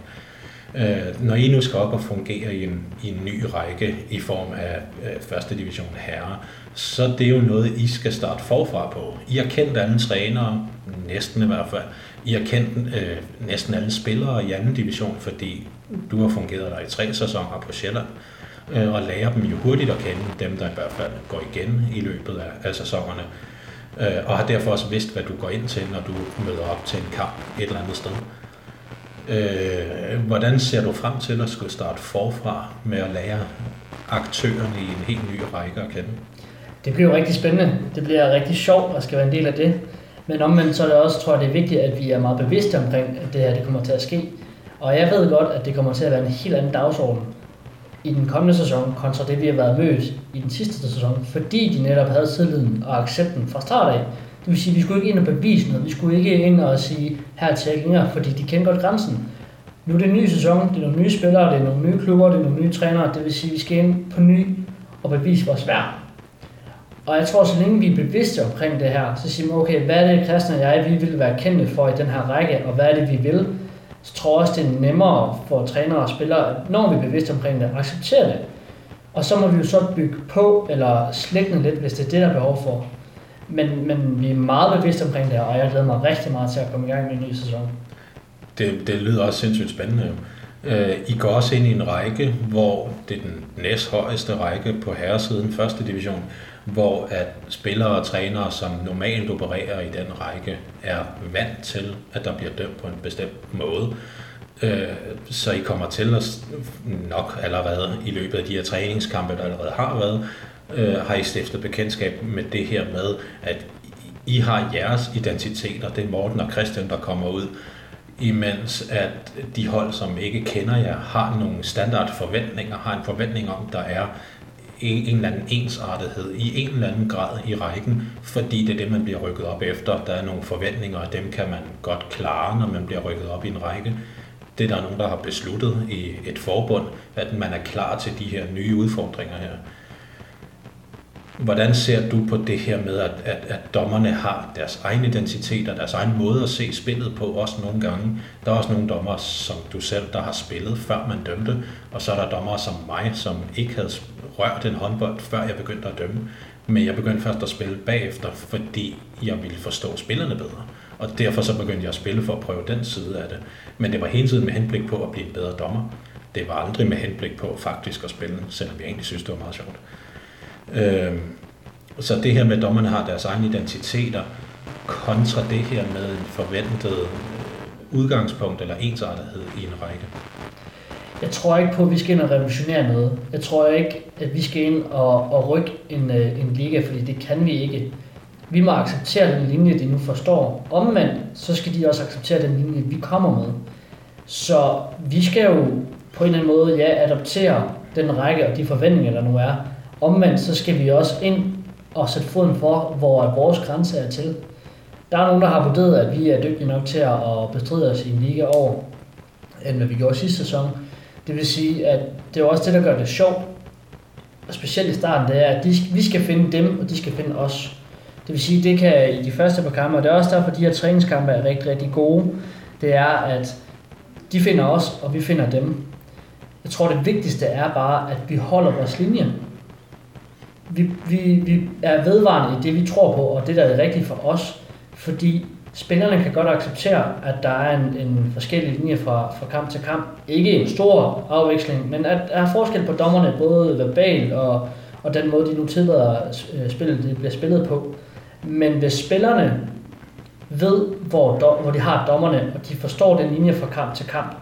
Øh, 0.75 1.25
når 1.25 1.35
I 1.35 1.47
nu 1.47 1.61
skal 1.61 1.79
op 1.79 1.93
og 1.93 2.01
fungere 2.01 2.55
i 2.55 2.63
en, 2.63 2.85
i 3.03 3.09
en 3.09 3.21
ny 3.25 3.43
række 3.53 3.95
i 4.09 4.19
form 4.19 4.53
af 4.53 4.79
øh, 5.03 5.21
første 5.21 5.57
division 5.57 5.87
herre, 5.95 6.37
så 6.73 7.13
det 7.17 7.27
er 7.27 7.31
jo 7.31 7.41
noget, 7.41 7.71
I 7.77 7.87
skal 7.87 8.13
starte 8.13 8.43
forfra 8.43 8.89
på. 8.89 9.17
I 9.27 9.37
har 9.37 9.45
kendt 9.45 9.77
alle 9.77 9.99
trænere, 9.99 10.67
næsten 11.07 11.43
i 11.43 11.45
hvert 11.45 11.69
fald. 11.69 11.83
I 12.25 12.33
har 12.33 12.45
kendt 12.45 12.95
øh, 12.95 13.17
næsten 13.47 13.73
alle 13.73 13.91
spillere 13.91 14.45
i 14.45 14.51
anden 14.51 14.73
division, 14.73 15.17
fordi 15.19 15.67
du 16.11 16.21
har 16.21 16.29
fungeret 16.29 16.71
der 16.71 16.79
i 16.79 16.89
tre 16.89 17.13
sæsoner 17.13 17.63
på 17.67 17.71
Sjælland, 17.71 18.07
øh, 18.07 18.36
Øh, 18.71 18.93
og 18.93 19.01
lærer 19.01 19.33
dem 19.33 19.43
jo 19.43 19.55
hurtigt 19.55 19.89
at 19.89 19.97
kende, 19.97 20.21
dem 20.39 20.57
der 20.57 20.69
i 20.69 20.73
hvert 20.73 20.91
fald 20.91 21.11
går 21.29 21.41
igen 21.53 21.87
i 21.95 21.99
løbet 21.99 22.37
af, 22.37 22.69
af 22.69 22.75
sæsonerne, 22.75 23.21
øh, 23.99 24.25
og 24.25 24.37
har 24.37 24.45
derfor 24.47 24.71
også 24.71 24.87
vidst, 24.89 25.13
hvad 25.13 25.23
du 25.23 25.33
går 25.35 25.49
ind 25.49 25.67
til, 25.67 25.81
når 25.91 25.99
du 26.07 26.13
møder 26.45 26.67
op 26.71 26.85
til 26.85 26.99
en 26.99 27.05
kamp 27.13 27.33
et 27.59 27.63
eller 27.63 27.79
andet 27.79 27.95
sted. 27.95 28.11
Øh, 29.29 30.19
hvordan 30.19 30.59
ser 30.59 30.83
du 30.83 30.91
frem 30.91 31.13
til 31.19 31.41
at 31.41 31.49
skulle 31.49 31.71
starte 31.71 32.01
forfra 32.01 32.65
med 32.83 32.97
at 32.97 33.09
lære 33.13 33.39
aktørerne 34.09 34.75
i 34.79 34.83
en 34.83 35.03
helt 35.07 35.33
ny 35.33 35.41
række 35.53 35.81
at 35.81 35.89
kende? 35.89 36.09
Det 36.85 36.93
bliver 36.93 37.09
jo 37.09 37.15
rigtig 37.15 37.35
spændende. 37.35 37.77
Det 37.95 38.03
bliver 38.03 38.31
rigtig 38.31 38.55
sjovt 38.55 38.97
at 38.97 39.03
skal 39.03 39.17
være 39.17 39.27
en 39.27 39.33
del 39.33 39.47
af 39.47 39.53
det. 39.53 39.79
Men 40.27 40.41
omvendt 40.41 40.75
så 40.75 40.83
er 40.83 40.87
det 40.87 40.95
også, 40.95 41.21
tror 41.21 41.33
jeg, 41.33 41.41
det 41.41 41.49
er 41.49 41.53
vigtigt, 41.53 41.81
at 41.81 41.99
vi 41.99 42.11
er 42.11 42.19
meget 42.19 42.37
bevidste 42.37 42.77
omkring, 42.77 43.19
at 43.21 43.33
det 43.33 43.41
her 43.41 43.53
det 43.53 43.63
kommer 43.63 43.83
til 43.83 43.91
at 43.91 44.01
ske. 44.01 44.29
Og 44.79 44.97
jeg 44.97 45.11
ved 45.11 45.29
godt, 45.29 45.51
at 45.51 45.65
det 45.65 45.75
kommer 45.75 45.93
til 45.93 46.05
at 46.05 46.11
være 46.11 46.25
en 46.25 46.31
helt 46.31 46.55
anden 46.55 46.71
dagsorden 46.71 47.21
i 48.09 48.13
den 48.13 48.25
kommende 48.25 48.53
sæson, 48.53 48.93
kontra 48.97 49.25
det, 49.25 49.41
vi 49.41 49.47
har 49.47 49.53
været 49.53 49.79
mødt 49.79 50.03
i 50.33 50.39
den 50.41 50.49
sidste 50.49 50.73
sæson, 50.73 51.25
fordi 51.25 51.77
de 51.77 51.83
netop 51.83 52.09
havde 52.09 52.27
tilliden 52.27 52.83
og 52.87 53.01
accepten 53.03 53.47
fra 53.47 53.61
start 53.61 53.93
af. 53.93 53.99
Det 54.39 54.53
vil 54.53 54.61
sige, 54.61 54.71
at 54.71 54.77
vi 54.77 54.81
skulle 54.81 54.99
ikke 54.99 55.09
ind 55.09 55.19
og 55.19 55.25
bevise 55.25 55.69
noget. 55.69 55.85
Vi 55.85 55.91
skulle 55.91 56.17
ikke 56.17 56.33
ind 56.35 56.61
og 56.61 56.79
sige, 56.79 57.17
her 57.35 57.55
til 57.55 57.71
længere, 57.77 58.09
fordi 58.13 58.29
de 58.29 58.43
kender 58.43 58.71
godt 58.71 58.81
grænsen. 58.81 59.27
Nu 59.85 59.93
er 59.93 59.97
det 59.97 60.07
en 60.07 60.13
ny 60.13 60.25
sæson, 60.25 60.69
det 60.69 60.77
er 60.77 60.81
nogle 60.81 61.01
nye 61.01 61.09
spillere, 61.09 61.53
det 61.53 61.61
er 61.61 61.63
nogle 61.63 61.89
nye 61.89 61.99
klubber, 61.99 62.29
det 62.29 62.39
er 62.39 62.43
nogle 62.43 62.61
nye 62.61 62.71
trænere. 62.71 63.13
Det 63.13 63.23
vil 63.23 63.33
sige, 63.33 63.51
at 63.51 63.53
vi 63.53 63.59
skal 63.59 63.77
ind 63.77 64.11
på 64.15 64.21
ny 64.21 64.47
og 65.03 65.09
bevise 65.09 65.45
vores 65.45 65.67
værd. 65.67 65.93
Og 67.05 67.17
jeg 67.17 67.27
tror, 67.27 67.43
så 67.43 67.59
længe 67.59 67.79
vi 67.79 67.91
er 67.91 67.95
bevidste 67.95 68.45
omkring 68.45 68.79
det 68.79 68.89
her, 68.89 69.15
så 69.15 69.29
siger 69.29 69.47
man, 69.47 69.57
okay, 69.57 69.85
hvad 69.85 69.95
er 69.95 70.15
det, 70.15 70.25
Christian 70.25 70.59
og 70.59 70.61
jeg, 70.61 70.85
vi 70.89 71.05
vil 71.05 71.19
være 71.19 71.39
kendte 71.39 71.67
for 71.67 71.87
i 71.87 71.91
den 71.97 72.05
her 72.05 72.21
række, 72.21 72.65
og 72.65 72.73
hvad 72.73 72.85
er 72.85 72.95
det, 72.95 73.11
vi 73.11 73.29
vil? 73.29 73.47
Så 74.07 74.13
tror 74.13 74.41
jeg 74.41 74.49
også, 74.49 74.61
det 74.61 74.75
er 74.75 74.79
nemmere 74.79 75.39
for 75.47 75.65
trænere 75.65 75.97
og 75.97 76.09
spillere, 76.09 76.55
når 76.69 76.89
vi 76.89 76.95
er 76.95 77.01
bevidste 77.01 77.31
omkring 77.31 77.59
det, 77.59 77.65
at 77.65 77.77
acceptere 77.77 78.27
det. 78.27 78.39
Og 79.13 79.25
så 79.25 79.39
må 79.39 79.47
vi 79.47 79.57
jo 79.57 79.63
så 79.63 79.87
bygge 79.95 80.15
på, 80.29 80.67
eller 80.69 81.11
slække 81.11 81.59
lidt, 81.59 81.75
hvis 81.75 81.93
det 81.93 82.05
er 82.05 82.09
det, 82.09 82.21
der 82.21 82.27
er 82.27 82.33
behov 82.33 82.63
for. 82.63 82.85
Men, 83.47 83.87
men 83.87 84.21
vi 84.21 84.31
er 84.31 84.35
meget 84.35 84.79
bevidste 84.79 85.03
omkring 85.03 85.31
det 85.31 85.39
og 85.39 85.57
jeg 85.57 85.69
glæder 85.71 85.85
mig 85.85 86.03
rigtig 86.03 86.31
meget 86.31 86.51
til 86.51 86.59
at 86.59 86.71
komme 86.71 86.87
i 86.87 86.91
gang 86.91 87.03
med 87.03 87.13
en 87.13 87.25
ny 87.29 87.33
sæson. 87.33 87.69
Det, 88.57 88.87
det 88.87 88.95
lyder 88.95 89.23
også 89.23 89.39
sindssygt 89.39 89.69
spændende. 89.69 90.03
jo. 90.03 90.13
Øh, 90.69 90.97
I 91.07 91.17
går 91.17 91.29
også 91.29 91.55
ind 91.55 91.65
i 91.65 91.71
en 91.71 91.87
række, 91.87 92.35
hvor 92.49 92.89
det 93.09 93.17
er 93.17 93.21
den 93.21 93.45
næsthøjeste 93.57 94.35
række 94.35 94.73
på 94.83 94.93
herresiden, 94.93 95.53
første 95.53 95.87
division, 95.87 96.23
hvor 96.73 97.07
at 97.11 97.27
spillere 97.49 97.89
og 97.89 98.05
trænere, 98.05 98.51
som 98.51 98.71
normalt 98.85 99.29
opererer 99.31 99.79
i 99.79 99.87
den 99.87 100.21
række, 100.21 100.57
er 100.83 101.03
vant 101.33 101.63
til, 101.63 101.95
at 102.13 102.25
der 102.25 102.37
bliver 102.37 102.51
dømt 102.51 102.77
på 102.77 102.87
en 102.87 102.99
bestemt 103.03 103.53
måde. 103.53 103.95
Øh, 104.61 104.87
Så 105.29 105.51
I 105.51 105.59
kommer 105.59 105.89
til 105.89 106.15
at 106.15 106.23
nok 107.09 107.39
allerede 107.43 107.97
i 108.05 108.11
løbet 108.11 108.37
af 108.37 108.45
de 108.45 108.55
her 108.55 108.63
træningskampe, 108.63 109.35
der 109.37 109.43
allerede 109.43 109.71
har 109.71 109.97
været, 109.97 110.29
øh, 110.73 111.05
har 111.07 111.15
I 111.15 111.23
stiftet 111.23 111.61
bekendtskab 111.61 112.23
med 112.23 112.43
det 112.43 112.65
her 112.65 112.85
med, 112.85 113.15
at 113.43 113.65
I 114.25 114.39
har 114.39 114.71
jeres 114.73 115.11
identiteter. 115.15 115.89
Det 115.89 116.03
er 116.03 116.09
Morten 116.09 116.39
og 116.39 116.51
Christian, 116.51 116.89
der 116.89 116.97
kommer 116.97 117.29
ud 117.29 117.47
imens 118.19 118.89
at 118.91 119.33
de 119.55 119.67
hold, 119.67 119.93
som 119.93 120.17
ikke 120.17 120.45
kender 120.45 120.77
jer, 120.77 120.97
har 120.99 121.37
nogle 121.39 121.63
standard 121.63 122.11
forventninger, 122.17 122.77
har 122.77 122.97
en 122.97 123.03
forventning 123.05 123.49
om, 123.49 123.69
der 123.71 123.79
er 123.79 124.05
en, 124.81 125.07
en 125.07 125.15
eller 125.15 125.29
anden 125.29 125.43
ensartethed 125.49 126.33
i 126.35 126.61
en 126.61 126.69
eller 126.69 126.87
anden 126.87 127.09
grad 127.09 127.39
i 127.47 127.55
rækken, 127.55 128.09
fordi 128.23 128.65
det 128.65 128.73
er 128.73 128.77
det, 128.77 128.91
man 128.91 129.03
bliver 129.03 129.19
rykket 129.19 129.45
op 129.45 129.61
efter. 129.61 130.03
Der 130.05 130.13
er 130.13 130.25
nogle 130.25 130.43
forventninger, 130.43 130.99
og 130.99 131.13
dem 131.13 131.31
kan 131.31 131.49
man 131.49 131.59
godt 131.81 132.09
klare, 132.09 132.59
når 132.59 132.67
man 132.67 132.85
bliver 132.85 133.01
rykket 133.01 133.29
op 133.29 133.45
i 133.45 133.47
en 133.47 133.63
række. 133.63 133.95
Det 134.57 134.71
er 134.71 134.75
der 134.75 134.81
nogen, 134.81 134.99
der 134.99 135.07
har 135.07 135.15
besluttet 135.15 135.87
i 135.89 136.15
et 136.25 136.39
forbund, 136.39 136.85
at 137.15 137.37
man 137.37 137.53
er 137.53 137.63
klar 137.65 137.99
til 137.99 138.19
de 138.19 138.23
her 138.23 138.43
nye 138.53 138.75
udfordringer 138.75 139.37
her. 139.37 139.51
Hvordan 141.37 141.75
ser 141.75 142.09
du 142.09 142.25
på 142.29 142.37
det 142.37 142.59
her 142.59 142.83
med, 142.83 142.97
at, 142.97 143.11
at, 143.25 143.45
at 143.47 143.73
dommerne 143.73 144.11
har 144.11 144.51
deres 144.55 144.81
egen 144.83 145.05
identitet 145.05 145.69
og 145.69 145.77
deres 145.77 145.93
egen 145.93 146.17
måde 146.17 146.43
at 146.43 146.49
se 146.49 146.73
spillet 146.73 147.15
på, 147.15 147.25
også 147.25 147.55
nogle 147.63 147.81
gange? 147.81 148.21
Der 148.45 148.51
er 148.51 148.55
også 148.55 148.71
nogle 148.71 148.89
dommer, 148.89 149.17
som 149.17 149.55
du 149.73 149.79
selv, 149.79 150.03
der 150.13 150.21
har 150.21 150.31
spillet, 150.31 150.77
før 150.77 151.07
man 151.07 151.23
dømte, 151.23 151.57
og 151.91 152.01
så 152.01 152.11
er 152.11 152.15
der 152.15 152.29
dommer 152.29 152.57
som 152.57 152.73
mig, 152.87 153.11
som 153.13 153.35
ikke 153.55 153.75
havde 153.75 153.89
rørt 154.39 154.65
en 154.65 154.73
håndbold, 154.73 155.19
før 155.19 155.43
jeg 155.43 155.55
begyndte 155.55 155.87
at 155.87 155.97
dømme. 155.97 156.29
Men 156.67 156.85
jeg 156.85 156.95
begyndte 156.95 157.21
først 157.21 157.43
at 157.43 157.49
spille 157.49 157.77
bagefter, 157.77 158.31
fordi 158.31 158.95
jeg 159.23 159.43
ville 159.43 159.57
forstå 159.57 159.97
spillerne 159.97 160.35
bedre. 160.35 160.65
Og 160.99 161.09
derfor 161.17 161.41
så 161.41 161.57
begyndte 161.57 161.81
jeg 161.81 161.89
at 161.89 161.95
spille 161.95 162.23
for 162.23 162.33
at 162.33 162.39
prøve 162.39 162.63
den 162.67 162.85
side 162.85 163.23
af 163.23 163.29
det. 163.29 163.39
Men 163.77 163.91
det 163.91 164.01
var 164.01 164.07
hele 164.07 164.27
tiden 164.27 164.45
med 164.45 164.53
henblik 164.53 164.87
på 164.87 165.03
at 165.03 165.11
blive 165.11 165.27
en 165.27 165.33
bedre 165.33 165.51
dommer. 165.51 165.89
Det 166.35 166.47
var 166.47 166.53
aldrig 166.53 166.87
med 166.87 166.97
henblik 166.97 167.37
på 167.37 167.55
faktisk 167.57 168.03
at 168.03 168.09
spille, 168.09 168.37
selvom 168.49 168.75
jeg 168.79 168.85
egentlig 168.85 169.05
synes, 169.05 169.23
det 169.23 169.31
var 169.31 169.39
meget 169.39 169.55
sjovt. 169.55 169.79
Øhm, 170.73 171.21
så 171.99 172.15
det 172.23 172.33
her 172.33 172.43
med, 172.43 172.57
at 172.57 172.61
dommerne 172.61 172.87
har 172.87 173.05
deres 173.05 173.25
egne 173.25 173.47
identiteter, 173.47 174.23
kontra 174.87 175.41
det 175.49 175.59
her 175.59 175.83
med 175.93 176.11
en 176.11 176.25
forventet 176.25 176.91
øh, 176.91 177.99
udgangspunkt 177.99 178.61
eller 178.61 178.75
ensartethed 178.75 179.41
i 179.57 179.63
en 179.65 179.73
række. 179.81 180.05
Jeg 181.21 181.31
tror 181.31 181.57
ikke 181.57 181.73
på, 181.73 181.83
at 181.83 181.91
vi 181.91 181.97
skal 181.97 182.15
ind 182.15 182.21
og 182.21 182.31
revolutionere 182.31 182.93
noget. 182.93 183.11
Jeg 183.33 183.41
tror 183.41 183.67
ikke, 183.67 184.05
at 184.21 184.33
vi 184.33 184.41
skal 184.41 184.61
ind 184.61 184.83
og, 184.83 185.31
og 185.31 185.49
rykke 185.49 185.71
en, 185.89 186.11
øh, 186.11 186.39
en 186.39 186.53
liga, 186.53 186.81
fordi 186.87 187.01
det 187.01 187.19
kan 187.19 187.45
vi 187.45 187.51
ikke. 187.51 187.91
Vi 188.49 188.61
må 188.61 188.71
acceptere 188.71 189.39
den 189.39 189.47
linje, 189.47 189.79
de 189.79 189.85
nu 189.85 189.97
forstår. 189.97 190.67
Omvendt, 190.71 191.13
så 191.33 191.55
skal 191.55 191.73
de 191.73 191.87
også 191.89 192.03
acceptere 192.03 192.41
den 192.41 192.57
linje, 192.57 192.81
vi 192.81 192.95
kommer 193.01 193.39
med. 193.39 193.47
Så 194.25 194.79
vi 194.99 195.25
skal 195.25 195.43
jo 195.43 195.65
på 196.13 196.23
en 196.23 196.29
eller 196.29 196.39
anden 196.39 196.57
måde, 196.57 196.77
ja, 196.77 197.03
adoptere 197.05 197.71
den 197.95 198.17
række 198.17 198.47
og 198.47 198.57
de 198.57 198.65
forventninger, 198.65 199.11
der 199.11 199.21
nu 199.21 199.37
er. 199.37 199.53
Omvendt, 200.01 200.39
så 200.39 200.55
skal 200.55 200.79
vi 200.79 200.89
også 200.89 201.13
ind 201.21 201.43
og 201.95 202.09
sætte 202.09 202.27
foden 202.27 202.55
for, 202.55 202.95
hvor 202.99 203.33
vores 203.35 203.59
grænse 203.59 203.97
er 203.97 204.09
til. 204.09 204.35
Der 205.11 205.17
er 205.17 205.27
nogen, 205.27 205.41
der 205.41 205.47
har 205.47 205.67
vurderet, 205.67 205.95
at 205.95 206.19
vi 206.19 206.29
er 206.29 206.41
dygtige 206.41 206.67
nok 206.67 206.85
til 206.85 206.99
at 206.99 207.51
bestride 207.53 207.91
os 207.91 208.05
i 208.05 208.11
en 208.11 208.19
liga 208.19 208.45
over, 208.45 208.73
end 209.65 209.77
hvad 209.77 209.87
vi 209.87 209.95
gjorde 209.95 210.15
sidste 210.15 210.37
sæson. 210.37 210.69
Det 211.27 211.35
vil 211.35 211.47
sige, 211.47 211.87
at 211.87 211.99
det 212.33 212.41
er 212.41 212.45
også 212.45 212.63
det, 212.65 212.73
der 212.73 212.81
gør 212.81 212.97
det 212.97 213.07
sjovt, 213.07 213.37
og 214.47 214.53
specielt 214.53 214.89
i 214.89 214.93
starten, 214.93 215.35
det 215.35 215.45
er, 215.45 215.51
at 215.51 215.63
de, 215.63 215.73
vi 215.93 216.03
skal 216.03 216.21
finde 216.21 216.51
dem, 216.51 216.79
og 216.79 216.89
de 216.89 216.97
skal 216.97 217.11
finde 217.11 217.35
os. 217.35 217.77
Det 218.27 218.33
vil 218.33 218.41
sige, 218.41 218.69
det 218.69 218.79
kan 218.79 219.13
i 219.19 219.23
de 219.23 219.31
første 219.31 219.61
par 219.61 219.69
kampe, 219.69 219.97
og 219.97 220.03
det 220.03 220.11
er 220.11 220.15
også 220.15 220.35
derfor, 220.35 220.51
at 220.51 220.57
de 220.57 220.61
her 220.61 220.73
træningskampe 220.73 221.31
er 221.31 221.45
rigtig, 221.45 221.69
rigtig 221.69 221.89
gode, 221.91 222.25
det 222.81 222.95
er, 222.95 223.05
at 223.05 223.55
de 224.31 224.39
finder 224.39 224.65
os, 224.65 224.99
og 225.03 225.13
vi 225.13 225.21
finder 225.21 225.49
dem. 225.49 225.83
Jeg 226.63 226.71
tror, 226.71 226.87
det 226.87 227.05
vigtigste 227.05 227.45
er 227.45 227.73
bare, 227.73 228.11
at 228.11 228.17
vi 228.27 228.35
holder 228.35 228.71
vores 228.71 228.99
linje. 228.99 229.33
Vi, 230.69 230.89
vi, 231.09 231.17
vi 231.45 231.69
er 231.81 232.03
vedvarende 232.03 232.59
i 232.59 232.63
det, 232.63 232.81
vi 232.81 232.87
tror 232.87 233.15
på, 233.15 233.21
og 233.21 233.47
det, 233.47 233.55
der 233.55 233.63
er 233.63 233.81
rigtigt 233.81 234.05
for 234.05 234.25
os, 234.25 234.61
fordi 234.93 235.45
spillerne 235.77 236.23
kan 236.23 236.33
godt 236.33 236.47
acceptere, 236.47 237.03
at 237.25 237.35
der 237.43 237.49
er 237.49 237.77
en, 237.77 237.97
en 237.99 238.31
forskellig 238.33 238.79
linje 238.79 238.97
fra, 238.97 239.33
fra 239.39 239.45
kamp 239.51 239.69
til 239.69 239.81
kamp. 239.81 240.07
Ikke 240.27 240.51
en 240.51 240.69
stor 240.69 241.27
afveksling, 241.29 241.89
men 241.89 242.05
at 242.05 242.17
der 242.29 242.35
er 242.35 242.51
forskel 242.51 242.85
på 242.85 242.91
dommerne, 242.91 243.33
både 243.37 243.77
verbalt 243.77 244.33
og, 244.33 244.69
og 245.03 245.13
den 245.13 245.31
måde, 245.31 245.45
de 245.45 245.53
nu 245.53 245.65
tillader 245.65 246.15
øh, 246.53 246.69
spillet 246.69 247.03
det 247.03 247.17
bliver 247.17 247.31
spillet 247.31 247.67
på. 247.67 247.95
Men 248.43 248.73
hvis 248.73 248.93
spillerne 248.93 249.67
ved, 250.49 250.87
hvor, 250.87 251.39
do, 251.39 251.61
hvor 251.61 251.71
de 251.71 251.79
har 251.79 252.05
dommerne, 252.05 252.51
og 252.55 252.69
de 252.69 252.75
forstår 252.75 253.17
den 253.17 253.33
linje 253.33 253.53
fra 253.53 253.67
kamp 253.67 253.93
til 253.93 254.05
kamp, 254.05 254.35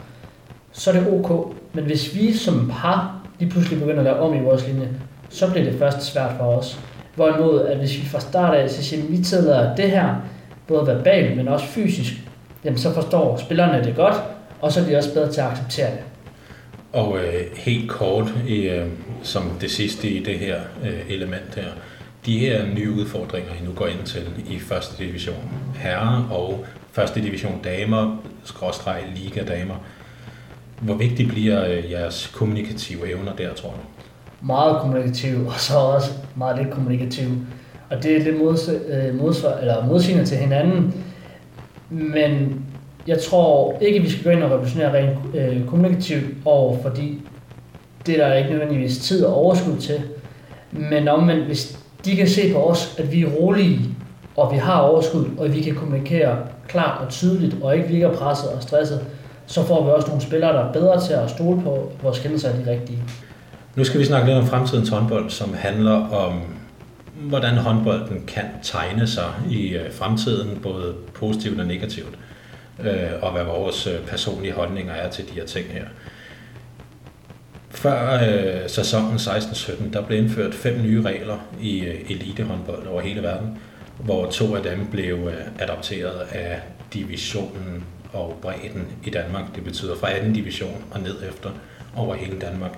så 0.71 0.91
er 0.91 0.93
det 0.93 1.07
ok. 1.13 1.55
Men 1.73 1.83
hvis 1.83 2.15
vi 2.15 2.33
som 2.33 2.71
par 2.81 3.15
lige 3.39 3.51
pludselig 3.51 3.79
begynder 3.79 3.99
at 3.99 4.05
lave 4.05 4.19
om 4.19 4.33
i 4.33 4.43
vores 4.43 4.67
linje, 4.67 4.89
så 5.29 5.51
bliver 5.51 5.65
det 5.65 5.79
først 5.79 6.01
svært 6.01 6.31
for 6.39 6.45
os. 6.45 6.79
Hvorimod, 7.15 7.61
at 7.61 7.77
hvis 7.77 7.97
vi 8.01 8.05
fra 8.05 8.19
start 8.19 8.53
af 8.53 8.69
så 8.69 8.83
siger, 8.83 9.03
at 9.03 9.11
vi 9.11 9.17
tillader 9.17 9.75
det 9.75 9.91
her, 9.91 10.15
både 10.67 10.87
verbalt, 10.87 11.37
men 11.37 11.47
også 11.47 11.65
fysisk, 11.65 12.13
jamen 12.63 12.77
så 12.77 12.93
forstår 12.93 13.37
spillerne 13.37 13.83
det 13.83 13.95
godt, 13.95 14.15
og 14.61 14.71
så 14.71 14.79
er 14.79 14.85
de 14.85 14.97
også 14.97 15.13
bedre 15.13 15.31
til 15.31 15.41
at 15.41 15.47
acceptere 15.47 15.91
det. 15.91 15.99
Og 16.93 17.17
øh, 17.17 17.57
helt 17.57 17.89
kort, 17.89 18.33
i, 18.47 18.61
øh, 18.61 18.87
som 19.23 19.43
det 19.61 19.71
sidste 19.71 20.09
i 20.09 20.23
det 20.23 20.39
her 20.39 20.59
øh, 20.83 20.99
element 21.09 21.55
her, 21.55 21.67
de 22.25 22.39
her 22.39 22.65
nye 22.75 22.91
udfordringer, 22.91 23.51
I 23.61 23.65
nu 23.65 23.71
går 23.71 23.87
ind 23.87 24.03
til 24.05 24.23
i 24.49 24.59
første 24.59 25.03
division 25.03 25.51
herrer 25.75 26.27
og 26.31 26.65
første 26.91 27.21
division 27.21 27.61
damer, 27.63 28.17
skråstreg 28.43 29.03
liga 29.15 29.43
damer, 29.43 29.75
hvor 30.81 30.93
vigtigt 30.93 31.29
bliver 31.29 31.67
øh, 31.67 31.91
jeres 31.91 32.31
kommunikative 32.35 33.09
evner 33.09 33.33
der, 33.33 33.53
tror 33.53 33.69
du? 33.69 33.77
Meget 34.47 34.81
kommunikativ, 34.81 35.47
og 35.47 35.59
så 35.59 35.77
også 35.77 36.11
meget 36.35 36.57
lidt 36.57 36.73
kommunikativ. 36.73 37.27
Og 37.89 38.03
det 38.03 38.15
er 38.15 38.23
lidt 38.23 38.39
mods, 38.39 38.69
øh, 38.69 39.19
modsvar, 39.19 39.57
eller 39.57 39.85
modsigende 39.85 40.25
til 40.25 40.37
hinanden. 40.37 40.93
Men 41.89 42.61
jeg 43.07 43.19
tror 43.19 43.77
ikke, 43.81 43.99
vi 43.99 44.09
skal 44.09 44.23
gå 44.23 44.29
ind 44.29 44.43
og 44.43 44.51
revolutionere 44.51 44.93
rent 44.93 45.35
øh, 45.35 45.65
kommunikativt 45.65 46.25
over, 46.45 46.77
fordi 46.81 47.21
det 48.05 48.21
er 48.21 48.27
der 48.27 48.35
ikke 48.35 48.49
nødvendigvis 48.49 48.97
tid 48.97 49.25
og 49.25 49.35
overskud 49.35 49.77
til. 49.77 50.01
Men 50.71 51.07
omvendt, 51.07 51.45
hvis 51.45 51.79
de 52.05 52.15
kan 52.15 52.27
se 52.27 52.53
på 52.53 52.59
os, 52.59 52.95
at 52.97 53.11
vi 53.11 53.21
er 53.21 53.29
rolige, 53.29 53.79
og 54.35 54.53
vi 54.53 54.57
har 54.57 54.79
overskud, 54.79 55.25
og 55.37 55.53
vi 55.53 55.61
kan 55.61 55.75
kommunikere 55.75 56.37
klart 56.67 57.01
og 57.05 57.09
tydeligt, 57.09 57.55
og 57.61 57.77
ikke 57.77 57.87
virker 57.87 58.11
presset 58.13 58.49
og 58.49 58.63
stresset, 58.63 59.05
så 59.45 59.63
får 59.63 59.83
vi 59.83 59.89
også 59.89 60.07
nogle 60.07 60.21
spillere, 60.21 60.53
der 60.53 60.59
er 60.59 60.73
bedre 60.73 61.01
til 61.01 61.13
at 61.13 61.29
stole 61.29 61.61
på, 61.61 61.91
vores 62.03 62.19
kendelser 62.19 62.49
er 62.49 62.63
de 62.63 62.71
rigtige. 62.71 63.03
Nu 63.75 63.83
skal 63.83 63.99
vi 63.99 64.05
snakke 64.05 64.27
lidt 64.27 64.37
om 64.37 64.47
fremtidens 64.47 64.89
håndbold, 64.89 65.29
som 65.29 65.53
handler 65.53 66.09
om, 66.09 66.33
hvordan 67.15 67.57
håndbolden 67.57 68.25
kan 68.27 68.45
tegne 68.63 69.07
sig 69.07 69.33
i 69.49 69.75
øh, 69.75 69.91
fremtiden, 69.91 70.59
både 70.63 70.95
positivt 71.13 71.59
og 71.59 71.65
negativt, 71.65 72.19
øh, 72.79 73.09
og 73.21 73.31
hvad 73.31 73.43
vores 73.43 73.87
øh, 73.87 73.99
personlige 74.07 74.53
holdninger 74.53 74.93
er 74.93 75.09
til 75.09 75.25
de 75.29 75.31
her 75.31 75.45
ting 75.45 75.67
her. 75.67 75.85
Før 77.69 78.13
øh, 78.13 78.69
sæsonen 78.69 79.15
16-17, 79.15 79.93
der 79.93 80.01
blev 80.01 80.19
indført 80.19 80.53
fem 80.53 80.81
nye 80.81 81.01
regler 81.01 81.37
i 81.61 81.79
øh, 81.79 82.11
elitehåndbold 82.11 82.87
over 82.87 83.01
hele 83.01 83.23
verden, 83.23 83.57
hvor 83.99 84.29
to 84.29 84.55
af 84.55 84.63
dem 84.63 84.87
blev 84.91 85.15
øh, 85.15 85.47
adopteret 85.59 86.19
af 86.31 86.59
divisionen 86.93 87.83
og 88.13 88.39
bredden 88.41 88.87
i 89.03 89.09
Danmark. 89.09 89.55
Det 89.55 89.63
betyder 89.63 89.95
fra 89.95 90.19
2. 90.19 90.33
division 90.33 90.83
og 90.91 90.99
ned 90.99 91.15
efter 91.29 91.49
over 91.95 92.15
hele 92.15 92.39
Danmark. 92.39 92.71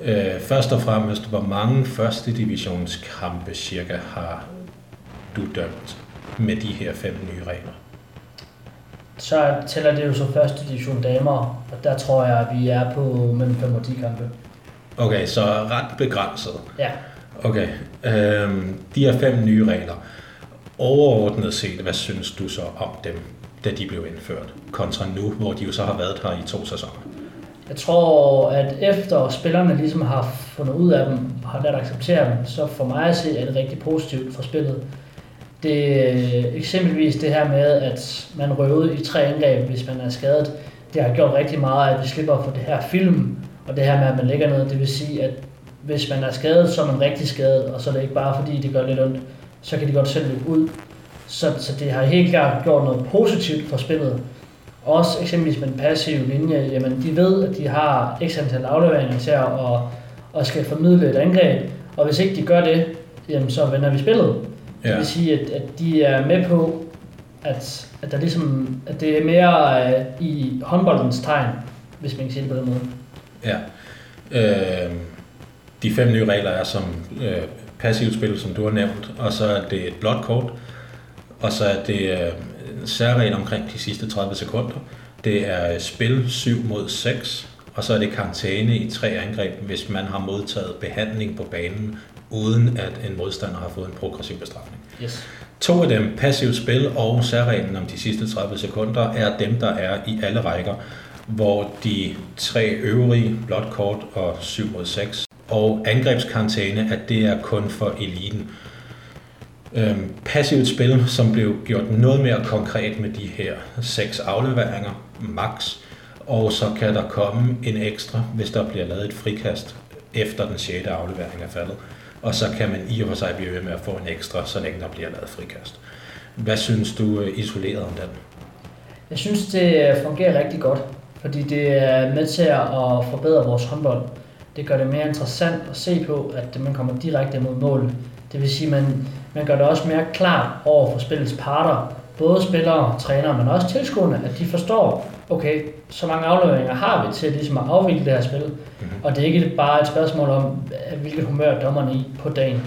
Øh, 0.00 0.40
først 0.40 0.72
og 0.72 0.82
fremmest, 0.82 1.28
hvor 1.28 1.40
mange 1.40 1.84
første 1.84 2.36
divisionskampe 2.36 3.54
cirka 3.54 3.96
har 4.14 4.44
du 5.36 5.42
dømt 5.54 5.96
med 6.38 6.56
de 6.56 6.66
her 6.66 6.92
fem 6.94 7.16
nye 7.32 7.40
regler? 7.44 7.72
Så 9.18 9.54
tæller 9.66 9.94
det 9.94 10.06
jo 10.06 10.14
så 10.14 10.32
første 10.32 10.68
division 10.68 11.02
damer, 11.02 11.64
og 11.72 11.84
der 11.84 11.98
tror 11.98 12.24
jeg, 12.24 12.38
at 12.38 12.58
vi 12.58 12.68
er 12.68 12.94
på 12.94 13.32
mellem 13.36 13.56
5 13.56 13.74
og 13.74 13.84
10 13.84 13.94
kampe. 13.94 14.30
Okay, 14.96 15.26
så 15.26 15.44
ret 15.44 15.96
begrænset. 15.98 16.52
Ja, 16.78 16.90
Okay. 17.44 17.68
Øhm, 18.04 18.78
de 18.94 19.04
her 19.04 19.18
fem 19.18 19.44
nye 19.44 19.66
regler. 19.66 19.94
Overordnet 20.78 21.54
set, 21.54 21.80
hvad 21.80 21.92
synes 21.92 22.30
du 22.30 22.48
så 22.48 22.62
om 22.76 22.88
dem, 23.04 23.18
da 23.64 23.70
de 23.70 23.86
blev 23.86 24.06
indført, 24.06 24.54
kontra 24.70 25.06
nu, 25.16 25.30
hvor 25.30 25.52
de 25.52 25.64
jo 25.64 25.72
så 25.72 25.84
har 25.84 25.96
været 25.96 26.18
her 26.22 26.44
i 26.44 26.46
to 26.46 26.66
sæsoner? 26.66 27.01
Jeg 27.72 27.78
tror, 27.80 28.50
at 28.50 28.74
efter 28.80 29.28
spillerne 29.28 29.76
ligesom 29.76 30.00
har 30.00 30.22
fundet 30.32 30.72
ud 30.72 30.92
af 30.92 31.06
dem, 31.06 31.18
og 31.44 31.50
har 31.50 31.62
lært 31.62 31.74
at 31.74 31.80
acceptere 31.80 32.24
dem, 32.24 32.46
så 32.46 32.66
for 32.66 32.84
mig 32.84 33.04
at 33.04 33.16
se, 33.16 33.38
er 33.38 33.46
det 33.46 33.56
rigtig 33.56 33.78
positivt 33.78 34.34
for 34.34 34.42
spillet. 34.42 34.82
Det 35.62 36.56
eksempelvis 36.56 37.16
det 37.16 37.34
her 37.34 37.48
med, 37.48 37.64
at 37.64 38.28
man 38.36 38.52
røvede 38.52 38.94
i 38.94 39.04
tre 39.04 39.22
angreb, 39.22 39.68
hvis 39.68 39.86
man 39.86 40.00
er 40.00 40.08
skadet, 40.08 40.52
det 40.94 41.02
har 41.02 41.14
gjort 41.14 41.34
rigtig 41.34 41.60
meget, 41.60 41.94
at 41.94 42.02
vi 42.02 42.08
slipper 42.08 42.42
for 42.42 42.50
det 42.50 42.60
her 42.60 42.80
film, 42.80 43.36
og 43.68 43.76
det 43.76 43.84
her 43.84 43.98
med, 43.98 44.06
at 44.06 44.16
man 44.16 44.26
lægger 44.26 44.48
noget. 44.48 44.70
Det 44.70 44.78
vil 44.78 44.88
sige, 44.88 45.24
at 45.24 45.32
hvis 45.82 46.10
man 46.10 46.24
er 46.24 46.30
skadet, 46.30 46.70
så 46.70 46.82
er 46.82 46.86
man 46.86 47.00
rigtig 47.00 47.28
skadet, 47.28 47.64
og 47.64 47.80
så 47.80 47.90
er 47.90 47.94
det 47.94 48.02
ikke 48.02 48.14
bare 48.14 48.44
fordi, 48.44 48.60
det 48.60 48.72
gør 48.72 48.86
lidt 48.86 49.00
ondt, 49.00 49.20
så 49.62 49.76
kan 49.76 49.88
de 49.88 49.92
godt 49.92 50.08
selv 50.08 50.28
løbe 50.28 50.48
ud. 50.48 50.68
Så, 51.26 51.52
så 51.58 51.72
det 51.78 51.90
har 51.90 52.02
helt 52.02 52.30
klart 52.30 52.64
gjort 52.64 52.84
noget 52.84 53.06
positivt 53.10 53.68
for 53.68 53.76
spillet. 53.76 54.22
Også 54.84 55.18
eksempelvis 55.20 55.60
med 55.60 55.68
den 55.68 55.78
passive 55.78 56.26
linje, 56.26 56.68
jamen 56.72 57.02
de 57.02 57.16
ved, 57.16 57.48
at 57.48 57.56
de 57.56 57.68
har 57.68 58.18
x 58.28 58.38
antal 58.38 58.64
afleveringer 58.64 59.18
til 59.18 59.30
at 59.30 59.44
og, 59.44 59.90
og 60.32 60.46
skal 60.46 60.64
formidle 60.64 61.10
et 61.10 61.16
angreb, 61.16 61.70
og 61.96 62.04
hvis 62.04 62.18
ikke 62.18 62.36
de 62.36 62.42
gør 62.42 62.64
det, 62.64 62.86
jamen 63.28 63.50
så 63.50 63.66
vender 63.66 63.90
vi 63.90 63.98
spillet. 63.98 64.36
Ja. 64.84 64.88
Det 64.88 64.96
vil 64.96 65.06
sige, 65.06 65.40
at, 65.40 65.50
at 65.50 65.62
de 65.78 66.02
er 66.02 66.26
med 66.26 66.44
på, 66.44 66.84
at, 67.44 67.90
at, 68.02 68.12
der 68.12 68.18
ligesom, 68.18 68.76
at 68.86 69.00
det 69.00 69.18
er 69.18 69.24
mere 69.24 69.84
uh, 70.20 70.26
i 70.26 70.60
håndboldens 70.64 71.20
tegn, 71.20 71.48
hvis 72.00 72.16
man 72.16 72.26
kan 72.26 72.32
sige 72.32 72.42
det 72.42 72.50
på 72.50 72.56
den 72.56 72.66
måde. 72.66 72.80
Ja. 73.44 73.56
Øh, 74.30 74.92
de 75.82 75.94
fem 75.94 76.12
nye 76.12 76.24
regler 76.24 76.50
er 76.50 76.64
som 76.64 76.82
øh, 77.22 77.42
passivt 77.78 78.14
spil, 78.14 78.40
som 78.40 78.54
du 78.54 78.64
har 78.64 78.70
nævnt, 78.70 79.10
og 79.18 79.32
så 79.32 79.46
er 79.46 79.68
det 79.70 79.88
et 79.88 79.94
blåt 80.00 80.22
kort, 80.22 80.52
og 81.40 81.52
så 81.52 81.64
er 81.64 81.84
det 81.86 82.10
øh, 82.10 82.32
særregel 82.84 83.34
omkring 83.34 83.72
de 83.72 83.78
sidste 83.78 84.10
30 84.10 84.34
sekunder. 84.34 84.84
Det 85.24 85.48
er 85.48 85.78
spil 85.78 86.24
7 86.30 86.64
mod 86.64 86.88
6, 86.88 87.48
og 87.74 87.84
så 87.84 87.94
er 87.94 87.98
det 87.98 88.12
karantæne 88.12 88.76
i 88.76 88.90
tre 88.90 89.08
angreb, 89.08 89.52
hvis 89.62 89.88
man 89.88 90.04
har 90.04 90.18
modtaget 90.18 90.74
behandling 90.80 91.36
på 91.36 91.42
banen, 91.42 91.98
uden 92.30 92.78
at 92.78 93.10
en 93.10 93.16
modstander 93.16 93.56
har 93.56 93.70
fået 93.74 93.86
en 93.86 93.94
progressiv 93.94 94.38
bestrafning. 94.38 94.80
Yes. 95.02 95.26
To 95.60 95.82
af 95.82 95.88
dem, 95.88 96.12
passivt 96.16 96.56
spil 96.56 96.88
og 96.96 97.24
særreglen 97.24 97.76
om 97.76 97.86
de 97.86 98.00
sidste 98.00 98.34
30 98.34 98.58
sekunder, 98.58 99.02
er 99.02 99.38
dem, 99.38 99.54
der 99.60 99.70
er 99.70 99.98
i 100.06 100.20
alle 100.22 100.40
rækker, 100.40 100.74
hvor 101.26 101.74
de 101.84 102.14
tre 102.36 102.68
øvrige, 102.68 103.36
blot 103.46 103.70
kort 103.70 103.98
og 104.14 104.36
7 104.40 104.72
mod 104.72 104.86
6, 104.86 105.26
og 105.48 105.84
angrebskarantæne, 105.86 106.88
at 106.92 107.08
det 107.08 107.26
er 107.26 107.42
kun 107.42 107.70
for 107.70 107.94
eliten. 108.00 108.50
Øhm, 109.74 110.14
passivt 110.24 110.68
spil, 110.68 111.04
som 111.08 111.32
blev 111.32 111.54
gjort 111.64 111.90
noget 111.90 112.20
mere 112.20 112.44
konkret 112.44 113.00
med 113.00 113.10
de 113.10 113.26
her 113.26 113.54
seks 113.82 114.20
afleveringer, 114.20 115.04
max, 115.20 115.76
og 116.26 116.52
så 116.52 116.64
kan 116.78 116.94
der 116.94 117.08
komme 117.08 117.56
en 117.62 117.76
ekstra, 117.76 118.22
hvis 118.34 118.50
der 118.50 118.68
bliver 118.68 118.86
lavet 118.86 119.04
et 119.04 119.12
frikast 119.12 119.76
efter 120.14 120.48
den 120.48 120.58
6. 120.58 120.86
aflevering 120.86 121.42
er 121.42 121.48
faldet. 121.48 121.74
Og 122.22 122.34
så 122.34 122.44
kan 122.58 122.68
man 122.68 122.80
i 122.90 123.02
og 123.02 123.08
for 123.08 123.14
sig 123.14 123.28
blive 123.36 123.52
ved 123.52 123.62
med 123.62 123.72
at 123.72 123.80
få 123.80 123.90
en 123.90 124.08
ekstra, 124.08 124.46
så 124.46 124.60
længe 124.60 124.80
der 124.80 124.88
bliver 124.88 125.10
lavet 125.10 125.28
frikast. 125.28 125.80
Hvad 126.36 126.56
synes 126.56 126.94
du 126.94 127.20
øh, 127.20 127.38
isoleret 127.38 127.82
om 127.82 127.90
den? 127.90 128.08
Jeg 129.10 129.18
synes, 129.18 129.46
det 129.46 129.88
øh, 129.88 130.02
fungerer 130.02 130.44
rigtig 130.44 130.60
godt, 130.60 130.80
fordi 131.20 131.42
det 131.42 131.72
er 131.72 132.14
med 132.14 132.26
til 132.26 132.42
at 132.42 133.04
forbedre 133.10 133.44
vores 133.46 133.64
håndbold. 133.64 134.02
Det 134.56 134.66
gør 134.66 134.76
det 134.76 134.86
mere 134.86 135.08
interessant 135.08 135.62
at 135.70 135.76
se 135.76 136.04
på, 136.06 136.34
at 136.36 136.60
man 136.60 136.74
kommer 136.74 136.98
direkte 136.98 137.40
mod 137.40 137.54
mål. 137.54 137.92
Det 138.32 138.40
vil 138.40 138.50
sige, 138.50 138.66
at 138.66 138.82
man, 138.82 139.06
man 139.34 139.46
gør 139.46 139.56
det 139.56 139.66
også 139.66 139.88
mere 139.88 140.04
klart 140.12 140.46
over 140.64 140.92
for 140.92 140.98
spillets 140.98 141.34
parter, 141.38 141.92
både 142.18 142.42
spillere, 142.42 142.98
trænere, 143.00 143.38
men 143.38 143.48
også 143.48 143.68
tilskuerne, 143.68 144.20
at 144.24 144.38
de 144.38 144.46
forstår, 144.46 145.10
okay, 145.30 145.62
så 145.90 146.06
mange 146.06 146.26
afleveringer 146.26 146.74
har 146.74 147.06
vi 147.06 147.14
til 147.14 147.32
ligesom 147.32 147.58
at 147.58 147.64
afvikle 147.68 148.04
det 148.04 148.12
her 148.12 148.20
spil. 148.20 148.42
Mm-hmm. 148.42 149.04
Og 149.04 149.16
det 149.16 149.22
er 149.22 149.26
ikke 149.26 149.52
bare 149.56 149.80
et 149.80 149.86
spørgsmål 149.86 150.28
om, 150.28 150.56
hvilket 151.00 151.24
humør 151.24 151.60
dommerne 151.60 151.94
i 151.94 152.04
på 152.18 152.28
dagen. 152.28 152.62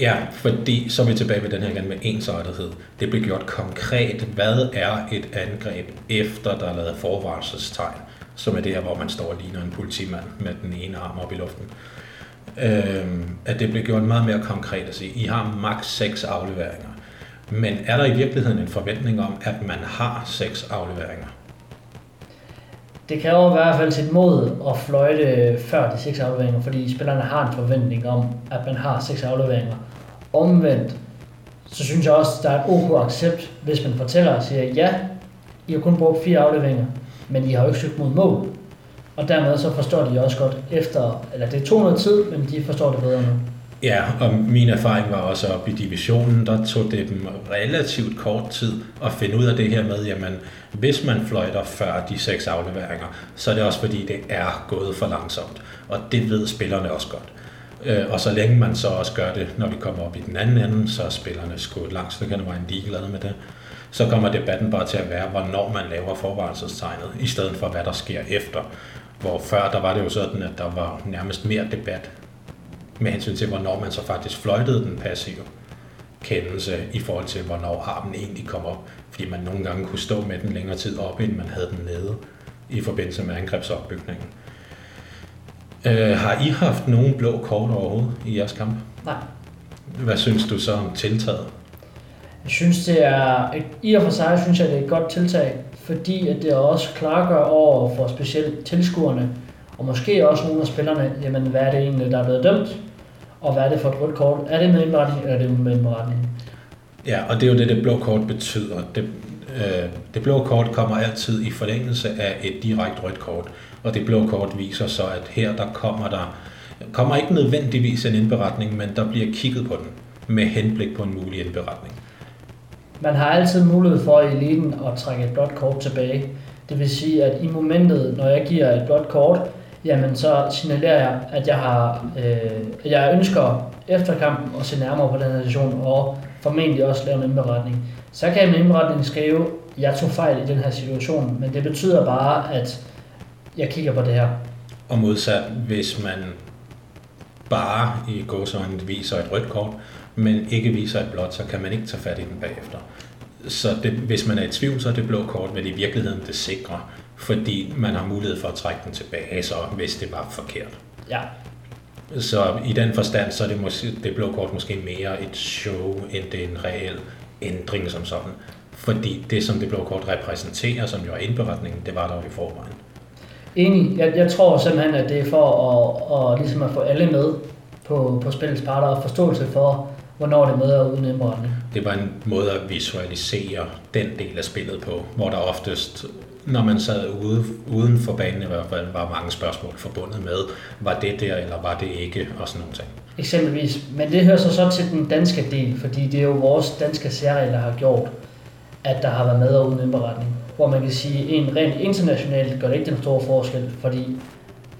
Ja, 0.00 0.14
fordi 0.30 0.88
så 0.88 1.02
er 1.02 1.06
vi 1.06 1.14
tilbage 1.14 1.42
ved 1.42 1.50
den 1.50 1.62
her 1.62 1.70
igen 1.70 1.88
med 1.88 1.96
ensartethed. 2.02 2.70
Det 3.00 3.10
bliver 3.10 3.26
gjort 3.26 3.46
konkret, 3.46 4.20
hvad 4.34 4.68
er 4.72 4.96
et 5.12 5.28
angreb 5.32 5.88
efter 6.08 6.58
der 6.58 6.66
er 6.66 6.76
lavet 6.76 6.96
forvarselstegn 6.96 8.00
som 8.38 8.56
er 8.56 8.60
det 8.60 8.74
her, 8.74 8.80
hvor 8.80 8.94
man 8.94 9.08
står 9.08 9.24
og 9.24 9.36
ligner 9.42 9.62
en 9.62 9.70
politimand 9.70 10.24
med 10.40 10.54
den 10.62 10.72
ene 10.72 10.98
arm 10.98 11.18
op 11.18 11.32
i 11.32 11.34
luften. 11.34 11.64
Øh, 12.62 13.06
at 13.46 13.60
det 13.60 13.70
bliver 13.70 13.84
gjort 13.84 14.02
meget 14.02 14.26
mere 14.26 14.40
konkret 14.42 14.88
at 14.88 14.94
sige, 14.94 15.10
I 15.10 15.26
har 15.26 15.58
maks 15.62 15.86
6 15.86 16.24
afleveringer. 16.24 16.88
Men 17.50 17.76
er 17.86 17.96
der 17.96 18.04
i 18.04 18.16
virkeligheden 18.16 18.58
en 18.58 18.68
forventning 18.68 19.20
om, 19.20 19.34
at 19.42 19.66
man 19.66 19.78
har 19.82 20.22
seks 20.26 20.70
afleveringer? 20.70 21.26
Det 23.08 23.22
kræver 23.22 23.50
i 23.50 23.52
hvert 23.52 23.76
fald 23.76 23.92
sit 23.92 24.12
mod 24.12 24.50
at 24.68 24.78
fløjte 24.78 25.58
før 25.58 25.90
de 25.90 25.98
seks 25.98 26.18
afleveringer, 26.18 26.60
fordi 26.60 26.94
spillerne 26.94 27.20
har 27.20 27.46
en 27.46 27.52
forventning 27.52 28.08
om, 28.08 28.26
at 28.50 28.60
man 28.66 28.76
har 28.76 29.00
seks 29.00 29.22
afleveringer. 29.22 29.74
Omvendt, 30.32 30.96
så 31.66 31.84
synes 31.84 32.06
jeg 32.06 32.14
også, 32.14 32.30
at 32.38 32.42
der 32.42 32.50
er 32.50 32.64
et 32.64 32.70
ok 32.70 33.04
accept, 33.06 33.50
hvis 33.62 33.84
man 33.84 33.94
fortæller 33.94 34.32
og 34.32 34.42
siger, 34.42 34.64
ja, 34.64 34.94
I 35.68 35.72
har 35.72 35.80
kun 35.80 35.96
brugt 35.96 36.24
fire 36.24 36.38
afleveringer, 36.38 36.84
men 37.28 37.44
I 37.44 37.52
har 37.52 37.62
jo 37.62 37.68
ikke 37.68 37.80
søgt 37.80 37.98
mod 37.98 38.10
mål. 38.10 38.46
Og 39.18 39.28
dermed 39.28 39.58
så 39.58 39.74
forstår 39.74 40.04
de 40.04 40.24
også 40.24 40.38
godt 40.38 40.56
efter, 40.70 41.26
eller 41.34 41.50
det 41.50 41.64
tog 41.64 41.80
noget 41.80 41.98
tid, 41.98 42.24
men 42.24 42.48
de 42.50 42.64
forstår 42.64 42.92
det 42.92 43.00
bedre 43.00 43.22
nu. 43.22 43.28
Ja, 43.82 44.02
og 44.20 44.34
min 44.34 44.68
erfaring 44.68 45.10
var 45.10 45.16
også 45.16 45.46
op 45.46 45.68
i 45.68 45.72
divisionen, 45.72 46.46
der 46.46 46.66
tog 46.66 46.84
det 46.90 47.08
dem 47.08 47.26
relativt 47.50 48.18
kort 48.18 48.50
tid 48.50 48.72
at 49.04 49.12
finde 49.12 49.38
ud 49.38 49.44
af 49.44 49.56
det 49.56 49.70
her 49.70 49.82
med, 49.82 50.04
jamen 50.04 50.36
hvis 50.72 51.04
man 51.04 51.26
fløjter 51.26 51.64
før 51.64 52.06
de 52.08 52.18
seks 52.18 52.46
afleveringer, 52.46 53.06
så 53.36 53.50
er 53.50 53.54
det 53.54 53.64
også 53.64 53.80
fordi, 53.80 54.06
det 54.06 54.20
er 54.28 54.66
gået 54.68 54.96
for 54.96 55.06
langsomt. 55.06 55.62
Og 55.88 55.98
det 56.12 56.30
ved 56.30 56.46
spillerne 56.46 56.92
også 56.92 57.08
godt. 57.08 57.28
Øh, 57.84 58.04
og 58.10 58.20
så 58.20 58.32
længe 58.32 58.56
man 58.56 58.76
så 58.76 58.88
også 58.88 59.12
gør 59.12 59.32
det, 59.34 59.46
når 59.56 59.66
vi 59.66 59.76
kommer 59.80 60.02
op 60.02 60.16
i 60.16 60.22
den 60.26 60.36
anden 60.36 60.58
ende, 60.58 60.92
så 60.92 61.02
er 61.02 61.10
spillerne 61.10 61.52
sgu 61.56 61.80
langt 61.90 62.12
stykke 62.12 62.34
kan 62.34 62.46
vejen 62.46 62.64
ligeglade 62.68 63.08
med 63.08 63.20
det 63.20 63.34
så 63.90 64.08
kommer 64.08 64.32
debatten 64.32 64.70
bare 64.70 64.86
til 64.86 64.96
at 64.96 65.10
være, 65.10 65.28
hvornår 65.28 65.72
man 65.74 65.84
laver 65.90 66.14
forvarelsestegnet, 66.14 67.10
i 67.20 67.26
stedet 67.26 67.56
for 67.56 67.68
hvad 67.68 67.84
der 67.84 67.92
sker 67.92 68.20
efter. 68.28 68.60
Hvor 69.20 69.38
før 69.38 69.70
der 69.70 69.80
var 69.80 69.94
det 69.94 70.04
jo 70.04 70.08
sådan, 70.08 70.42
at 70.42 70.58
der 70.58 70.70
var 70.70 71.00
nærmest 71.06 71.44
mere 71.44 71.66
debat 71.70 72.10
med 73.00 73.12
hensyn 73.12 73.36
til, 73.36 73.48
hvornår 73.48 73.80
man 73.80 73.92
så 73.92 74.04
faktisk 74.04 74.38
fløjtede 74.38 74.84
den 74.84 74.98
passive 74.98 75.42
kendelse 76.22 76.76
i 76.92 76.98
forhold 76.98 77.24
til, 77.24 77.42
hvornår 77.42 77.82
armen 77.82 78.14
egentlig 78.14 78.46
kom 78.46 78.64
op. 78.66 78.88
Fordi 79.10 79.30
man 79.30 79.40
nogle 79.40 79.64
gange 79.64 79.86
kunne 79.86 79.98
stå 79.98 80.20
med 80.20 80.38
den 80.38 80.52
længere 80.52 80.76
tid 80.76 80.98
op, 80.98 81.20
end 81.20 81.36
man 81.36 81.48
havde 81.48 81.68
den 81.70 81.84
nede 81.84 82.16
i 82.70 82.80
forbindelse 82.80 83.22
med 83.22 83.34
angrebsopbygningen. 83.36 84.26
Øh, 85.84 86.18
har 86.18 86.42
I 86.46 86.48
haft 86.48 86.88
nogen 86.88 87.14
blå 87.14 87.38
kort 87.38 87.70
overhovedet 87.70 88.12
i 88.26 88.38
jeres 88.38 88.52
kamp? 88.52 88.74
Nej. 89.04 89.14
Hvad 89.98 90.16
synes 90.16 90.44
du 90.46 90.58
så 90.58 90.72
om 90.72 90.92
tiltaget? 90.94 91.46
Jeg 92.44 92.50
synes, 92.50 92.84
det 92.84 93.04
er, 93.04 93.54
i 93.82 93.94
og 93.94 94.02
for 94.02 94.10
sig 94.10 94.40
synes 94.42 94.60
jeg, 94.60 94.68
det 94.68 94.78
er 94.78 94.82
et 94.82 94.88
godt 94.88 95.10
tiltag, 95.10 95.56
fordi 95.88 96.28
at 96.28 96.42
det 96.42 96.54
også 96.54 96.88
klargør 96.94 97.44
over 97.44 97.96
for 97.96 98.08
specielt 98.08 98.64
tilskuerne, 98.64 99.28
og 99.78 99.84
måske 99.84 100.28
også 100.28 100.44
nogle 100.46 100.60
af 100.60 100.66
spillerne, 100.66 101.12
jamen 101.22 101.42
hvad 101.42 101.60
er 101.60 101.70
det 101.70 101.80
egentlig, 101.80 102.10
der 102.10 102.18
er 102.18 102.24
blevet 102.24 102.44
dømt, 102.44 102.76
og 103.40 103.52
hvad 103.52 103.62
er 103.62 103.68
det 103.68 103.80
for 103.80 103.88
et 103.88 104.00
rødt 104.00 104.14
kort? 104.14 104.40
Er 104.48 104.60
det 104.60 104.74
med 104.74 104.82
indberetning, 104.82 105.22
eller 105.22 105.34
er 105.34 105.38
det 105.38 105.60
med 105.60 105.72
indberetning? 105.72 106.28
Ja, 107.06 107.18
og 107.28 107.40
det 107.40 107.48
er 107.48 107.52
jo 107.52 107.58
det, 107.58 107.68
det 107.68 107.82
blå 107.82 107.98
kort 107.98 108.26
betyder. 108.26 108.82
Det, 108.94 109.04
øh, 109.56 109.88
det 110.14 110.22
blå 110.22 110.44
kort 110.44 110.72
kommer 110.72 110.96
altid 110.96 111.46
i 111.46 111.50
forlængelse 111.50 112.08
af 112.08 112.36
et 112.42 112.62
direkte 112.62 113.02
rødt 113.02 113.18
kort, 113.18 113.44
og 113.82 113.94
det 113.94 114.06
blå 114.06 114.26
kort 114.26 114.58
viser 114.58 114.86
så, 114.86 115.02
at 115.02 115.28
her 115.30 115.56
der 115.56 115.66
kommer 115.72 116.08
der 116.08 116.38
kommer 116.92 117.16
ikke 117.16 117.34
nødvendigvis 117.34 118.04
en 118.04 118.14
indberetning, 118.14 118.76
men 118.76 118.88
der 118.96 119.10
bliver 119.10 119.26
kigget 119.32 119.68
på 119.68 119.76
den 119.76 119.88
med 120.26 120.44
henblik 120.44 120.96
på 120.96 121.02
en 121.02 121.14
mulig 121.14 121.46
indberetning. 121.46 121.97
Man 123.00 123.14
har 123.14 123.30
altid 123.30 123.64
mulighed 123.64 124.04
for 124.04 124.20
i 124.20 124.26
eliten 124.26 124.74
at 124.86 124.98
trække 124.98 125.24
et 125.24 125.32
blåt 125.32 125.54
kort 125.54 125.80
tilbage. 125.80 126.24
Det 126.68 126.78
vil 126.78 126.90
sige, 126.90 127.24
at 127.24 127.42
i 127.42 127.46
momentet, 127.46 128.14
når 128.16 128.26
jeg 128.26 128.46
giver 128.46 128.72
et 128.72 128.82
blåt 128.86 129.08
kort, 129.08 129.40
jamen 129.84 130.16
så 130.16 130.46
signalerer 130.50 131.00
jeg, 131.00 131.20
at 131.32 131.46
jeg, 131.46 131.56
har, 131.56 132.06
øh, 132.18 132.90
jeg 132.90 133.14
ønsker 133.14 133.72
efter 133.88 134.18
kampen 134.18 134.60
at 134.60 134.66
se 134.66 134.80
nærmere 134.80 135.08
på 135.08 135.16
den 135.16 135.32
her 135.32 135.38
situation, 135.38 135.80
og 135.84 136.18
formentlig 136.40 136.86
også 136.86 137.06
lave 137.06 137.18
en 137.18 137.30
indberetning. 137.30 137.84
Så 138.12 138.26
kan 138.26 138.42
jeg 138.42 138.50
med 138.50 138.58
indberetning 138.58 139.04
skrive, 139.04 139.40
at 139.40 139.82
jeg 139.82 139.96
tog 140.00 140.10
fejl 140.10 140.42
i 140.42 140.46
den 140.46 140.58
her 140.58 140.70
situation, 140.70 141.36
men 141.40 141.54
det 141.54 141.62
betyder 141.62 142.04
bare, 142.04 142.54
at 142.54 142.86
jeg 143.56 143.68
kigger 143.68 143.92
på 143.92 144.02
det 144.02 144.14
her. 144.14 144.28
Og 144.88 144.98
modsat, 144.98 145.42
hvis 145.66 146.02
man 146.02 146.24
bare 147.50 147.92
i 148.08 148.24
gåsøjne 148.26 148.82
viser 148.86 149.16
et 149.16 149.32
rødt 149.32 149.48
kort, 149.48 149.70
men 150.18 150.46
ikke 150.50 150.70
viser 150.70 151.00
et 151.00 151.08
blåt, 151.12 151.34
så 151.34 151.42
kan 151.50 151.62
man 151.62 151.72
ikke 151.72 151.86
tage 151.86 152.02
fat 152.02 152.18
i 152.18 152.22
den 152.22 152.40
bagefter. 152.40 152.78
Så 153.48 153.68
det, 153.82 153.90
hvis 153.90 154.26
man 154.26 154.38
er 154.38 154.42
i 154.42 154.48
tvivl, 154.48 154.80
så 154.80 154.88
er 154.88 154.92
det 154.92 155.08
blå 155.08 155.26
kort 155.26 155.54
vel 155.54 155.66
i 155.66 155.70
virkeligheden 155.70 156.20
det 156.26 156.34
sikre, 156.34 156.80
fordi 157.16 157.74
man 157.76 157.94
har 157.94 158.06
mulighed 158.06 158.40
for 158.40 158.48
at 158.48 158.54
trække 158.54 158.80
den 158.84 158.92
tilbage, 158.92 159.42
så 159.42 159.54
hvis 159.76 159.96
det 159.96 160.12
var 160.12 160.28
forkert. 160.30 160.78
Ja. 161.10 161.20
Så 162.18 162.58
i 162.66 162.72
den 162.72 162.94
forstand, 162.94 163.32
så 163.32 163.44
er 163.44 163.48
det, 163.48 163.60
måske, 163.60 163.86
det 164.02 164.14
blå 164.14 164.32
kort 164.32 164.52
måske 164.52 164.80
mere 164.84 165.22
et 165.22 165.36
show, 165.36 165.94
end 166.10 166.24
det 166.32 166.44
er 166.44 166.48
en 166.48 166.64
reel 166.64 167.00
ændring 167.42 167.90
som 167.90 168.04
sådan. 168.04 168.32
Fordi 168.70 169.26
det, 169.30 169.44
som 169.44 169.58
det 169.58 169.68
blå 169.68 169.84
kort 169.84 170.08
repræsenterer, 170.08 170.86
som 170.86 171.00
jo 171.06 171.12
er 171.12 171.16
indberetningen, 171.16 171.80
det 171.86 171.94
var 171.94 172.08
der 172.08 172.14
jo 172.14 172.20
i 172.20 172.30
forvejen. 172.30 172.72
Enig. 173.56 173.98
Jeg, 173.98 174.12
jeg 174.16 174.30
tror 174.30 174.58
simpelthen, 174.58 174.94
at 174.94 175.08
det 175.08 175.18
er 175.18 175.24
for 175.24 175.46
at, 175.70 176.32
at, 176.32 176.40
ligesom 176.40 176.62
at 176.62 176.70
få 176.70 176.80
alle 176.80 177.06
med 177.06 177.34
på, 177.84 178.22
på 178.24 178.30
spillets 178.30 178.62
parter 178.62 178.88
og 178.88 179.02
forståelse 179.02 179.46
for, 179.46 179.87
hvornår 180.18 180.46
det 180.46 180.74
er 180.74 180.78
og 180.78 180.92
uden 180.92 181.04
indberetning. 181.04 181.52
Det 181.74 181.84
var 181.84 181.92
en 181.92 182.12
måde 182.24 182.50
at 182.50 182.60
visualisere 182.68 183.66
den 183.94 184.06
del 184.18 184.38
af 184.38 184.44
spillet 184.44 184.80
på, 184.80 185.02
hvor 185.16 185.30
der 185.30 185.36
oftest, 185.36 186.04
når 186.46 186.62
man 186.62 186.80
sad 186.80 187.08
ude, 187.22 187.44
uden 187.72 187.98
for 187.98 188.12
banen 188.12 188.42
i 188.42 188.46
hvert 188.46 188.66
fald, 188.70 188.86
var 188.92 189.10
mange 189.10 189.30
spørgsmål 189.30 189.72
forbundet 189.76 190.24
med, 190.24 190.38
var 190.80 191.00
det 191.00 191.20
der 191.20 191.36
eller 191.36 191.62
var 191.62 191.78
det 191.80 191.88
ikke, 192.00 192.28
og 192.40 192.48
sådan 192.48 192.60
nogle 192.60 192.74
ting. 192.74 192.88
Eksempelvis. 193.18 193.78
Men 193.96 194.12
det 194.12 194.24
hører 194.24 194.36
så 194.36 194.54
så 194.54 194.70
til 194.70 194.90
den 194.90 195.08
danske 195.08 195.46
del, 195.50 195.80
fordi 195.80 196.06
det 196.06 196.20
er 196.20 196.24
jo 196.24 196.32
vores 196.32 196.70
danske 196.80 197.10
særregler, 197.10 197.52
der 197.52 197.58
har 197.58 197.74
gjort, 197.78 198.08
at 198.84 199.02
der 199.02 199.08
har 199.08 199.24
været 199.24 199.38
med 199.38 199.48
og 199.48 199.68
uden 199.68 199.80
indberetning. 199.80 200.36
Hvor 200.56 200.66
man 200.66 200.80
kan 200.80 200.90
sige, 200.90 201.22
at 201.22 201.26
en 201.28 201.56
rent 201.56 201.80
internationalt 201.80 202.60
gør 202.60 202.68
det 202.68 202.74
ikke 202.74 202.90
den 202.90 203.02
store 203.02 203.24
forskel, 203.26 203.70
fordi 203.80 204.16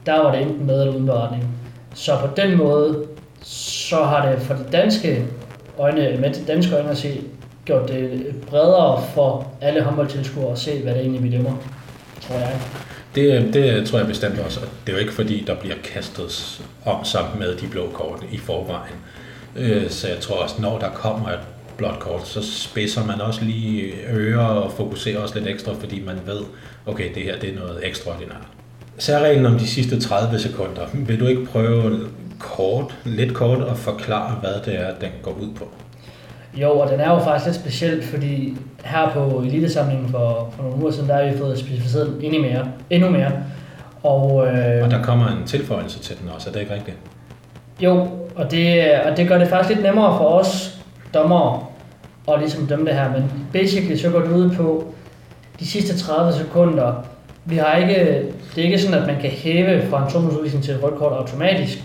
der 0.07 0.23
var 0.23 0.33
det 0.33 0.43
enten 0.43 0.67
med 0.67 0.81
eller 0.81 0.95
uden 0.95 1.07
beretning. 1.07 1.45
Så 1.95 2.17
på 2.21 2.29
den 2.37 2.57
måde, 2.57 3.05
så 3.43 4.05
har 4.05 4.31
det 4.31 4.43
for 4.43 4.55
de 4.55 4.65
danske 4.73 5.25
øjne, 5.79 6.17
med 6.21 6.31
de 6.31 6.41
danske 6.47 6.77
øjne 6.77 6.91
at 6.91 6.99
se, 6.99 7.21
gjort 7.65 7.89
det 7.89 8.35
bredere 8.47 9.03
for 9.15 9.53
alle 9.61 9.83
håndboldtilskuere 9.83 10.53
at 10.53 10.59
se, 10.59 10.83
hvad 10.83 10.95
det 10.95 11.01
egentlig 11.01 11.23
vi 11.23 11.37
dømmer, 11.37 11.53
tror 12.21 12.37
jeg. 12.37 12.61
Det, 13.15 13.55
det 13.55 13.87
tror 13.87 13.99
jeg 13.99 14.07
bestemt 14.07 14.39
også. 14.39 14.61
Det 14.61 14.93
er 14.93 14.93
jo 14.93 14.99
ikke 14.99 15.13
fordi, 15.13 15.45
der 15.47 15.55
bliver 15.55 15.75
kastet 15.85 16.61
om 16.85 17.05
sammen 17.05 17.39
med 17.39 17.57
de 17.57 17.67
blå 17.67 17.91
kort 17.93 18.23
i 18.33 18.39
forvejen. 18.39 18.95
Øh, 19.57 19.91
så 19.91 20.09
jeg 20.09 20.19
tror 20.21 20.37
også, 20.37 20.55
når 20.59 20.79
der 20.79 20.89
kommer 20.89 21.29
et 21.29 21.41
blåt 21.77 21.99
kort, 22.01 22.29
så 22.29 22.41
spidser 22.43 23.05
man 23.05 23.21
også 23.21 23.45
lige 23.45 23.93
ører 24.13 24.45
og 24.45 24.73
fokuserer 24.73 25.19
også 25.19 25.39
lidt 25.39 25.49
ekstra, 25.49 25.73
fordi 25.81 26.03
man 26.05 26.17
ved, 26.27 26.41
okay, 26.87 27.15
det 27.15 27.23
her 27.23 27.39
det 27.39 27.51
er 27.51 27.55
noget 27.55 27.81
ekstraordinært. 27.83 28.47
Særreglen 28.99 29.47
om 29.47 29.59
de 29.59 29.67
sidste 29.67 30.01
30 30.01 30.39
sekunder. 30.39 30.87
Vil 30.95 31.21
du 31.21 31.27
ikke 31.27 31.45
prøve 31.45 32.09
kort, 32.39 32.95
lidt 33.05 33.35
kort 33.35 33.63
at 33.63 33.77
forklare, 33.77 34.35
hvad 34.41 34.55
det 34.65 34.81
er, 34.81 34.95
den 35.01 35.11
går 35.23 35.31
ud 35.31 35.55
på? 35.55 35.65
Jo, 36.55 36.79
og 36.79 36.91
den 36.91 37.01
er 37.01 37.11
jo 37.11 37.19
faktisk 37.19 37.47
lidt 37.47 37.57
speciel, 37.57 38.03
fordi 38.03 38.57
her 38.85 39.11
på 39.11 39.43
elitesamlingen 39.47 40.09
for, 40.09 40.53
for 40.57 40.63
nogle 40.63 40.79
uger 40.83 40.91
siden, 40.91 41.09
der 41.09 41.15
har 41.15 41.33
vi 41.33 41.39
fået 41.39 41.59
specificeret 41.59 42.19
endnu 42.23 42.41
mere. 42.41 42.69
Endnu 42.91 43.11
mere. 43.11 43.33
Og, 44.03 44.47
øh, 44.47 44.85
og 44.85 44.91
der 44.91 45.03
kommer 45.03 45.27
en 45.27 45.47
tilføjelse 45.47 45.99
til 45.99 46.17
den 46.21 46.29
også, 46.35 46.49
er 46.49 46.53
det 46.53 46.61
ikke 46.61 46.75
rigtigt? 46.75 46.97
Jo, 47.81 48.09
og 48.37 48.51
det, 48.51 48.93
og 49.01 49.17
det 49.17 49.29
gør 49.29 49.39
det 49.39 49.49
faktisk 49.49 49.75
lidt 49.75 49.87
nemmere 49.87 50.19
for 50.19 50.25
os 50.25 50.81
dommere 51.15 51.67
at 52.33 52.39
ligesom 52.39 52.67
dømme 52.67 52.87
det 52.87 52.95
her. 52.95 53.13
Men 53.13 53.33
basically 53.53 53.97
så 53.97 54.11
går 54.11 54.21
det 54.21 54.31
ud 54.31 54.51
på 54.51 54.95
de 55.61 55.67
sidste 55.67 55.99
30 55.99 56.33
sekunder. 56.33 57.05
Vi 57.45 57.57
har 57.57 57.77
ikke, 57.77 58.23
det 58.55 58.61
er 58.61 58.65
ikke 58.65 58.79
sådan, 58.79 59.01
at 59.01 59.07
man 59.07 59.21
kan 59.21 59.31
hæve 59.31 59.87
fra 59.91 60.05
en 60.05 60.13
tomhedsudvisning 60.13 60.65
til 60.65 60.75
et 60.75 60.83
rødt 60.83 60.95
kort 60.95 61.13
automatisk. 61.13 61.79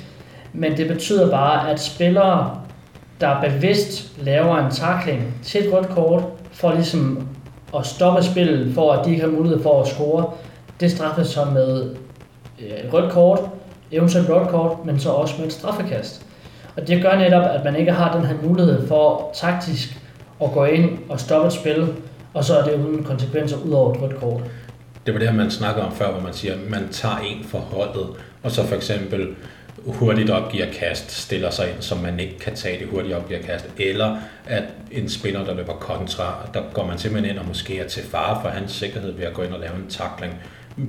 Men 0.53 0.77
det 0.77 0.88
betyder 0.88 1.31
bare, 1.31 1.69
at 1.69 1.80
spillere, 1.80 2.61
der 3.21 3.41
bevidst 3.41 4.11
laver 4.21 4.57
en 4.57 4.71
takling 4.71 5.34
til 5.43 5.67
et 5.67 5.73
rødt 5.73 5.89
kort, 5.89 6.23
for 6.51 6.73
ligesom 6.73 7.27
at 7.77 7.85
stoppe 7.85 8.23
spillet, 8.23 8.73
for 8.73 8.91
at 8.91 9.05
de 9.05 9.11
ikke 9.11 9.23
har 9.23 9.30
mulighed 9.30 9.63
for 9.63 9.81
at 9.81 9.88
score, 9.88 10.31
det 10.80 10.91
straffes 10.91 11.27
så 11.27 11.45
med 11.45 11.95
øh, 12.59 12.67
et 12.67 12.93
rødt 12.93 13.11
kort, 13.11 13.39
eventuelt 13.91 14.30
rødt 14.30 14.49
kort, 14.49 14.85
men 14.85 14.99
så 14.99 15.09
også 15.09 15.35
med 15.38 15.47
et 15.47 15.53
straffekast. 15.53 16.25
Og 16.75 16.88
det 16.88 17.01
gør 17.01 17.15
netop, 17.15 17.43
at 17.43 17.63
man 17.63 17.75
ikke 17.75 17.91
har 17.91 18.17
den 18.17 18.25
her 18.25 18.35
mulighed 18.43 18.88
for 18.88 19.31
taktisk 19.34 19.97
at 20.43 20.51
gå 20.51 20.65
ind 20.65 20.89
og 21.09 21.19
stoppe 21.19 21.47
et 21.47 21.53
spil, 21.53 21.88
og 22.34 22.43
så 22.43 22.57
er 22.57 22.63
det 22.63 22.73
uden 22.73 23.03
konsekvenser 23.03 23.57
ud 23.65 23.71
over 23.71 23.93
et 23.93 24.01
rødt 24.01 24.19
kort. 24.19 24.41
Det 25.05 25.13
var 25.13 25.19
det, 25.19 25.35
man 25.35 25.51
snakker 25.51 25.84
om 25.84 25.91
før, 25.91 26.11
hvor 26.11 26.21
man 26.21 26.34
siger, 26.34 26.53
at 26.53 26.69
man 26.69 26.89
tager 26.91 27.17
en 27.17 27.43
for 27.43 27.57
holdet, 27.57 28.07
og 28.43 28.51
så 28.51 28.67
for 28.67 28.75
eksempel 28.75 29.27
hurtigt 29.85 30.30
opgiver 30.30 30.65
kast, 30.80 31.11
stiller 31.11 31.49
sig 31.49 31.69
ind, 31.69 31.81
som 31.81 31.97
man 31.97 32.19
ikke 32.19 32.39
kan 32.39 32.55
tage 32.55 32.80
det 32.80 32.88
hurtigt 32.88 33.15
opgiver 33.15 33.41
kast, 33.41 33.69
eller 33.77 34.18
at 34.47 34.64
en 34.91 35.10
spiller, 35.10 35.45
der 35.45 35.53
løber 35.53 35.73
kontra, 35.73 36.49
der 36.53 36.61
går 36.73 36.85
man 36.85 36.97
simpelthen 36.97 37.31
ind 37.31 37.39
og 37.39 37.47
måske 37.47 37.80
er 37.80 37.88
til 37.88 38.03
fare 38.03 38.41
for 38.41 38.49
hans 38.49 38.72
sikkerhed 38.72 39.11
ved 39.11 39.26
at 39.26 39.34
gå 39.34 39.41
ind 39.41 39.53
og 39.53 39.60
lave 39.60 39.76
en 39.76 39.89
takling, 39.89 40.34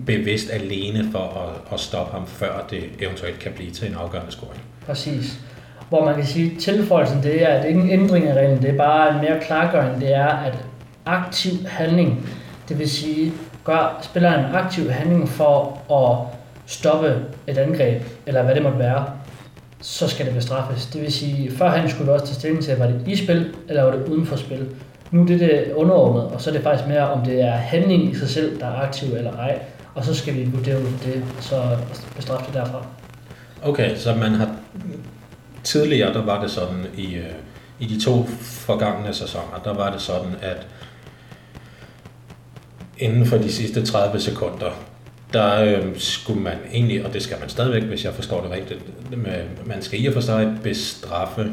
bevidst 0.06 0.50
alene 0.50 1.08
for 1.12 1.18
at, 1.18 1.74
at 1.74 1.80
stoppe 1.80 2.12
ham, 2.12 2.26
før 2.26 2.66
det 2.70 2.84
eventuelt 3.00 3.38
kan 3.38 3.52
blive 3.52 3.70
til 3.70 3.88
en 3.88 3.94
afgørende 3.94 4.32
scoring. 4.32 4.62
Præcis. 4.86 5.38
Hvor 5.88 6.04
man 6.04 6.14
kan 6.14 6.26
sige, 6.26 6.52
at 6.52 6.62
tilføjelsen 6.62 7.22
det 7.22 7.42
er, 7.42 7.48
at 7.48 7.62
det 7.62 7.68
ikke 7.68 7.80
er 7.80 7.84
en 7.84 7.90
ændring 7.90 8.26
af 8.26 8.34
reglen, 8.34 8.62
det 8.62 8.70
er 8.70 8.76
bare 8.76 9.14
en 9.14 9.20
mere 9.20 9.40
klargøring, 9.40 10.00
det 10.00 10.14
er, 10.14 10.26
at 10.28 10.58
aktiv 11.06 11.52
handling, 11.66 12.28
det 12.68 12.78
vil 12.78 12.90
sige, 12.90 13.32
gør 13.64 13.98
spilleren 14.02 14.44
en 14.44 14.54
aktiv 14.54 14.90
handling 14.90 15.28
for 15.28 15.82
at 15.90 16.33
stoppe 16.66 17.24
et 17.46 17.58
angreb, 17.58 18.02
eller 18.26 18.42
hvad 18.42 18.54
det 18.54 18.62
måtte 18.62 18.78
være, 18.78 19.06
så 19.80 20.08
skal 20.08 20.26
det 20.26 20.34
bestraffes. 20.34 20.86
Det 20.86 21.02
vil 21.02 21.12
sige, 21.12 21.50
før 21.50 21.68
han 21.68 21.90
skulle 21.90 22.12
også 22.12 22.26
tage 22.26 22.34
stilling 22.34 22.64
til, 22.64 22.78
var 22.78 22.86
det 22.86 23.08
i 23.08 23.16
spil, 23.16 23.54
eller 23.68 23.82
var 23.82 23.90
det 23.90 24.08
uden 24.08 24.26
for 24.26 24.36
spil. 24.36 24.66
Nu 25.10 25.22
er 25.22 25.26
det 25.26 25.40
det 25.40 25.72
underordnet, 25.74 26.24
og 26.24 26.40
så 26.40 26.50
er 26.50 26.54
det 26.54 26.62
faktisk 26.62 26.88
mere, 26.88 27.10
om 27.10 27.24
det 27.24 27.40
er 27.40 27.52
handling 27.52 28.12
i 28.12 28.14
sig 28.14 28.28
selv, 28.28 28.60
der 28.60 28.66
er 28.66 28.80
aktiv 28.80 29.14
eller 29.14 29.32
ej. 29.32 29.58
Og 29.94 30.04
så 30.04 30.14
skal 30.14 30.34
vi 30.34 30.44
vurdere 30.44 30.78
ud 30.78 30.86
det, 31.04 31.24
så 31.40 31.76
bestraffe 32.16 32.46
det 32.46 32.54
derfra. 32.54 32.86
Okay, 33.62 33.96
så 33.96 34.14
man 34.14 34.34
har 34.34 34.56
tidligere, 35.64 36.12
der 36.12 36.24
var 36.24 36.42
det 36.42 36.50
sådan 36.50 36.86
i, 36.96 37.14
øh, 37.14 37.24
i 37.78 37.86
de 37.86 38.00
to 38.00 38.26
forgangne 38.40 39.14
sæsoner, 39.14 39.60
der 39.64 39.74
var 39.74 39.92
det 39.92 40.00
sådan, 40.00 40.32
at 40.42 40.66
inden 42.98 43.26
for 43.26 43.36
de 43.36 43.52
sidste 43.52 43.86
30 43.86 44.20
sekunder, 44.20 44.70
der 45.34 45.64
øh, 45.64 45.98
skulle 45.98 46.40
man 46.40 46.56
egentlig, 46.72 47.06
og 47.06 47.12
det 47.12 47.22
skal 47.22 47.36
man 47.40 47.48
stadigvæk, 47.48 47.82
hvis 47.82 48.04
jeg 48.04 48.14
forstår 48.14 48.40
det 48.40 48.50
rigtigt, 48.50 48.80
man 49.66 49.82
skal 49.82 50.04
i 50.04 50.06
og 50.06 50.12
for 50.12 50.20
sig 50.20 50.58
bestraffe 50.62 51.52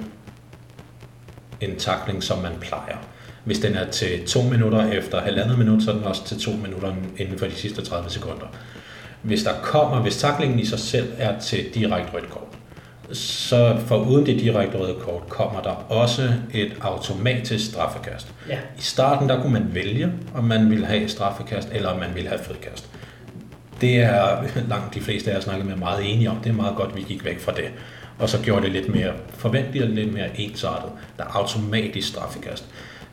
en 1.62 1.76
takling, 1.76 2.24
som 2.24 2.40
man 2.40 2.52
plejer. 2.62 2.98
Hvis 3.44 3.60
den 3.60 3.76
er 3.76 3.92
til 3.92 4.28
to 4.28 4.42
minutter 4.42 4.92
efter 4.92 5.22
halvandet 5.22 5.58
minut, 5.58 5.84
så 5.84 5.92
er 5.92 5.96
den 5.96 6.04
også 6.04 6.26
til 6.26 6.40
to 6.40 6.52
minutter 6.52 6.94
inden 7.18 7.40
for 7.40 7.46
de 7.46 7.56
sidste 7.56 7.82
30 7.82 8.10
sekunder. 8.10 8.46
Hvis 9.22 9.44
der 9.44 9.54
kommer, 9.64 10.02
hvis 10.02 10.18
taklingen 10.18 10.60
i 10.60 10.66
sig 10.66 10.80
selv 10.80 11.14
er 11.18 11.40
til 11.40 11.66
direkte 11.74 12.14
rødt 12.14 12.30
kort, 12.30 12.44
så 13.18 13.78
for 13.88 13.98
uden 13.98 14.26
det 14.26 14.40
direkte 14.40 14.78
røde 14.78 14.96
kort 15.00 15.30
kommer 15.30 15.62
der 15.62 15.70
også 15.70 16.34
et 16.54 16.74
automatisk 16.82 17.66
straffekast. 17.66 18.34
Ja. 18.50 18.58
I 18.78 18.82
starten 18.82 19.30
der 19.30 19.42
kunne 19.42 19.54
man 19.54 19.70
vælge, 19.74 20.12
om 20.36 20.44
man 20.44 20.70
ville 20.70 20.86
have 20.86 21.10
straffekast 21.10 21.70
eller 21.72 21.90
om 21.90 22.00
man 22.00 22.10
ville 22.16 22.30
have 22.30 22.44
frikast. 22.44 22.91
Det 23.82 23.98
er 23.98 24.38
langt 24.70 24.94
de 24.94 25.02
fleste 25.02 25.32
af 25.32 25.36
jer 25.36 25.42
snakket 25.42 25.66
med 25.66 25.76
meget 25.76 26.14
enige 26.14 26.30
om. 26.30 26.38
Det 26.38 26.50
er 26.50 26.54
meget 26.54 26.76
godt, 26.76 26.90
at 26.90 26.98
vi 26.98 27.02
gik 27.02 27.26
væk 27.26 27.40
fra 27.40 27.52
det. 27.52 27.66
Og 28.20 28.30
så 28.30 28.38
gjorde 28.44 28.62
det 28.62 28.72
lidt 28.72 28.96
mere 28.96 29.12
forventeligt 29.30 29.84
og 29.84 29.90
lidt 29.90 30.14
mere 30.14 30.28
ensartet. 30.36 30.92
Der 31.18 31.24
er 31.24 31.38
automatisk 31.38 32.08
straffekast. 32.08 32.66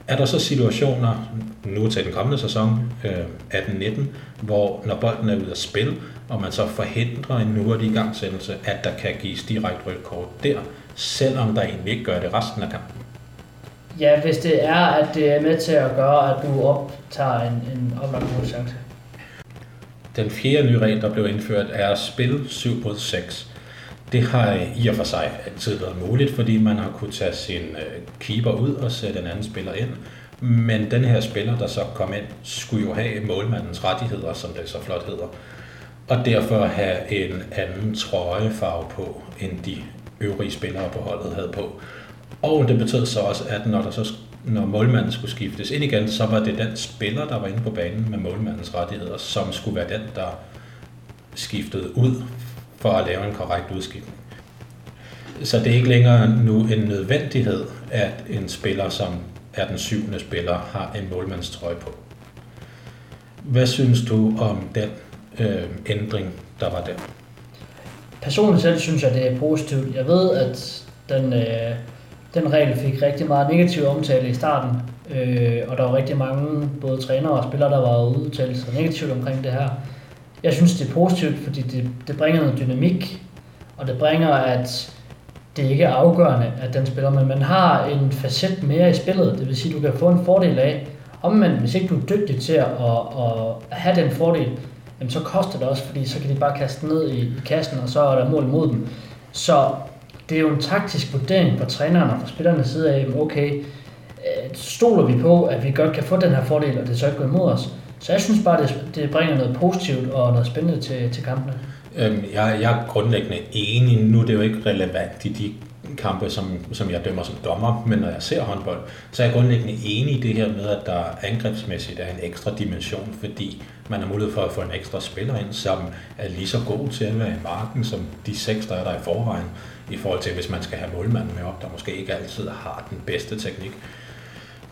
Er 0.08 0.16
der 0.16 0.24
så 0.24 0.38
situationer, 0.38 1.28
nu 1.64 1.90
til 1.90 2.04
den 2.04 2.12
kommende 2.12 2.38
sæson, 2.38 2.92
øh, 3.04 3.12
18-19, 3.50 4.00
hvor 4.42 4.82
når 4.86 4.94
bolden 4.94 5.28
er 5.28 5.36
ude 5.36 5.50
af 5.50 5.56
spil, 5.56 5.96
og 6.28 6.40
man 6.40 6.52
så 6.52 6.66
forhindrer 6.66 7.38
en 7.38 7.56
hurtig 7.64 7.90
igangsættelse, 7.90 8.56
at 8.64 8.84
der 8.84 8.90
kan 8.98 9.10
gives 9.20 9.42
direkte 9.42 9.86
rødt 9.86 10.04
kort 10.04 10.42
der, 10.42 10.58
selvom 10.94 11.54
der 11.54 11.62
egentlig 11.62 11.92
ikke 11.92 12.04
gør 12.04 12.20
det 12.20 12.34
resten 12.34 12.62
af 12.62 12.70
kampen? 12.70 13.02
Ja, 14.00 14.20
hvis 14.20 14.36
det 14.38 14.64
er, 14.64 14.74
at 14.86 15.14
det 15.14 15.32
er 15.32 15.40
med 15.40 15.60
til 15.60 15.72
at 15.72 15.90
gøre, 15.96 16.36
at 16.36 16.46
du 16.46 16.62
optager 16.62 17.40
en, 17.40 17.62
en 17.72 17.98
oplagt 18.02 18.24
chance. 18.46 18.74
Den 20.18 20.30
fjerde 20.30 20.68
nye 20.68 20.78
regel, 20.78 21.00
der 21.00 21.12
blev 21.12 21.28
indført, 21.28 21.66
er 21.72 21.94
spil 21.94 22.44
7 22.48 22.82
mod 22.84 22.96
6. 22.96 23.48
Det 24.12 24.22
har 24.22 24.58
i 24.76 24.88
og 24.88 24.94
for 24.94 25.04
sig 25.04 25.30
altid 25.46 25.78
været 25.78 26.08
muligt, 26.08 26.34
fordi 26.34 26.58
man 26.58 26.76
har 26.76 26.90
kunnet 26.90 27.14
tage 27.14 27.34
sin 27.34 27.62
øh, 27.62 28.02
keeper 28.20 28.50
ud 28.50 28.74
og 28.74 28.92
sætte 28.92 29.20
en 29.20 29.26
anden 29.26 29.44
spiller 29.44 29.72
ind. 29.72 29.88
Men 30.40 30.90
den 30.90 31.04
her 31.04 31.20
spiller, 31.20 31.58
der 31.58 31.66
så 31.66 31.80
kom 31.94 32.12
ind, 32.12 32.24
skulle 32.42 32.86
jo 32.86 32.94
have 32.94 33.20
målmandens 33.20 33.84
rettigheder, 33.84 34.32
som 34.32 34.50
det 34.50 34.68
så 34.68 34.80
flot 34.82 35.06
hedder. 35.06 35.34
Og 36.08 36.24
derfor 36.24 36.64
have 36.64 37.12
en 37.12 37.42
anden 37.52 37.94
trøjefarve 37.94 38.86
på, 38.90 39.22
end 39.40 39.52
de 39.64 39.76
øvrige 40.20 40.50
spillere 40.50 40.88
på 40.90 40.98
holdet 40.98 41.34
havde 41.34 41.50
på. 41.52 41.80
Og 42.42 42.68
det 42.68 42.78
betød 42.78 43.06
så 43.06 43.20
også, 43.20 43.44
at 43.48 43.66
når, 43.66 43.82
der 43.82 43.90
så, 43.90 44.12
når 44.48 44.66
målmanden 44.66 45.12
skulle 45.12 45.30
skiftes 45.30 45.70
ind 45.70 45.84
igen, 45.84 46.10
så 46.10 46.26
var 46.26 46.38
det 46.38 46.58
den 46.58 46.76
spiller, 46.76 47.26
der 47.26 47.38
var 47.38 47.46
inde 47.46 47.60
på 47.60 47.70
banen 47.70 48.06
med 48.10 48.18
målmandens 48.18 48.74
rettigheder, 48.74 49.18
som 49.18 49.52
skulle 49.52 49.76
være 49.76 49.88
den, 49.88 50.00
der 50.14 50.38
skiftede 51.34 51.96
ud 51.96 52.22
for 52.76 52.90
at 52.90 53.06
lave 53.06 53.28
en 53.28 53.34
korrekt 53.34 53.70
udskiftning. 53.76 54.16
Så 55.42 55.58
det 55.58 55.66
er 55.66 55.76
ikke 55.76 55.88
længere 55.88 56.28
nu 56.44 56.60
en 56.60 56.78
nødvendighed, 56.78 57.64
at 57.90 58.24
en 58.28 58.48
spiller, 58.48 58.88
som 58.88 59.14
er 59.54 59.68
den 59.68 59.78
syvende 59.78 60.20
spiller, 60.20 60.58
har 60.58 60.92
en 60.92 61.10
målmandstrøje 61.10 61.76
på. 61.76 61.94
Hvad 63.42 63.66
synes 63.66 64.04
du 64.04 64.38
om 64.38 64.68
den 64.74 64.90
øh, 65.38 65.62
ændring, 65.86 66.30
der 66.60 66.70
var 66.70 66.84
der? 66.84 66.94
personligt 68.28 68.62
selv 68.62 68.78
synes 68.78 69.02
jeg, 69.02 69.14
det 69.14 69.32
er 69.32 69.38
positivt. 69.38 69.96
Jeg 69.96 70.06
ved, 70.06 70.30
at 70.36 70.84
den, 71.08 71.32
øh, 71.32 71.74
den 72.34 72.52
regel 72.52 72.76
fik 72.76 73.02
rigtig 73.02 73.28
meget 73.28 73.50
negativ 73.50 73.86
omtale 73.86 74.28
i 74.28 74.34
starten, 74.34 74.70
øh, 75.10 75.62
og 75.68 75.76
der 75.76 75.82
var 75.82 75.96
rigtig 75.96 76.16
mange, 76.16 76.68
både 76.80 77.00
trænere 77.02 77.32
og 77.32 77.44
spillere, 77.44 77.70
der 77.70 77.78
var 77.78 78.04
udtalt 78.04 78.58
sig 78.58 78.74
negativt 78.74 79.12
omkring 79.12 79.44
det 79.44 79.52
her. 79.52 79.68
Jeg 80.42 80.52
synes, 80.52 80.78
det 80.78 80.88
er 80.88 80.92
positivt, 80.92 81.38
fordi 81.38 81.60
det, 81.60 81.88
det 82.06 82.16
bringer 82.16 82.40
noget 82.40 82.58
dynamik, 82.58 83.22
og 83.76 83.86
det 83.86 83.98
bringer, 83.98 84.28
at 84.28 84.94
det 85.56 85.70
ikke 85.70 85.84
er 85.84 85.92
afgørende, 85.92 86.52
at 86.62 86.74
den 86.74 86.86
spiller, 86.86 87.10
men 87.10 87.28
man 87.28 87.42
har 87.42 87.84
en 87.84 88.12
facet 88.12 88.62
mere 88.62 88.90
i 88.90 88.94
spillet, 88.94 89.38
det 89.38 89.46
vil 89.46 89.56
sige, 89.56 89.76
at 89.76 89.82
du 89.82 89.90
kan 89.90 89.98
få 89.98 90.08
en 90.08 90.24
fordel 90.24 90.58
af. 90.58 90.86
Omvendt, 91.22 91.60
hvis 91.60 91.74
ikke 91.74 91.88
du 91.88 91.96
er 91.96 92.06
dygtig 92.06 92.40
til 92.40 92.52
at, 92.52 92.66
at, 92.80 93.32
at 93.70 93.76
have 93.76 94.02
den 94.02 94.10
fordel, 94.10 94.48
jamen 95.00 95.10
så 95.10 95.20
koster 95.20 95.58
det 95.58 95.68
også, 95.68 95.84
fordi 95.84 96.06
så 96.06 96.20
kan 96.20 96.30
de 96.30 96.34
bare 96.34 96.58
kaste 96.58 96.86
ned 96.86 97.10
i, 97.10 97.20
i 97.20 97.32
kassen, 97.46 97.78
og 97.82 97.88
så 97.88 98.00
er 98.00 98.18
der 98.18 98.30
mål 98.30 98.44
mod 98.44 98.68
dem. 98.68 98.88
Så 99.32 99.70
det 100.28 100.36
er 100.36 100.40
jo 100.40 100.48
en 100.48 100.60
taktisk 100.60 101.12
vurdering 101.12 101.58
på 101.58 101.64
træneren 101.64 102.10
og 102.10 102.20
fra 102.20 102.28
spillernes 102.28 102.66
side 102.66 102.94
af, 102.94 103.06
okay, 103.16 103.54
øh, 103.54 104.50
stoler 104.54 105.06
vi 105.06 105.22
på, 105.22 105.44
at 105.44 105.64
vi 105.64 105.70
godt 105.70 105.92
kan 105.92 106.04
få 106.04 106.16
den 106.16 106.30
her 106.30 106.44
fordel, 106.44 106.78
og 106.78 106.86
det 106.86 106.98
så 106.98 107.06
ikke 107.06 107.18
går 107.18 107.24
imod 107.24 107.52
os. 107.52 107.68
Så 108.00 108.12
jeg 108.12 108.20
synes 108.20 108.44
bare, 108.44 108.62
det, 108.62 108.84
det 108.94 109.10
bringer 109.10 109.36
noget 109.36 109.56
positivt 109.56 110.10
og 110.10 110.32
noget 110.32 110.46
spændende 110.46 110.80
til, 110.80 111.10
til 111.12 111.24
kampene. 111.24 111.54
Øhm, 111.96 112.24
jeg, 112.34 112.58
jeg 112.60 112.72
er 112.72 112.86
grundlæggende 112.88 113.38
enig. 113.52 114.04
Nu 114.04 114.20
er 114.20 114.26
det 114.26 114.34
jo 114.34 114.40
ikke 114.40 114.58
relevant 114.66 115.24
i 115.24 115.28
de 115.28 115.52
kampe, 115.96 116.30
som, 116.30 116.44
som 116.72 116.90
jeg 116.90 117.04
dømmer 117.04 117.22
som 117.22 117.34
dommer, 117.44 117.84
men 117.86 117.98
når 117.98 118.08
jeg 118.08 118.22
ser 118.22 118.42
håndbold, 118.42 118.78
så 119.12 119.22
er 119.22 119.26
jeg 119.26 119.34
grundlæggende 119.34 119.72
enig 119.72 120.14
i 120.14 120.20
det 120.20 120.34
her 120.34 120.48
med, 120.48 120.68
at 120.68 120.86
der 120.86 121.02
angrebsmæssigt 121.22 122.00
er 122.00 122.06
en 122.06 122.18
ekstra 122.22 122.50
dimension, 122.58 123.16
fordi 123.20 123.62
man 123.88 124.00
har 124.00 124.08
mulighed 124.08 124.34
for 124.34 124.42
at 124.42 124.52
få 124.52 124.60
en 124.60 124.70
ekstra 124.74 125.00
spiller 125.00 125.38
ind, 125.38 125.52
som 125.52 125.78
er 126.18 126.28
lige 126.28 126.48
så 126.48 126.58
god 126.66 126.88
til 126.88 127.04
at 127.04 127.18
være 127.18 127.28
i 127.28 127.42
marken, 127.42 127.84
som 127.84 128.00
de 128.26 128.38
seks, 128.38 128.66
der 128.66 128.74
er 128.74 128.84
der 128.84 128.94
i 128.94 129.02
forvejen, 129.02 129.46
i 129.90 129.96
forhold 129.96 130.22
til, 130.22 130.34
hvis 130.34 130.50
man 130.50 130.62
skal 130.62 130.78
have 130.78 130.90
målmanden 130.94 131.34
med 131.34 131.44
op, 131.44 131.62
der 131.62 131.68
måske 131.72 131.96
ikke 131.96 132.14
altid 132.14 132.48
har 132.48 132.86
den 132.90 133.02
bedste 133.06 133.38
teknik. 133.38 133.72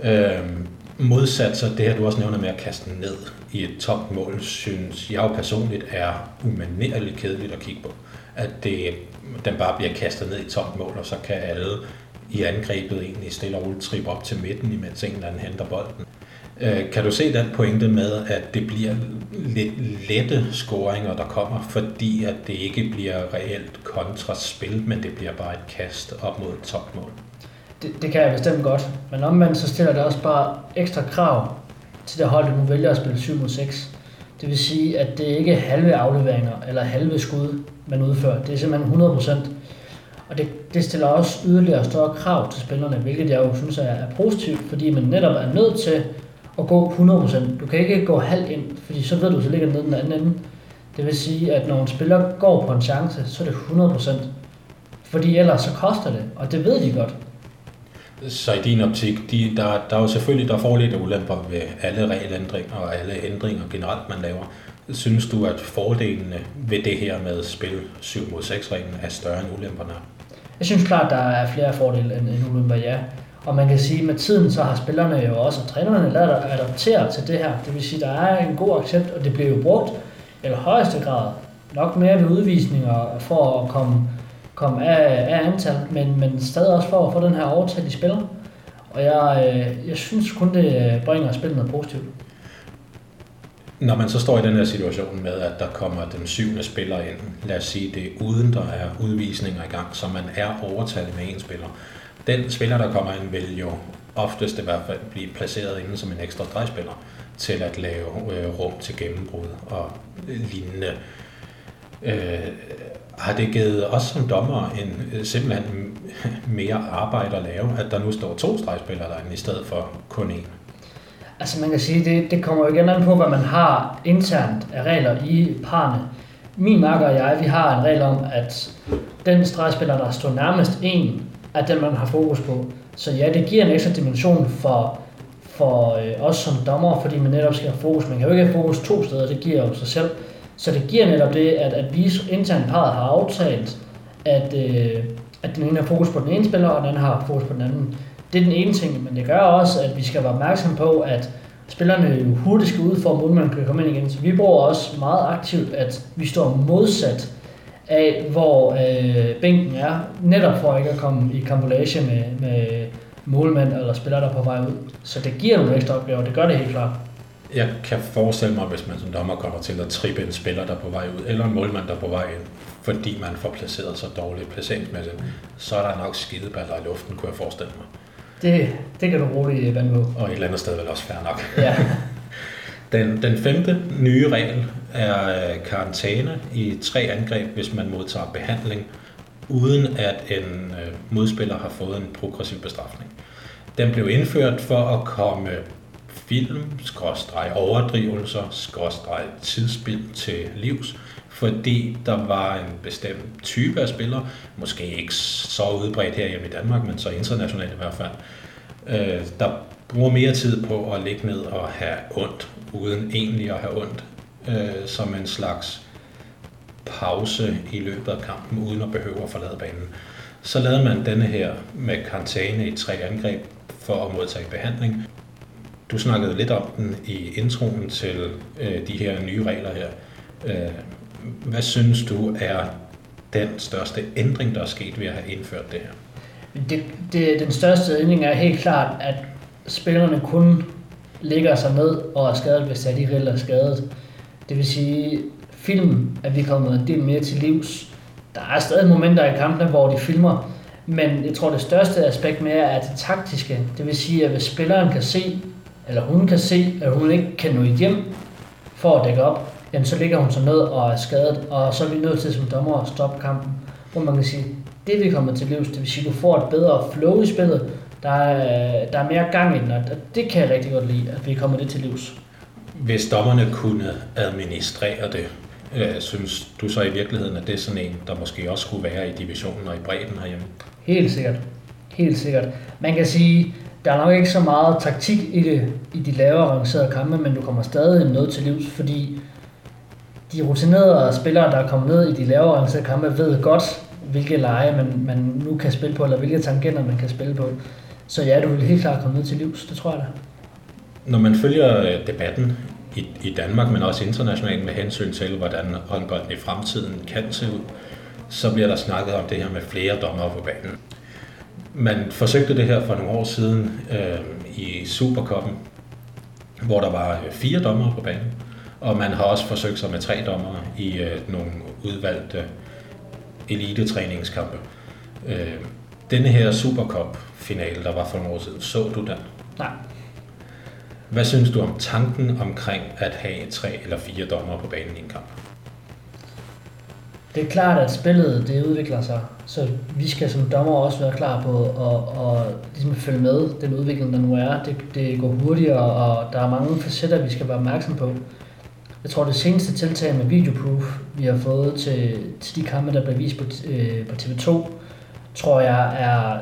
Øhm, 0.05 0.67
modsat 0.99 1.57
så 1.57 1.67
det 1.67 1.79
her, 1.79 1.97
du 1.97 2.07
også 2.07 2.21
nævner 2.21 2.39
med 2.39 2.49
at 2.49 2.57
kaste 2.57 2.91
ned 3.01 3.17
i 3.53 3.65
et 3.65 3.79
tomt 3.81 4.11
mål, 4.11 4.41
synes 4.41 5.11
jeg 5.11 5.23
jo 5.23 5.29
personligt 5.29 5.85
er 5.91 6.13
umanerligt 6.45 7.17
kedeligt 7.17 7.53
at 7.53 7.59
kigge 7.59 7.83
på. 7.83 7.93
At 8.37 8.51
det, 8.65 8.95
den 9.45 9.55
bare 9.59 9.77
bliver 9.77 9.95
kastet 9.95 10.31
ned 10.31 10.41
i 10.47 10.51
tomt 10.51 10.77
mål, 10.79 10.97
og 10.99 11.07
så 11.07 11.17
kan 11.25 11.37
alle 11.37 11.77
i 12.31 12.43
angrebet 12.43 13.03
egentlig 13.03 13.33
stille 13.33 13.59
og 13.59 13.67
roligt 13.67 13.83
trippe 13.83 14.11
op 14.11 14.25
til 14.25 14.43
midten, 14.43 14.73
imens 14.73 15.05
en 15.05 15.13
eller 15.13 15.27
anden 15.27 15.41
henter 15.41 15.65
bolden. 15.65 16.06
Øh, 16.61 16.91
kan 16.93 17.05
du 17.05 17.11
se 17.11 17.33
den 17.33 17.47
pointe 17.55 17.89
med, 17.89 18.12
at 18.27 18.55
det 18.55 18.66
bliver 18.66 18.95
lidt 19.33 20.09
lette 20.09 20.45
scoringer, 20.53 21.16
der 21.16 21.24
kommer, 21.24 21.66
fordi 21.70 22.24
at 22.24 22.35
det 22.47 22.53
ikke 22.53 22.91
bliver 22.93 23.35
reelt 23.35 23.85
kontraspil, 23.85 24.83
men 24.87 25.03
det 25.03 25.15
bliver 25.16 25.33
bare 25.33 25.53
et 25.53 25.66
kast 25.69 26.15
op 26.23 26.39
mod 26.39 26.49
et 26.49 26.61
topmål? 26.62 27.11
Det, 27.83 28.03
det 28.03 28.12
kan 28.12 28.23
jeg 28.23 28.33
bestemt 28.33 28.62
godt, 28.62 28.89
men 29.11 29.24
omvendt 29.24 29.57
så 29.57 29.69
stiller 29.69 29.93
det 29.93 30.05
også 30.05 30.23
bare 30.23 30.59
ekstra 30.77 31.03
krav 31.11 31.55
til 32.07 32.19
det 32.19 32.27
hold, 32.27 32.45
der 32.45 32.57
nu 32.57 32.65
vælger 32.65 32.91
at 32.91 32.97
spille 32.97 33.20
7 33.20 33.35
mod 33.35 33.49
6. 33.49 33.91
Det 34.41 34.49
vil 34.49 34.59
sige, 34.59 34.99
at 34.99 35.19
det 35.19 35.24
ikke 35.24 35.53
er 35.53 35.61
halve 35.61 35.95
afleveringer 35.95 36.53
eller 36.69 36.83
halve 36.83 37.19
skud, 37.19 37.62
man 37.87 38.03
udfører. 38.03 38.43
Det 38.43 38.55
er 38.55 38.59
simpelthen 38.59 39.01
100%. 39.01 39.31
Og 40.28 40.39
det, 40.39 40.74
det 40.74 40.85
stiller 40.85 41.07
også 41.07 41.39
yderligere 41.49 41.85
større 41.85 42.15
krav 42.15 42.53
til 42.53 42.62
spillerne, 42.62 42.97
hvilket 42.97 43.31
jeg 43.31 43.39
jo 43.39 43.57
synes 43.57 43.78
er, 43.78 43.83
er 43.83 44.11
positivt, 44.16 44.61
fordi 44.69 44.91
man 44.91 45.03
netop 45.03 45.37
er 45.37 45.55
nødt 45.55 45.81
til 45.81 46.05
at 46.59 46.66
gå 46.66 46.95
100%. 46.99 47.59
Du 47.61 47.66
kan 47.66 47.78
ikke 47.78 48.07
gå 48.07 48.19
halvt 48.19 48.51
ind, 48.51 48.62
fordi 48.77 49.03
så 49.03 49.16
ved 49.16 49.31
du, 49.31 49.43
så 49.43 49.49
ligger 49.49 49.66
den 49.66 49.77
nede 49.77 49.85
den 49.85 49.95
anden 49.95 50.12
ende. 50.12 50.33
Det 50.97 51.07
vil 51.07 51.16
sige, 51.16 51.55
at 51.55 51.69
når 51.69 51.81
en 51.81 51.87
spiller 51.87 52.33
går 52.39 52.66
på 52.66 52.73
en 52.73 52.83
chance, 52.83 53.24
så 53.27 53.45
er 53.45 53.49
det 53.49 53.55
100%. 53.55 54.11
Fordi 55.03 55.39
ellers 55.39 55.61
så 55.61 55.70
koster 55.73 56.11
det, 56.11 56.23
og 56.37 56.53
det 56.53 56.65
ved 56.65 56.81
de 56.81 56.93
godt. 56.93 57.15
Så 58.28 58.53
i 58.53 58.62
din 58.62 58.81
optik, 58.81 59.31
de, 59.31 59.53
der, 59.57 59.81
der 59.91 59.97
er 59.97 60.01
jo 60.01 60.09
selvfølgelig 60.09 60.49
der 60.49 60.59
fordele 60.59 60.97
og 60.97 61.03
ulemper 61.03 61.47
ved 61.51 61.61
alle 61.83 62.07
regelændringer 62.07 62.74
og 62.74 62.97
alle 62.97 63.12
ændringer 63.24 63.62
generelt, 63.70 64.09
man 64.09 64.19
laver. 64.23 64.53
Synes 64.93 65.27
du, 65.27 65.47
at 65.47 65.61
fordelene 65.61 66.37
ved 66.57 66.83
det 66.83 66.99
her 66.99 67.23
med 67.23 67.45
spil 67.45 67.81
7 68.01 68.20
mod 68.31 68.43
6 68.43 68.73
reglen 68.73 68.95
er 69.03 69.09
større 69.09 69.41
end 69.41 69.49
ulemperne? 69.59 69.93
Jeg 70.59 70.66
synes 70.66 70.87
klart, 70.87 71.11
der 71.11 71.16
er 71.16 71.53
flere 71.53 71.73
fordele 71.73 72.19
end, 72.19 72.28
end 72.28 72.51
ulemper, 72.51 72.74
ja. 72.74 72.99
Og 73.47 73.55
man 73.55 73.68
kan 73.68 73.78
sige, 73.78 74.01
at 74.01 74.06
med 74.06 74.14
tiden 74.14 74.52
så 74.52 74.62
har 74.62 74.77
spillerne 74.77 75.16
jo 75.16 75.40
også, 75.40 75.60
og 75.62 75.68
trænerne 75.68 76.12
lært 76.12 76.31
at 76.31 76.52
adaptere 76.52 77.12
til 77.12 77.27
det 77.27 77.39
her. 77.39 77.52
Det 77.66 77.74
vil 77.74 77.82
sige, 77.82 78.05
at 78.05 78.10
der 78.10 78.20
er 78.20 78.48
en 78.48 78.56
god 78.56 78.81
accept, 78.82 79.10
og 79.10 79.24
det 79.24 79.32
bliver 79.32 79.48
jo 79.48 79.62
brugt 79.62 79.93
i 80.44 80.48
højeste 80.48 81.01
grad. 81.01 81.31
Nok 81.74 81.97
mere 81.97 82.23
ved 82.23 82.31
udvisninger 82.31 83.18
for 83.18 83.62
at 83.62 83.68
komme, 83.68 84.09
komme 84.55 84.86
af, 84.86 85.35
af 85.35 85.47
antal, 85.47 85.77
men, 85.90 86.20
men 86.20 86.40
stadig 86.40 86.68
også 86.68 86.89
for 86.89 87.06
at 87.06 87.12
få 87.12 87.20
den 87.27 87.35
her 87.35 87.44
overtal 87.44 87.86
i 87.86 87.90
spil. 87.90 88.12
Og 88.90 89.02
jeg, 89.02 89.44
øh, 89.48 89.89
jeg 89.89 89.97
synes 89.97 90.32
kun, 90.32 90.55
det 90.55 90.94
øh, 90.94 91.05
bringer 91.05 91.32
spillet 91.32 91.56
noget 91.56 91.70
positivt. 91.70 92.05
Når 93.81 93.97
man 93.97 94.09
så 94.09 94.20
står 94.20 94.39
i 94.39 94.43
den 94.43 94.56
her 94.56 94.64
situation 94.64 95.23
med, 95.23 95.32
at 95.32 95.52
der 95.59 95.66
kommer 95.66 96.02
den 96.18 96.27
syvende 96.27 96.62
spiller 96.62 96.98
ind, 97.01 97.18
lad 97.47 97.56
os 97.56 97.64
sige 97.64 97.94
det, 97.94 98.09
uden 98.20 98.52
der 98.52 98.60
er 98.62 98.89
udvisninger 99.01 99.64
i 99.64 99.68
gang, 99.68 99.86
så 99.93 100.06
man 100.09 100.23
er 100.36 100.48
overtalt 100.62 101.16
med 101.16 101.35
en 101.35 101.40
spiller, 101.40 101.66
den 102.27 102.51
spiller, 102.51 102.78
der 102.78 102.93
kommer 102.93 103.12
ind, 103.12 103.31
vil 103.31 103.59
jo 103.59 103.70
oftest 104.16 104.59
i 104.59 104.62
hvert 104.62 104.82
fald 104.86 104.98
blive 105.11 105.28
placeret 105.35 105.81
inde 105.81 105.97
som 105.97 106.12
en 106.12 106.19
ekstra 106.20 106.44
drejspiller 106.55 106.93
til 107.36 107.53
at 107.62 107.78
lave 107.78 108.07
øh, 108.32 108.61
rum 108.61 108.73
til 108.81 108.97
gennembrud 108.97 109.48
og 109.66 109.93
lignende. 110.27 110.93
Øh, 112.03 112.39
har 113.19 113.32
det 113.32 113.53
givet 113.53 113.94
os 113.94 114.03
som 114.03 114.28
dommer 114.28 114.70
en 114.70 115.11
øh, 115.12 115.24
simpelthen 115.24 115.98
mere 116.48 116.85
arbejde 116.90 117.36
at 117.36 117.43
lave, 117.43 117.78
at 117.78 117.90
der 117.90 117.98
nu 117.98 118.12
står 118.12 118.35
to 118.35 118.59
stregspillere 118.59 119.09
derinde 119.09 119.35
i 119.35 119.36
stedet 119.36 119.66
for 119.66 119.90
kun 120.09 120.31
én? 120.31 120.47
Altså 121.40 121.61
man 121.61 121.70
kan 121.70 121.81
sige, 121.81 122.05
det, 122.05 122.31
det 122.31 122.44
kommer 122.44 122.66
jo 122.66 122.74
igen 122.74 122.89
an 122.89 123.05
på, 123.05 123.15
hvad 123.15 123.28
man 123.28 123.40
har 123.40 124.01
internt 124.05 124.66
af 124.73 124.82
regler 124.82 125.16
i 125.24 125.55
parne. 125.65 126.03
Min 126.57 126.81
marker 126.81 127.09
og 127.09 127.15
jeg, 127.15 127.39
vi 127.40 127.47
har 127.47 127.78
en 127.78 127.85
regel 127.85 128.03
om, 128.03 128.19
at 128.32 128.74
den 129.27 129.44
stregspiller, 129.44 129.98
der 129.98 130.11
står 130.11 130.31
nærmest 130.31 130.78
en, 130.82 131.23
er 131.57 131.66
den, 131.66 131.81
man 131.81 131.93
har 131.93 132.07
fokus 132.07 132.41
på. 132.41 132.65
Så 132.97 133.11
ja, 133.11 133.33
det 133.35 133.47
giver 133.47 133.65
en 133.65 133.70
ekstra 133.70 133.93
dimension 133.93 134.49
for, 134.49 134.99
for 135.41 135.95
øh, 135.95 136.27
os 136.27 136.37
som 136.37 136.55
dommer, 136.66 137.01
fordi 137.01 137.19
man 137.19 137.31
netop 137.31 137.55
skal 137.55 137.69
have 137.69 137.78
fokus. 137.78 138.09
Man 138.09 138.19
kan 138.19 138.27
jo 138.27 138.33
ikke 138.33 138.45
have 138.45 138.62
fokus 138.62 138.78
to 138.78 139.05
steder, 139.05 139.27
det 139.27 139.41
giver 139.41 139.69
jo 139.69 139.74
sig 139.74 139.89
selv. 139.89 140.11
Så 140.57 140.70
det 140.70 140.83
giver 140.89 141.07
netop 141.07 141.35
det, 141.35 141.49
at, 141.49 141.73
at 141.73 141.97
vi 141.97 142.12
internt 142.31 142.66
parret 142.69 142.93
har 142.93 143.03
aftalt, 143.03 143.78
at, 144.24 144.55
øh, 144.55 145.05
at 145.43 145.57
den 145.57 145.65
ene 145.65 145.81
har 145.81 145.87
fokus 145.87 146.09
på 146.09 146.20
den 146.20 146.28
ene 146.28 146.45
spiller, 146.45 146.69
og 146.69 146.81
den 146.81 146.89
anden 146.89 147.03
har 147.03 147.24
fokus 147.27 147.43
på 147.43 147.53
den 147.53 147.62
anden. 147.62 147.97
Det 148.33 148.41
er 148.41 148.45
den 148.45 148.53
ene 148.53 148.73
ting, 148.73 149.05
men 149.05 149.16
det 149.16 149.27
gør 149.27 149.39
også, 149.39 149.83
at 149.83 149.97
vi 149.97 150.03
skal 150.03 150.23
være 150.23 150.33
opmærksom 150.33 150.77
på, 150.77 150.91
at 150.91 151.31
spillerne 151.69 152.07
jo 152.09 152.35
hurtigt 152.35 152.70
skal 152.70 152.85
ud 152.85 153.01
for, 153.01 153.24
at 153.24 153.31
man 153.31 153.49
kan 153.49 153.65
komme 153.66 153.87
ind 153.87 153.97
igen. 153.97 154.11
Så 154.11 154.19
vi 154.20 154.37
bruger 154.37 154.61
også 154.61 154.99
meget 154.99 155.27
aktivt, 155.28 155.74
at 155.74 156.07
vi 156.16 156.27
står 156.27 156.65
modsat 156.69 157.33
af, 157.89 158.25
hvor 158.31 158.73
øh, 158.73 159.41
bænken 159.41 159.75
er, 159.75 160.01
netop 160.23 160.59
for 160.59 160.77
ikke 160.77 160.91
at 160.91 160.99
komme 160.99 161.33
i 161.35 161.41
kampolage 161.41 162.01
med, 162.01 162.25
med 162.41 162.87
målmænd 163.25 163.73
eller 163.73 163.93
spillere, 163.93 164.21
der 164.21 164.29
er 164.29 164.33
på 164.33 164.43
vej 164.43 164.61
ud. 164.61 164.91
Så 165.03 165.21
det 165.21 165.35
giver 165.39 165.57
nogle 165.59 165.77
ekstra 165.77 165.97
opgaver, 165.97 166.25
det 166.25 166.35
gør 166.35 166.47
det 166.47 166.59
helt 166.59 166.71
klart. 166.71 166.91
Jeg 167.55 167.69
kan 167.85 167.99
forestille 167.99 168.55
mig, 168.55 168.65
hvis 168.65 168.87
man 168.87 168.99
som 168.99 169.13
dommer 169.13 169.37
kommer 169.37 169.61
til 169.61 169.81
at 169.81 169.89
trippe 169.89 170.23
en 170.23 170.33
spiller, 170.33 170.67
der 170.67 170.73
er 170.73 170.79
på 170.79 170.89
vej 170.89 171.07
ud, 171.19 171.25
eller 171.27 171.45
en 171.45 171.55
målmand, 171.55 171.87
der 171.87 171.95
er 171.95 171.99
på 171.99 172.09
vej 172.09 172.23
ind, 172.23 172.47
fordi 172.83 173.19
man 173.21 173.37
får 173.37 173.51
placeret 173.51 173.99
så 173.99 174.07
dårligt 174.17 174.51
placeringsmæssigt, 174.51 175.17
så 175.57 175.77
er 175.77 175.89
der 175.89 175.99
nok 176.05 176.15
skideballer 176.15 176.75
i 176.75 176.85
luften, 176.85 177.17
kunne 177.17 177.29
jeg 177.29 177.37
forestille 177.37 177.73
mig. 177.77 177.87
Det, 178.43 178.69
det 179.01 179.11
kan 179.11 179.21
du 179.21 179.27
roligt 179.27 179.75
vande 179.75 179.95
på. 179.95 180.21
Og 180.21 180.29
et 180.29 180.33
eller 180.33 180.47
andet 180.47 180.61
sted 180.61 180.77
vel 180.77 180.89
også 180.89 181.03
fair 181.03 181.19
nok. 181.25 181.43
Ja. 181.59 181.77
Den, 182.93 183.23
den 183.23 183.39
femte 183.39 183.77
nye 184.01 184.29
regel 184.29 184.65
er 184.95 185.29
øh, 185.29 185.65
karantæne 185.65 186.41
i 186.55 186.79
tre 186.83 187.01
angreb, 187.01 187.49
hvis 187.55 187.75
man 187.75 187.91
modtager 187.91 188.27
behandling, 188.27 188.87
uden 189.49 189.97
at 189.97 190.25
en 190.31 190.71
øh, 190.71 190.95
modspiller 191.11 191.59
har 191.59 191.69
fået 191.69 191.97
en 191.97 192.09
progressiv 192.21 192.61
bestrafning. 192.61 193.13
Den 193.79 193.93
blev 193.93 194.09
indført 194.09 194.61
for 194.61 194.99
at 194.99 195.05
komme 195.05 195.51
film, 196.09 196.63
skråstreg 196.85 197.53
overdrivelser, 197.55 198.49
skråstreg 198.51 199.25
tidsspil 199.43 200.05
til 200.15 200.49
livs, 200.57 200.97
fordi 201.29 201.97
der 202.07 202.27
var 202.27 202.55
en 202.57 202.75
bestemt 202.83 203.43
type 203.43 203.81
af 203.81 203.89
spillere, 203.89 204.29
måske 204.57 204.85
ikke 204.85 205.15
så 205.15 205.63
udbredt 205.63 206.15
her 206.15 206.27
i 206.27 206.49
Danmark, 206.53 206.87
men 206.87 206.99
så 206.99 207.11
internationalt 207.11 207.73
i 207.73 207.77
hvert 207.77 207.95
fald, 207.95 208.11
øh, 208.87 209.27
der 209.39 209.51
bruger 209.89 210.11
mere 210.11 210.33
tid 210.33 210.63
på 210.63 210.93
at 210.93 211.03
ligge 211.05 211.27
ned 211.27 211.39
og 211.39 211.69
have 211.69 211.97
ondt, 212.11 212.49
uden 212.81 213.11
egentlig 213.15 213.51
at 213.51 213.61
have 213.61 213.82
ondt, 213.82 214.05
øh, 214.48 214.86
som 214.86 215.15
en 215.15 215.27
slags 215.27 215.82
pause 216.86 217.59
i 217.73 217.81
løbet 217.81 218.12
af 218.12 218.23
kampen, 218.23 218.69
uden 218.69 218.82
at 218.82 218.93
behøve 218.93 219.23
at 219.23 219.31
forlade 219.31 219.57
banen. 219.59 219.89
Så 220.43 220.61
lavede 220.61 220.85
man 220.85 221.07
denne 221.07 221.24
her 221.24 221.55
med 221.74 222.05
karantæne 222.11 222.69
i 222.69 222.77
tre 222.77 222.93
angreb 222.93 223.40
for 223.78 224.07
at 224.07 224.15
modtage 224.15 224.51
behandling. 224.51 225.07
Du 225.90 225.98
snakkede 225.98 226.36
lidt 226.36 226.51
om 226.51 226.70
den 226.77 226.97
i 227.05 227.31
introen 227.31 227.90
til 227.90 228.31
øh, 228.61 228.86
de 228.86 228.93
her 228.93 229.23
nye 229.23 229.44
regler 229.44 229.74
her. 229.74 229.89
Øh, 230.47 230.70
hvad 231.44 231.62
synes 231.62 232.05
du 232.05 232.36
er 232.40 232.65
den 233.32 233.48
største 233.59 234.05
ændring, 234.16 234.55
der 234.55 234.62
er 234.62 234.66
sket 234.66 235.01
ved 235.01 235.07
at 235.07 235.12
have 235.12 235.32
indført 235.32 235.73
det 235.73 235.81
her? 235.81 235.90
Det, 236.69 236.85
det, 237.12 237.40
den 237.40 237.53
største 237.53 237.97
ændring 238.01 238.24
er 238.24 238.35
helt 238.35 238.61
klart, 238.61 238.97
at 239.01 239.15
spillerne 239.66 240.20
kun 240.24 240.65
ligger 241.21 241.55
sig 241.55 241.75
ned 241.75 241.99
og 242.15 242.29
er 242.29 242.35
skadet, 242.35 242.63
hvis 242.63 242.81
de 242.81 242.89
alligevel 242.89 243.29
er 243.29 243.37
skadet. 243.37 243.85
Det 244.49 244.57
vil 244.57 244.67
sige, 244.67 245.19
film 245.51 246.17
er 246.25 246.31
vi 246.31 246.43
kommet 246.43 246.81
en 246.81 246.87
del 246.87 247.03
mere 247.03 247.21
til 247.21 247.37
livs. 247.39 247.89
Der 248.35 248.41
er 248.57 248.61
stadig 248.61 248.89
momenter 248.89 249.25
i 249.25 249.37
kampene, 249.37 249.71
hvor 249.71 249.89
de 249.89 249.99
filmer, 249.99 250.51
men 250.87 251.25
jeg 251.25 251.35
tror, 251.35 251.51
det 251.51 251.61
største 251.61 252.07
aspekt 252.07 252.43
mere 252.43 252.55
er 252.55 252.81
det 252.81 252.91
taktiske. 252.97 253.59
Det 253.79 253.87
vil 253.87 253.97
sige, 253.97 254.25
at 254.25 254.31
hvis 254.31 254.43
spilleren 254.43 254.93
kan 254.93 255.03
se, 255.03 255.39
eller 255.89 256.03
hun 256.03 256.27
kan 256.27 256.39
se, 256.39 256.75
at 256.83 256.93
hun 256.93 257.11
ikke 257.11 257.37
kan 257.39 257.55
nå 257.55 257.63
hjem 257.63 258.05
for 258.75 258.99
at 258.99 259.05
dække 259.07 259.23
op, 259.23 259.53
jamen 259.73 259.87
så 259.87 259.99
ligger 259.99 260.19
hun 260.19 260.31
så 260.31 260.41
ned 260.41 260.59
og 260.59 260.91
er 260.91 260.97
skadet, 260.97 261.41
og 261.51 261.75
så 261.75 261.85
er 261.85 261.89
vi 261.89 261.99
nødt 261.99 262.21
til 262.21 262.35
som 262.35 262.45
dommer 262.45 262.81
at 262.81 262.89
stoppe 262.89 263.21
kampen. 263.21 263.53
Hvor 263.93 264.03
man 264.03 264.15
kan 264.15 264.25
sige, 264.25 264.45
det 264.87 265.05
vi 265.05 265.11
kommer 265.11 265.35
til 265.35 265.47
livs, 265.47 265.69
det 265.69 265.81
vil 265.81 265.91
sige, 265.91 266.09
at 266.09 266.15
du 266.15 266.19
får 266.19 266.37
et 266.37 266.49
bedre 266.51 266.85
flow 266.93 267.23
i 267.23 267.27
spillet, 267.27 267.71
der 268.07 268.12
er, 268.12 268.87
der 268.87 268.99
er 268.99 269.09
mere 269.09 269.24
gang 269.33 269.57
i 269.57 269.59
den, 269.59 269.70
og 269.70 269.83
det 270.15 270.28
kan 270.31 270.43
jeg 270.43 270.51
rigtig 270.51 270.73
godt 270.73 270.93
lide, 270.93 271.11
at 271.11 271.27
vi 271.27 271.35
kommer 271.35 271.57
det 271.57 271.69
til 271.69 271.81
livs. 271.81 272.15
Hvis 272.74 273.09
dommerne 273.09 273.47
kunne 273.53 273.91
administrere 274.16 275.11
det, 275.12 275.27
øh, 275.77 276.01
synes 276.01 276.49
du 276.61 276.69
så 276.69 276.83
i 276.83 276.91
virkeligheden, 276.91 277.37
at 277.37 277.47
det 277.47 277.55
er 277.55 277.59
sådan 277.59 277.81
en, 277.81 277.97
der 278.07 278.15
måske 278.15 278.51
også 278.51 278.66
skulle 278.66 278.83
være 278.83 279.09
i 279.09 279.12
divisionen 279.12 279.69
og 279.69 279.74
i 279.74 279.78
bredden 279.78 280.19
herhjemme? 280.19 280.45
Helt 280.83 281.11
sikkert. 281.11 281.35
Helt 281.89 282.19
sikkert. 282.19 282.49
Man 282.81 282.95
kan 282.95 283.07
sige, 283.07 283.55
der 283.85 283.93
er 283.93 284.05
nok 284.05 284.15
ikke 284.15 284.31
så 284.31 284.41
meget 284.41 284.77
taktik 284.81 285.19
i 285.33 285.41
det 285.41 285.73
i 285.95 286.01
de 286.01 286.11
lavere 286.11 286.49
rangerede 286.49 286.93
kampe, 286.93 287.19
men 287.19 287.35
du 287.35 287.41
kommer 287.41 287.62
stadig 287.62 288.12
noget 288.12 288.33
til 288.33 288.43
livs, 288.43 288.66
fordi 288.70 289.20
de 290.33 290.43
rutinerede 290.43 291.16
spillere, 291.16 291.51
der 291.51 291.57
er 291.57 291.69
kommet 291.69 291.89
ned 291.89 292.09
i 292.09 292.23
de 292.23 292.24
lavere 292.24 292.57
rangerede 292.57 292.85
kampe, 292.85 293.19
ved 293.19 293.43
godt, 293.43 293.62
hvilke 294.11 294.37
lege 294.37 294.77
man, 294.77 295.03
man 295.07 295.43
nu 295.45 295.57
kan 295.57 295.73
spille 295.73 295.97
på, 295.97 296.05
eller 296.05 296.19
hvilke 296.19 296.39
tangenter 296.39 296.85
man 296.85 296.97
kan 296.97 297.09
spille 297.09 297.35
på. 297.35 297.49
Så 298.09 298.23
ja, 298.23 298.41
du 298.41 298.49
vil 298.49 298.62
helt 298.62 298.81
klart 298.81 299.03
komme 299.03 299.19
ned 299.19 299.27
til 299.27 299.37
livs, 299.37 299.65
det 299.65 299.77
tror 299.77 299.91
jeg 299.91 300.01
da. 300.01 300.07
Når 301.11 301.19
man 301.19 301.35
følger 301.35 301.81
øh, 301.81 302.07
debatten 302.07 302.59
i, 302.97 303.07
i 303.23 303.35
Danmark, 303.35 303.73
men 303.73 303.83
også 303.83 304.05
internationalt 304.05 304.65
med 304.65 304.74
hensyn 304.74 305.12
til, 305.12 305.37
hvordan 305.37 305.66
håndbolden 305.87 306.33
i 306.33 306.37
fremtiden 306.37 306.95
kan 307.07 307.33
se 307.33 307.47
ud, 307.47 307.61
så 308.28 308.55
bliver 308.55 308.69
der 308.69 308.77
snakket 308.77 309.15
om 309.15 309.24
det 309.28 309.39
her 309.39 309.51
med 309.51 309.61
flere 309.61 310.01
dommer 310.01 310.28
på 310.28 310.41
banen. 310.43 310.78
Man 311.74 312.07
forsøgte 312.11 312.57
det 312.57 312.65
her 312.65 312.87
for 312.87 312.95
nogle 312.95 313.11
år 313.11 313.24
siden 313.24 313.81
øh, 313.91 314.19
i 314.57 314.87
Superkoppen, 314.87 315.53
hvor 316.62 316.81
der 316.81 316.91
var 316.91 317.12
øh, 317.12 317.33
fire 317.33 317.61
dommer 317.61 317.95
på 317.95 318.01
banen, 318.01 318.33
og 318.81 318.97
man 318.97 319.12
har 319.12 319.24
også 319.24 319.47
forsøgt 319.47 319.78
sig 319.78 319.91
med 319.91 319.99
tre 319.99 320.23
dommer 320.27 320.65
i 320.78 320.99
øh, 320.99 321.33
nogle 321.33 321.51
udvalgte 321.85 322.45
elitetræningskampe. 323.49 324.57
Øh, 325.28 325.55
denne 326.11 326.28
her 326.28 326.53
Supercup-finale, 326.53 327.85
der 327.85 327.95
var 327.95 328.05
for 328.05 328.19
nogle 328.19 328.35
år 328.35 328.39
siden, 328.39 328.61
så 328.61 328.78
du 328.95 329.01
den? 329.01 329.19
Nej. 329.59 329.70
Hvad 331.11 331.24
synes 331.24 331.51
du 331.51 331.61
om 331.61 331.74
tanken 331.78 332.41
omkring 332.41 332.83
at 332.99 333.15
have 333.15 333.51
tre 333.51 333.69
eller 333.83 333.99
fire 333.99 334.27
dommer 334.27 334.59
på 334.59 334.66
banen 334.66 334.97
i 334.97 335.01
en 335.01 335.09
kamp? 335.09 335.27
Det 337.35 337.45
er 337.45 337.51
klart, 337.51 337.78
at 337.78 337.91
spillet 337.91 338.45
det 338.47 338.66
udvikler 338.66 339.01
sig, 339.01 339.20
så 339.47 339.69
vi 339.97 340.09
skal 340.09 340.31
som 340.31 340.51
dommer 340.51 340.73
også 340.73 340.99
være 340.99 341.16
klar 341.16 341.43
på 341.43 341.65
at, 341.65 342.27
at, 342.27 342.55
ligesom 342.74 342.91
at 342.91 342.97
følge 342.97 343.19
med 343.19 343.61
den 343.61 343.74
udvikling, 343.74 344.12
der 344.12 344.19
nu 344.19 344.35
er. 344.35 344.62
Det, 344.62 344.77
det 344.95 345.20
går 345.20 345.28
hurtigere, 345.28 345.78
og 345.78 346.33
der 346.33 346.41
er 346.41 346.51
mange 346.51 346.83
facetter, 346.83 347.23
vi 347.23 347.31
skal 347.31 347.49
være 347.49 347.57
opmærksom 347.57 347.95
på. 347.95 348.12
Jeg 349.03 349.11
tror, 349.11 349.24
det 349.24 349.35
seneste 349.35 349.73
tiltag 349.73 350.15
med 350.15 350.24
videoproof, 350.24 350.99
vi 351.15 351.24
har 351.24 351.37
fået 351.37 351.74
til, 351.74 352.19
til 352.41 352.57
de 352.57 352.62
kampe, 352.62 352.93
der 352.93 353.03
bliver 353.03 353.16
vist 353.16 353.39
på, 353.39 353.45
øh, 353.66 354.07
på 354.07 354.15
TV2, 354.15 354.70
tror 355.37 355.61
jeg 355.61 355.97
er 355.99 356.39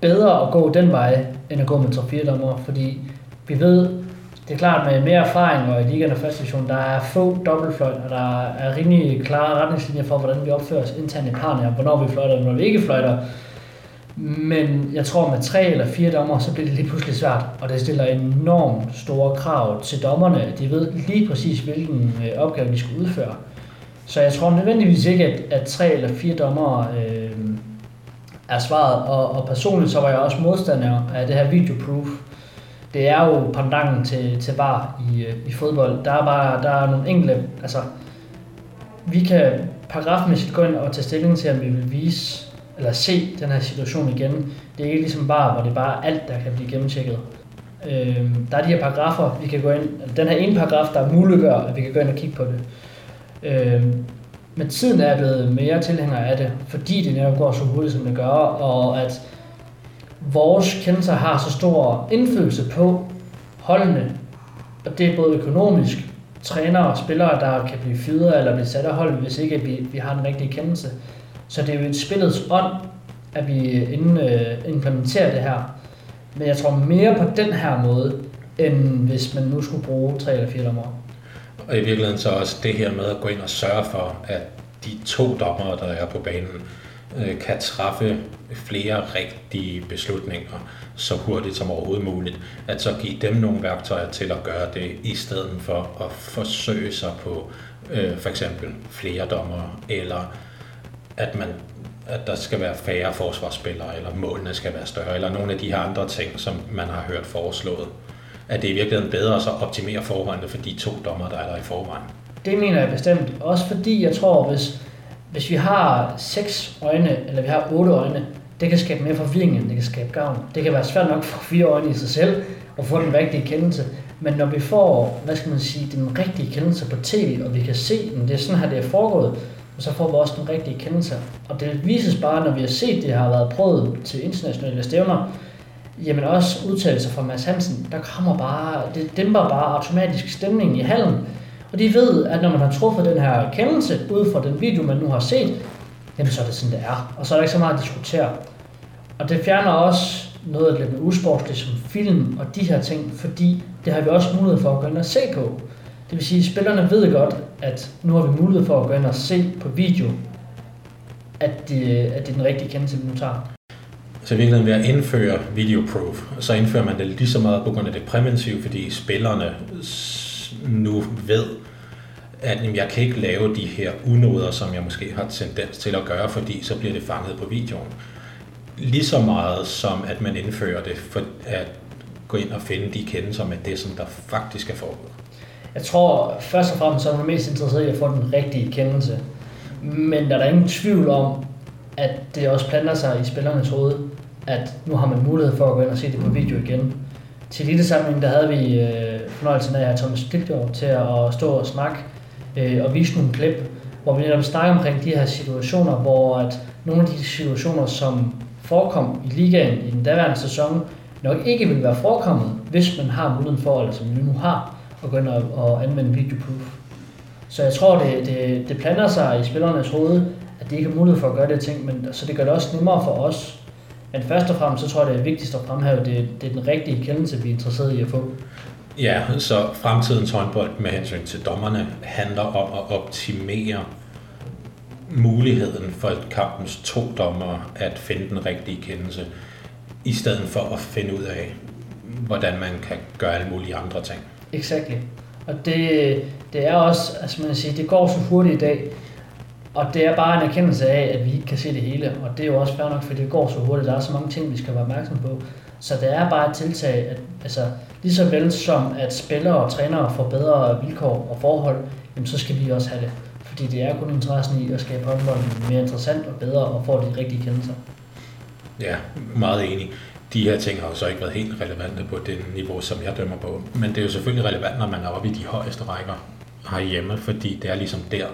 bedre 0.00 0.42
at 0.42 0.50
gå 0.50 0.72
den 0.72 0.92
vej, 0.92 1.26
end 1.50 1.60
at 1.60 1.66
gå 1.66 1.78
med 1.78 1.88
3-4 1.88 2.30
dommer, 2.30 2.56
fordi 2.64 3.00
vi 3.48 3.60
ved, 3.60 3.88
det 4.48 4.54
er 4.54 4.58
klart 4.58 4.92
med 4.92 5.00
mere 5.00 5.26
erfaring 5.26 5.72
og 5.72 5.80
i 5.80 5.84
ligaen 5.84 6.12
og 6.12 6.18
første 6.18 6.38
division, 6.38 6.68
der 6.68 6.76
er 6.76 7.00
få 7.00 7.38
dobbeltfløjt, 7.46 8.00
og 8.04 8.10
der 8.10 8.42
er 8.42 8.76
rimelig 8.76 9.22
klare 9.24 9.62
retningslinjer 9.62 10.04
for, 10.04 10.18
hvordan 10.18 10.46
vi 10.46 10.50
opfører 10.50 10.82
os 10.82 10.94
internt 10.98 11.28
i 11.28 11.30
parne, 11.30 11.66
og 11.66 11.72
hvornår 11.72 12.04
vi 12.04 12.12
fløjter 12.12 12.34
og 12.34 12.42
hvornår 12.42 12.58
vi 12.58 12.64
ikke 12.64 12.82
fløjter. 12.82 13.18
Men 14.16 14.90
jeg 14.94 15.06
tror, 15.06 15.30
med 15.30 15.42
tre 15.42 15.64
eller 15.64 15.86
fire 15.86 16.10
dommer, 16.10 16.38
så 16.38 16.54
bliver 16.54 16.66
det 16.66 16.76
lige 16.76 16.88
pludselig 16.88 17.14
svært, 17.14 17.44
og 17.60 17.68
det 17.68 17.80
stiller 17.80 18.04
enormt 18.04 18.96
store 18.96 19.36
krav 19.36 19.82
til 19.82 20.02
dommerne. 20.02 20.52
De 20.58 20.70
ved 20.70 20.92
lige 21.08 21.28
præcis, 21.28 21.60
hvilken 21.60 22.12
øh, 22.22 22.42
opgave 22.42 22.72
de 22.72 22.78
skal 22.78 22.96
udføre. 23.00 23.34
Så 24.06 24.20
jeg 24.20 24.32
tror 24.32 24.50
nødvendigvis 24.50 25.06
ikke, 25.06 25.24
at, 25.26 25.40
at 25.50 25.66
tre 25.66 25.92
eller 25.92 26.08
fire 26.08 26.34
dommer 26.34 26.80
øh, 26.80 27.30
er 28.48 28.58
svaret. 28.58 29.08
Og, 29.08 29.30
og 29.30 29.48
personligt 29.48 29.92
så 29.92 30.00
var 30.00 30.08
jeg 30.08 30.18
også 30.18 30.36
modstander 30.40 31.00
af 31.14 31.26
det 31.26 31.36
her 31.36 31.50
videoproof. 31.50 32.06
Det 32.94 33.08
er 33.08 33.24
jo 33.26 33.50
pandangen 33.52 34.04
til, 34.04 34.40
til 34.40 34.52
bar 34.52 35.02
i, 35.12 35.24
øh, 35.24 35.34
i 35.46 35.52
fodbold. 35.52 36.04
Der 36.04 36.12
er 36.12 36.24
bare 36.24 36.62
der 36.62 36.70
er 36.70 36.90
nogle 36.90 37.08
enkelte, 37.08 37.42
altså 37.62 37.78
vi 39.06 39.20
kan 39.20 39.52
paragrafmæssigt 39.88 40.54
gå 40.54 40.62
ind 40.62 40.74
og 40.74 40.92
tage 40.92 41.04
stilling 41.04 41.38
til, 41.38 41.50
om 41.50 41.60
vi 41.60 41.68
vil 41.68 41.92
vise 41.92 42.46
eller 42.78 42.92
se 42.92 43.36
den 43.40 43.48
her 43.48 43.60
situation 43.60 44.08
igen. 44.08 44.52
Det 44.78 44.86
er 44.86 44.90
ikke 44.90 45.00
ligesom 45.00 45.28
bare, 45.28 45.52
hvor 45.52 45.62
det 45.62 45.70
er 45.70 45.74
bare 45.74 46.06
alt, 46.06 46.28
der 46.28 46.34
kan 46.34 46.52
blive 46.56 46.70
gennemtjekket. 46.70 47.18
Øh, 47.90 48.30
der 48.50 48.56
er 48.56 48.62
de 48.62 48.68
her 48.68 48.80
paragrafer, 48.80 49.38
vi 49.42 49.46
kan 49.48 49.60
gå 49.60 49.70
ind, 49.70 49.88
den 50.16 50.28
her 50.28 50.36
ene 50.36 50.58
paragraf, 50.58 50.86
der 50.94 51.12
muliggør, 51.12 51.54
at 51.54 51.76
vi 51.76 51.80
kan 51.80 51.92
gå 51.92 52.00
ind 52.00 52.08
og 52.08 52.14
kigge 52.14 52.36
på 52.36 52.44
det. 52.44 52.60
Øh, 53.42 53.84
men 54.56 54.68
tiden 54.68 55.00
er 55.00 55.16
blevet 55.16 55.52
mere 55.52 55.82
tilhænger 55.82 56.16
af 56.16 56.36
det, 56.36 56.52
fordi 56.68 57.02
det 57.02 57.14
netop 57.14 57.38
går 57.38 57.52
så 57.52 57.64
hurtigt, 57.64 57.94
som 57.94 58.04
det 58.04 58.16
gør, 58.16 58.22
og 58.22 59.02
at 59.02 59.20
vores 60.32 60.82
kendelser 60.84 61.12
har 61.12 61.38
så 61.38 61.52
stor 61.52 62.08
indflydelse 62.12 62.70
på 62.70 63.06
holdene, 63.60 64.16
og 64.86 64.98
det 64.98 65.06
er 65.06 65.16
både 65.16 65.36
økonomisk, 65.36 65.98
trænere 66.42 66.86
og 66.86 66.98
spillere, 66.98 67.40
der 67.40 67.66
kan 67.66 67.78
blive 67.82 67.96
fyret 67.96 68.38
eller 68.38 68.52
blive 68.52 68.66
sat 68.66 68.84
af 68.84 68.94
hold, 68.94 69.12
hvis 69.12 69.38
ikke 69.38 69.60
vi, 69.60 69.86
vi 69.92 69.98
har 69.98 70.14
den 70.14 70.24
rigtige 70.24 70.52
kendelse. 70.52 70.88
Så 71.48 71.62
det 71.62 71.74
er 71.74 71.80
jo 71.80 71.88
et 71.88 71.96
spillets 71.96 72.42
ånd, 72.50 72.72
at 73.34 73.48
vi 73.48 73.70
inden, 73.70 74.18
øh, 74.18 74.68
implementerer 74.68 75.30
det 75.30 75.40
her. 75.40 75.74
Men 76.36 76.48
jeg 76.48 76.56
tror 76.56 76.76
mere 76.76 77.14
på 77.18 77.24
den 77.36 77.52
her 77.52 77.82
måde, 77.82 78.20
end 78.58 79.08
hvis 79.08 79.34
man 79.34 79.44
nu 79.44 79.62
skulle 79.62 79.82
bruge 79.82 80.18
tre 80.18 80.32
eller 80.32 80.50
fire 80.50 80.64
dommer. 80.64 80.82
Og 81.68 81.76
i 81.76 81.80
virkeligheden 81.80 82.18
så 82.18 82.30
også 82.30 82.56
det 82.62 82.74
her 82.74 82.92
med 82.92 83.04
at 83.04 83.20
gå 83.20 83.28
ind 83.28 83.40
og 83.40 83.50
sørge 83.50 83.84
for, 83.84 84.16
at 84.28 84.42
de 84.84 84.90
to 85.06 85.38
dommere, 85.38 85.76
der 85.76 85.86
er 85.86 86.06
på 86.06 86.18
banen, 86.18 86.62
øh, 87.16 87.40
kan 87.40 87.60
træffe 87.60 88.18
flere 88.54 89.04
rigtige 89.14 89.80
beslutninger 89.80 90.68
så 90.96 91.16
hurtigt 91.16 91.56
som 91.56 91.70
overhovedet 91.70 92.04
muligt. 92.04 92.40
At 92.68 92.82
så 92.82 92.94
give 93.02 93.18
dem 93.20 93.34
nogle 93.36 93.62
værktøjer 93.62 94.10
til 94.10 94.32
at 94.32 94.42
gøre 94.42 94.74
det, 94.74 94.96
i 95.02 95.14
stedet 95.14 95.60
for 95.60 96.04
at 96.04 96.12
forsøge 96.12 96.92
sig 96.92 97.12
på 97.22 97.50
øh, 97.90 98.18
for 98.18 98.28
eksempel 98.28 98.68
flere 98.90 99.26
dommere, 99.26 99.70
eller 99.88 100.32
at 101.16 101.34
man 101.34 101.48
at 102.06 102.26
der 102.26 102.34
skal 102.34 102.60
være 102.60 102.74
færre 102.74 103.14
forsvarsspillere, 103.14 103.96
eller 103.96 104.14
målene 104.14 104.54
skal 104.54 104.74
være 104.74 104.86
større, 104.86 105.14
eller 105.14 105.30
nogle 105.30 105.52
af 105.52 105.58
de 105.58 105.68
her 105.72 105.78
andre 105.78 106.08
ting, 106.08 106.40
som 106.40 106.54
man 106.72 106.88
har 106.88 107.04
hørt 107.08 107.26
foreslået. 107.26 107.88
At 108.48 108.62
det 108.62 108.70
er 108.70 108.72
i 108.72 108.76
virkeligheden 108.76 109.10
bedre 109.10 109.36
at 109.36 109.42
så 109.42 109.50
optimere 109.50 110.02
forholdene 110.02 110.48
for 110.48 110.58
de 110.58 110.74
to 110.78 110.90
dommer, 111.04 111.28
der 111.28 111.36
er 111.36 111.50
der 111.50 111.56
i 111.56 111.62
forvejen. 111.62 112.02
Det 112.44 112.58
mener 112.58 112.80
jeg 112.80 112.90
bestemt. 112.90 113.32
Også 113.40 113.66
fordi 113.66 114.02
jeg 114.02 114.16
tror, 114.16 114.48
hvis, 114.50 114.80
hvis 115.32 115.50
vi 115.50 115.54
har 115.54 116.14
seks 116.16 116.78
øjne, 116.82 117.16
eller 117.28 117.42
vi 117.42 117.48
har 117.48 117.68
otte 117.72 117.92
øjne, 117.92 118.26
det 118.60 118.68
kan 118.68 118.78
skabe 118.78 119.04
mere 119.04 119.14
forvirring, 119.14 119.56
end 119.56 119.64
det 119.64 119.74
kan 119.74 119.84
skabe 119.84 120.12
gavn. 120.12 120.38
Det 120.54 120.62
kan 120.62 120.72
være 120.72 120.84
svært 120.84 121.10
nok 121.10 121.22
for 121.22 121.44
fire 121.44 121.64
øjne 121.64 121.90
i 121.90 121.94
sig 121.94 122.08
selv, 122.08 122.42
at 122.78 122.84
få 122.84 123.02
den 123.02 123.14
rigtige 123.14 123.46
kendelse. 123.46 123.84
Men 124.20 124.34
når 124.34 124.46
vi 124.46 124.60
får, 124.60 125.20
hvad 125.24 125.36
skal 125.36 125.50
man 125.50 125.60
sige, 125.60 125.96
den 125.96 126.18
rigtige 126.18 126.52
kendelse 126.52 126.90
på 126.90 126.96
tv, 127.02 127.40
og 127.44 127.54
vi 127.54 127.60
kan 127.60 127.74
se, 127.74 127.94
at 127.94 128.28
det 128.28 128.34
er 128.34 128.38
sådan 128.38 128.60
her, 128.60 128.68
det 128.68 128.78
er 128.78 128.82
foregået, 128.82 129.38
så 129.78 129.92
får 129.92 130.08
vi 130.08 130.14
også 130.14 130.34
den 130.40 130.48
rigtige 130.48 130.78
kendelse. 130.78 131.14
Og 131.48 131.60
det 131.60 131.80
vises 131.84 132.20
bare, 132.20 132.44
når 132.44 132.50
vi 132.50 132.60
har 132.60 132.68
set, 132.68 133.02
det 133.02 133.12
har 133.12 133.28
været 133.28 133.48
prøvet 133.48 133.98
til 134.04 134.24
internationale 134.24 134.82
stævner, 134.82 135.32
jamen 136.06 136.24
også 136.24 136.68
udtalelser 136.68 137.10
fra 137.10 137.22
Mads 137.22 137.44
Hansen, 137.44 137.88
der 137.92 137.98
kommer 137.98 138.38
bare, 138.38 138.82
det 138.94 139.16
dæmper 139.16 139.48
bare 139.48 139.76
automatisk 139.76 140.28
stemningen 140.28 140.76
i 140.76 140.80
hallen. 140.80 141.28
Og 141.72 141.78
de 141.78 141.94
ved, 141.94 142.26
at 142.26 142.42
når 142.42 142.50
man 142.50 142.60
har 142.60 142.72
truffet 142.72 143.04
den 143.04 143.20
her 143.20 143.50
kendelse 143.52 144.00
ud 144.10 144.32
fra 144.32 144.42
den 144.42 144.60
video, 144.60 144.82
man 144.82 144.96
nu 144.96 145.08
har 145.08 145.18
set, 145.18 145.54
jamen 146.18 146.32
så 146.32 146.40
er 146.40 146.44
det 146.44 146.54
sådan, 146.54 146.78
det 146.78 146.86
er. 146.88 147.14
Og 147.18 147.26
så 147.26 147.34
er 147.34 147.38
der 147.38 147.42
ikke 147.42 147.52
så 147.52 147.58
meget 147.58 147.74
at 147.74 147.80
diskutere. 147.80 148.30
Og 149.18 149.28
det 149.28 149.40
fjerner 149.44 149.70
også 149.70 150.28
noget 150.46 150.66
af 150.66 150.78
det 150.78 150.90
lidt 150.90 151.00
usportsligt 151.00 151.58
som 151.58 151.74
film 151.88 152.38
og 152.40 152.54
de 152.54 152.60
her 152.60 152.80
ting, 152.82 153.12
fordi 153.14 153.62
det 153.84 153.92
har 153.92 154.00
vi 154.00 154.08
også 154.08 154.28
mulighed 154.40 154.62
for 154.62 154.76
at 154.76 154.80
gå 154.80 154.86
ind 154.86 154.98
og 154.98 155.04
se 155.04 155.20
på. 155.34 155.60
Det 156.10 156.18
vil 156.18 156.26
sige, 156.26 156.38
at 156.38 156.44
spillerne 156.44 156.90
ved 156.90 157.12
godt, 157.12 157.36
at 157.62 157.90
nu 158.02 158.14
har 158.16 158.26
vi 158.26 158.40
mulighed 158.40 158.66
for 158.66 158.80
at 158.80 158.86
gå 158.86 158.92
ind 158.92 159.06
og 159.06 159.14
se 159.14 159.52
på 159.60 159.68
video, 159.68 160.06
at 161.40 161.68
det, 161.68 161.82
at 161.96 162.26
det 162.26 162.32
er 162.32 162.36
den 162.36 162.44
rigtige 162.44 162.70
kendelse, 162.70 162.96
vi 162.96 163.08
nu 163.08 163.16
tager. 163.16 163.50
Så 164.24 164.34
i 164.34 164.36
virkeligheden 164.36 164.66
ved 164.66 164.72
at 164.72 164.84
indføre 164.84 165.38
videoproof, 165.54 166.22
så 166.40 166.54
indfører 166.54 166.84
man 166.84 166.98
det 166.98 167.06
lige 167.06 167.28
så 167.28 167.38
meget 167.38 167.64
på 167.64 167.72
grund 167.72 167.86
af 167.86 167.92
det 167.92 168.02
præventive, 168.02 168.62
fordi 168.62 168.90
spillerne 168.90 169.54
nu 170.68 171.04
ved, 171.26 171.44
at 172.42 172.58
jamen, 172.62 172.76
jeg 172.76 172.88
kan 172.88 173.02
ikke 173.02 173.20
lave 173.20 173.54
de 173.54 173.66
her 173.66 173.92
unoder, 174.06 174.50
som 174.50 174.74
jeg 174.74 174.82
måske 174.82 175.12
har 175.16 175.26
tendens 175.28 175.78
til 175.78 175.94
at 175.94 176.04
gøre, 176.04 176.28
fordi 176.28 176.62
så 176.62 176.78
bliver 176.78 176.92
det 176.92 177.02
fanget 177.02 177.36
på 177.38 177.48
videoen. 177.48 177.86
Lige 178.78 179.04
så 179.04 179.20
meget 179.20 179.66
som 179.66 180.04
at 180.06 180.20
man 180.20 180.36
indfører 180.36 180.82
det 180.82 180.96
for 180.96 181.20
at 181.46 181.66
gå 182.28 182.36
ind 182.36 182.52
og 182.52 182.62
finde 182.62 182.90
de 182.92 183.04
kendelser 183.04 183.46
med 183.46 183.56
det, 183.64 183.78
som 183.78 183.90
der 183.90 184.04
faktisk 184.06 184.70
er 184.70 184.74
foregået. 184.74 185.12
Jeg 185.74 185.82
tror 185.82 186.36
først 186.40 186.72
og 186.72 186.78
fremmest, 186.78 187.04
så 187.04 187.10
er 187.10 187.16
man 187.16 187.26
mest 187.26 187.50
interesseret 187.50 187.86
i 187.86 187.88
at 187.88 187.96
få 187.96 188.08
den 188.08 188.32
rigtige 188.32 188.72
kendelse. 188.72 189.18
Men 189.82 190.30
der 190.30 190.34
er 190.34 190.38
der 190.38 190.48
ingen 190.48 190.68
tvivl 190.68 191.08
om, 191.08 191.44
at 191.96 192.10
det 192.34 192.48
også 192.48 192.68
planter 192.68 192.94
sig 192.94 193.20
i 193.20 193.24
spillernes 193.24 193.68
hoved, 193.68 193.94
at 194.46 194.72
nu 194.86 194.96
har 194.96 195.06
man 195.06 195.22
mulighed 195.26 195.56
for 195.56 195.66
at 195.66 195.74
gå 195.74 195.80
ind 195.80 195.90
og 195.90 195.98
se 195.98 196.12
det 196.12 196.20
på 196.20 196.30
video 196.30 196.58
igen. 196.58 196.96
Til 197.50 197.66
lille 197.66 197.84
samling, 197.84 198.22
der 198.22 198.28
havde 198.28 198.48
vi 198.48 198.80
øh, 198.80 199.20
fornøjelsen 199.28 199.76
af 199.76 199.80
at 199.80 199.86
have 199.86 199.96
Thomas 199.96 200.26
Klitgaard 200.30 200.70
til 200.72 200.86
at 200.86 201.34
stå 201.34 201.48
og 201.48 201.66
snakke 201.66 201.96
øh, 202.56 202.84
og 202.84 202.94
vise 202.94 203.16
nogle 203.16 203.32
klip, 203.32 203.70
hvor 204.02 204.16
vi 204.16 204.22
netop 204.22 204.44
snakker 204.44 204.76
omkring 204.76 205.04
de 205.04 205.10
her 205.10 205.26
situationer, 205.26 205.92
hvor 205.92 206.36
at 206.36 206.60
nogle 206.84 207.02
af 207.02 207.08
de 207.08 207.24
situationer, 207.24 207.86
som 207.86 208.34
forekom 208.62 209.22
i 209.24 209.28
ligaen 209.28 209.78
i 209.78 209.90
den 209.90 210.02
daværende 210.02 210.40
sæson, 210.40 210.84
nok 211.22 211.36
ikke 211.46 211.68
ville 211.68 211.82
være 211.82 211.96
forekommet, 211.96 212.50
hvis 212.70 212.98
man 212.98 213.10
har 213.10 213.34
muligheden 213.34 213.62
for, 213.62 213.80
eller 213.80 213.92
som 213.92 214.16
vi 214.16 214.22
nu 214.22 214.32
har, 214.32 214.76
at 215.04 215.10
gå 215.10 215.16
ind 215.16 215.28
og, 215.28 215.42
og 215.54 215.84
anvende 215.84 216.10
videoproof. 216.10 216.76
Så 217.48 217.62
jeg 217.62 217.72
tror, 217.72 217.98
det, 217.98 218.26
det, 218.26 218.68
det 218.68 218.76
planter 218.76 219.08
sig 219.08 219.40
i 219.40 219.44
spillernes 219.44 219.88
hoved, 219.88 220.22
at 220.60 220.70
de 220.70 220.76
ikke 220.76 220.90
har 220.90 220.96
mulighed 220.96 221.20
for 221.20 221.28
at 221.28 221.36
gøre 221.36 221.48
det 221.48 221.60
ting, 221.60 221.84
men 221.84 222.08
så 222.12 222.26
det 222.26 222.36
gør 222.36 222.44
det 222.44 222.52
også 222.52 222.76
nemmere 222.76 223.04
for 223.04 223.10
os. 223.10 223.63
Men 224.14 224.22
først 224.22 224.50
og 224.50 224.56
fremmest, 224.56 224.84
så 224.84 224.90
tror 224.90 225.04
jeg, 225.04 225.12
det 225.12 225.20
er 225.20 225.24
vigtigst 225.24 225.54
at 225.54 225.60
fremhæve, 225.66 225.96
det, 225.96 226.28
det 226.40 226.48
er 226.48 226.52
den 226.52 226.66
rigtige 226.68 227.04
kendelse, 227.04 227.42
vi 227.42 227.48
er 227.48 227.52
interesseret 227.52 227.98
i 227.98 228.00
at 228.00 228.08
få. 228.08 228.30
Ja, 228.98 229.22
så 229.38 229.72
fremtidens 229.72 230.30
håndbold 230.30 230.70
med 230.78 230.90
hensyn 230.90 231.24
til 231.24 231.40
dommerne 231.40 231.86
handler 232.02 232.42
om 232.42 232.72
at 232.72 232.96
optimere 232.98 233.84
muligheden 235.10 235.90
for 235.90 236.10
kampens 236.30 236.80
to 236.84 237.00
dommer 237.18 237.72
at 237.76 237.98
finde 237.98 238.28
den 238.28 238.46
rigtige 238.46 238.82
kendelse, 238.82 239.26
i 240.04 240.12
stedet 240.12 240.48
for 240.48 240.60
at 240.60 240.78
finde 240.78 241.18
ud 241.18 241.22
af, 241.22 241.54
hvordan 242.26 242.58
man 242.58 242.70
kan 242.82 242.96
gøre 243.18 243.34
alle 243.34 243.50
mulige 243.50 243.76
andre 243.76 244.02
ting. 244.02 244.20
Exakt. 244.52 244.90
Og 245.46 245.54
det, 245.64 246.22
det 246.52 246.66
er 246.66 246.74
også, 246.74 247.12
altså 247.20 247.42
man 247.42 247.54
siger, 247.54 247.74
det 247.74 247.86
går 247.86 248.06
så 248.06 248.18
hurtigt 248.18 248.54
i 248.54 248.58
dag, 248.58 248.90
og 249.74 249.86
det 249.94 250.06
er 250.06 250.16
bare 250.16 250.42
en 250.42 250.50
erkendelse 250.50 250.88
af, 250.88 251.18
at 251.18 251.24
vi 251.24 251.32
ikke 251.32 251.46
kan 251.46 251.58
se 251.58 251.72
det 251.72 251.82
hele, 251.82 252.16
og 252.22 252.30
det 252.36 252.42
er 252.42 252.46
jo 252.46 252.60
også 252.60 252.76
fair 252.76 252.88
nok, 252.88 253.02
fordi 253.02 253.22
det 253.22 253.30
går 253.30 253.48
så 253.48 253.58
hurtigt, 253.58 253.88
der 253.88 253.94
er 253.94 254.00
så 254.00 254.12
mange 254.12 254.28
ting, 254.28 254.52
vi 254.52 254.56
skal 254.56 254.74
være 254.74 254.82
opmærksom 254.82 255.18
på. 255.18 255.42
Så 255.80 255.94
det 256.00 256.14
er 256.14 256.30
bare 256.30 256.50
et 256.50 256.56
tiltag, 256.56 257.08
at 257.08 257.20
altså, 257.42 257.60
lige 258.02 258.14
så 258.14 258.24
vel 258.24 258.52
som 258.52 258.94
at 258.98 259.14
spillere 259.14 259.56
og 259.56 259.70
trænere 259.70 260.12
får 260.16 260.28
bedre 260.28 260.84
vilkår 260.86 261.28
og 261.30 261.38
forhold, 261.40 261.76
jamen, 262.16 262.26
så 262.26 262.38
skal 262.38 262.56
vi 262.60 262.70
også 262.70 262.88
have 262.88 263.00
det. 263.00 263.10
Fordi 263.40 263.66
det 263.66 263.82
er 263.82 263.96
kun 263.96 264.10
interessen 264.10 264.62
i 264.62 264.72
at 264.72 264.80
skabe 264.80 265.04
håndbolden 265.04 265.52
mere 265.70 265.82
interessant 265.82 266.26
og 266.26 266.34
bedre 266.34 266.64
og 266.64 266.86
få 266.86 267.00
de 267.00 267.20
rigtige 267.20 267.42
kendelser. 267.42 267.72
Ja, 268.80 268.96
meget 269.36 269.72
enig. 269.72 269.90
De 270.32 270.42
her 270.42 270.58
ting 270.58 270.80
har 270.80 270.88
jo 270.88 270.94
så 270.94 271.06
ikke 271.06 271.20
været 271.20 271.32
helt 271.32 271.60
relevante 271.60 272.04
på 272.10 272.18
det 272.26 272.38
niveau, 272.54 272.80
som 272.80 272.98
jeg 273.04 273.16
dømmer 273.16 273.36
på. 273.36 273.62
Men 273.74 273.90
det 273.90 273.98
er 273.98 274.02
jo 274.02 274.08
selvfølgelig 274.08 274.44
relevant, 274.44 274.78
når 274.78 274.86
man 274.86 275.00
er 275.00 275.08
oppe 275.08 275.28
i 275.28 275.32
de 275.32 275.44
højeste 275.44 275.84
rækker 275.84 276.26
herhjemme, 276.70 277.16
fordi 277.16 277.58
det 277.62 277.70
er 277.70 277.74
ligesom 277.74 278.00
der, 278.10 278.26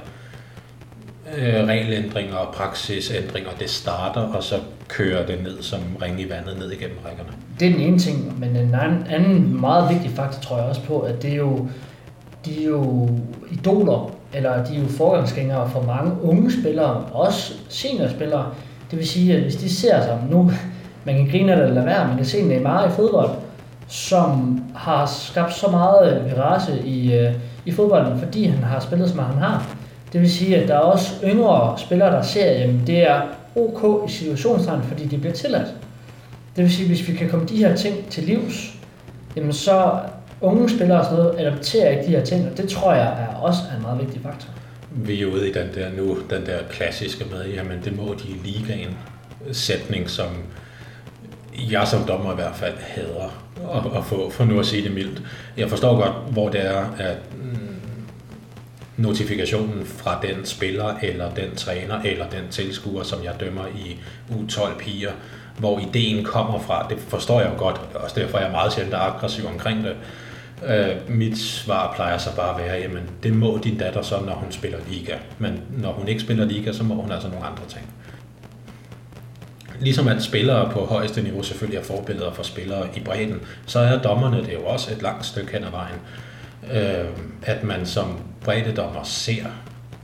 øh, 1.39 1.67
regelændringer 1.67 2.35
og 2.35 2.55
praksisændringer, 2.55 3.51
det 3.59 3.71
starter, 3.71 4.21
og 4.21 4.43
så 4.43 4.55
kører 4.89 5.27
det 5.27 5.43
ned 5.43 5.63
som 5.63 5.81
ring 6.03 6.21
i 6.21 6.31
vandet 6.31 6.59
ned 6.59 6.71
igennem 6.71 6.97
rækkerne. 7.07 7.31
Det 7.61 7.69
er 7.69 7.73
den 7.73 7.81
ene 7.81 7.99
ting, 7.99 8.41
men 8.41 8.57
en 8.57 8.75
anden, 8.75 9.07
anden 9.11 9.61
meget 9.61 9.95
vigtig 9.95 10.11
faktor 10.11 10.41
tror 10.41 10.57
jeg 10.57 10.67
også 10.67 10.83
på, 10.83 11.01
at 11.01 11.23
det 11.23 11.33
er 11.33 11.37
jo, 11.37 11.69
de 12.45 12.63
er 12.63 12.69
jo 12.69 13.09
idoler, 13.51 14.11
eller 14.33 14.65
de 14.65 14.77
er 14.77 14.81
jo 14.81 14.89
forgangsgængere 14.89 15.71
for 15.71 15.83
mange 15.83 16.13
unge 16.23 16.53
spillere, 16.61 17.05
også 17.13 17.53
seniorspillere. 17.69 18.47
Det 18.91 18.99
vil 18.99 19.09
sige, 19.09 19.35
at 19.35 19.43
hvis 19.43 19.57
de 19.57 19.75
ser 19.75 20.03
sig 20.03 20.19
nu, 20.31 20.51
man 21.07 21.17
kan 21.17 21.29
grine 21.31 21.53
eller 21.53 21.69
lade 21.69 21.87
være, 21.87 22.09
man 22.09 22.17
kan 22.17 22.27
se 22.27 22.43
Neymar 22.43 22.87
i 22.87 22.91
fodbold, 22.91 23.31
som 23.89 24.61
har 24.75 25.07
skabt 25.07 25.55
så 25.55 25.71
meget 25.71 26.25
virage 26.27 26.87
i, 26.87 27.15
øh, 27.15 27.33
i 27.65 27.73
fodbolden, 27.73 28.19
fordi 28.19 28.45
han 28.45 28.65
har 28.65 28.81
spillet, 28.81 29.11
som 29.11 29.19
han 29.19 29.39
har. 29.39 29.77
Det 30.13 30.21
vil 30.21 30.33
sige, 30.33 30.57
at 30.57 30.69
der 30.69 30.75
er 30.75 30.79
også 30.79 31.15
yngre 31.25 31.79
spillere, 31.79 32.11
der 32.11 32.23
ser, 32.23 32.45
at 32.45 32.71
det 32.87 33.11
er 33.11 33.23
ok 33.57 34.09
i 34.09 34.13
situationstegn, 34.13 34.83
fordi 34.83 35.07
det 35.07 35.21
bliver 35.21 35.35
tilladt. 35.35 35.69
Det 36.57 36.65
vil 36.65 36.73
sige, 36.73 36.85
at 36.85 36.89
hvis 36.89 37.09
vi 37.09 37.15
kan 37.15 37.29
komme 37.29 37.47
de 37.47 37.57
her 37.57 37.77
ting 37.77 38.09
til 38.11 38.25
livs, 38.25 38.75
jamen 39.37 39.53
så 39.53 39.99
unge 40.41 40.71
spillere 40.71 40.99
og 40.99 41.05
sådan 41.05 41.19
noget 41.19 41.41
adopterer 41.41 41.91
ikke 41.91 42.03
de 42.07 42.17
her 42.17 42.25
ting, 42.25 42.51
og 42.51 42.59
det 42.59 42.69
tror 42.69 42.95
jeg 42.95 43.07
er 43.07 43.37
også 43.37 43.61
en 43.77 43.83
meget 43.83 44.01
vigtig 44.01 44.23
faktor. 44.23 44.49
Vi 44.91 45.23
er 45.23 45.27
ude 45.27 45.49
i 45.49 45.53
den 45.53 45.69
der 45.75 45.89
nu, 45.97 46.19
den 46.31 46.47
der 46.47 46.59
klassiske 46.71 47.25
med, 47.31 47.55
jamen 47.55 47.81
det 47.85 47.97
må 47.97 48.15
de 48.15 48.29
i 48.29 48.41
ligaen 48.45 48.97
sætning, 49.53 50.11
som 50.11 50.27
jeg 51.71 51.89
som 51.89 52.03
dommer 52.09 52.33
i 52.33 52.35
hvert 52.35 52.55
fald 52.55 52.75
hader 52.79 53.41
at, 53.75 53.99
at 53.99 54.05
få, 54.05 54.31
for 54.31 54.45
nu 54.45 54.59
at 54.61 54.67
sige 54.67 54.83
det 54.83 54.95
mildt. 54.95 55.23
Jeg 55.57 55.71
forstår 55.71 55.97
godt, 55.97 56.33
hvor 56.33 56.49
det 56.49 56.67
er, 56.67 56.85
at 56.99 57.17
mm, 57.43 57.70
notifikationen 59.01 59.87
fra 59.87 60.19
den 60.23 60.45
spiller, 60.45 60.95
eller 61.03 61.35
den 61.35 61.57
træner, 61.57 62.03
eller 62.05 62.29
den 62.29 62.49
tilskuer, 62.51 63.03
som 63.03 63.25
jeg 63.25 63.35
dømmer 63.41 63.67
i 63.67 63.99
U12 64.31 64.79
piger, 64.79 65.13
hvor 65.59 65.79
ideen 65.79 66.25
kommer 66.25 66.61
fra. 66.61 66.87
Det 66.89 66.99
forstår 67.09 67.41
jeg 67.41 67.51
jo 67.53 67.59
godt, 67.59 67.81
og 67.95 68.11
derfor 68.15 68.39
er 68.39 68.43
jeg 68.43 68.53
meget 68.53 68.73
sjældent 68.73 68.95
aggressiv 68.95 69.47
omkring 69.47 69.85
det. 69.85 69.97
Øh, 70.67 70.97
mit 71.09 71.39
svar 71.39 71.93
plejer 71.95 72.19
så 72.19 72.37
bare 72.37 72.61
at 72.61 72.67
være, 72.67 72.81
jamen 72.81 73.03
det 73.23 73.33
må 73.33 73.59
din 73.65 73.79
datter 73.79 74.03
så, 74.03 74.21
når 74.21 74.35
hun 74.35 74.53
spiller 74.53 74.79
liga. 74.89 75.15
Men 75.39 75.63
når 75.71 75.93
hun 75.93 76.09
ikke 76.09 76.21
spiller 76.21 76.45
liga, 76.45 76.73
så 76.73 76.85
må 76.85 76.95
hun 76.95 77.13
altså 77.13 77.29
nogle 77.29 77.47
andre 77.47 77.63
ting. 77.69 77.85
Ligesom 79.81 80.09
at 80.09 80.23
spillere 80.23 80.71
på 80.71 80.85
højeste 80.85 81.23
niveau 81.23 81.43
selvfølgelig 81.43 81.79
er 81.79 81.85
forbilleder 81.85 82.33
for 82.33 82.43
spillere 82.43 82.89
i 82.97 83.01
bredden, 83.01 83.41
så 83.67 83.79
er 83.79 83.99
dommerne 83.99 84.37
det 84.37 84.53
jo 84.53 84.67
også 84.67 84.93
et 84.93 85.03
langt 85.03 85.27
stykke 85.27 85.53
hen 85.53 85.65
ad 85.65 85.71
vejen 85.71 85.97
øh, 86.73 87.09
at 87.43 87.65
man 87.65 87.87
som 87.87 88.07
breddedommer 88.41 89.03
ser 89.03 89.45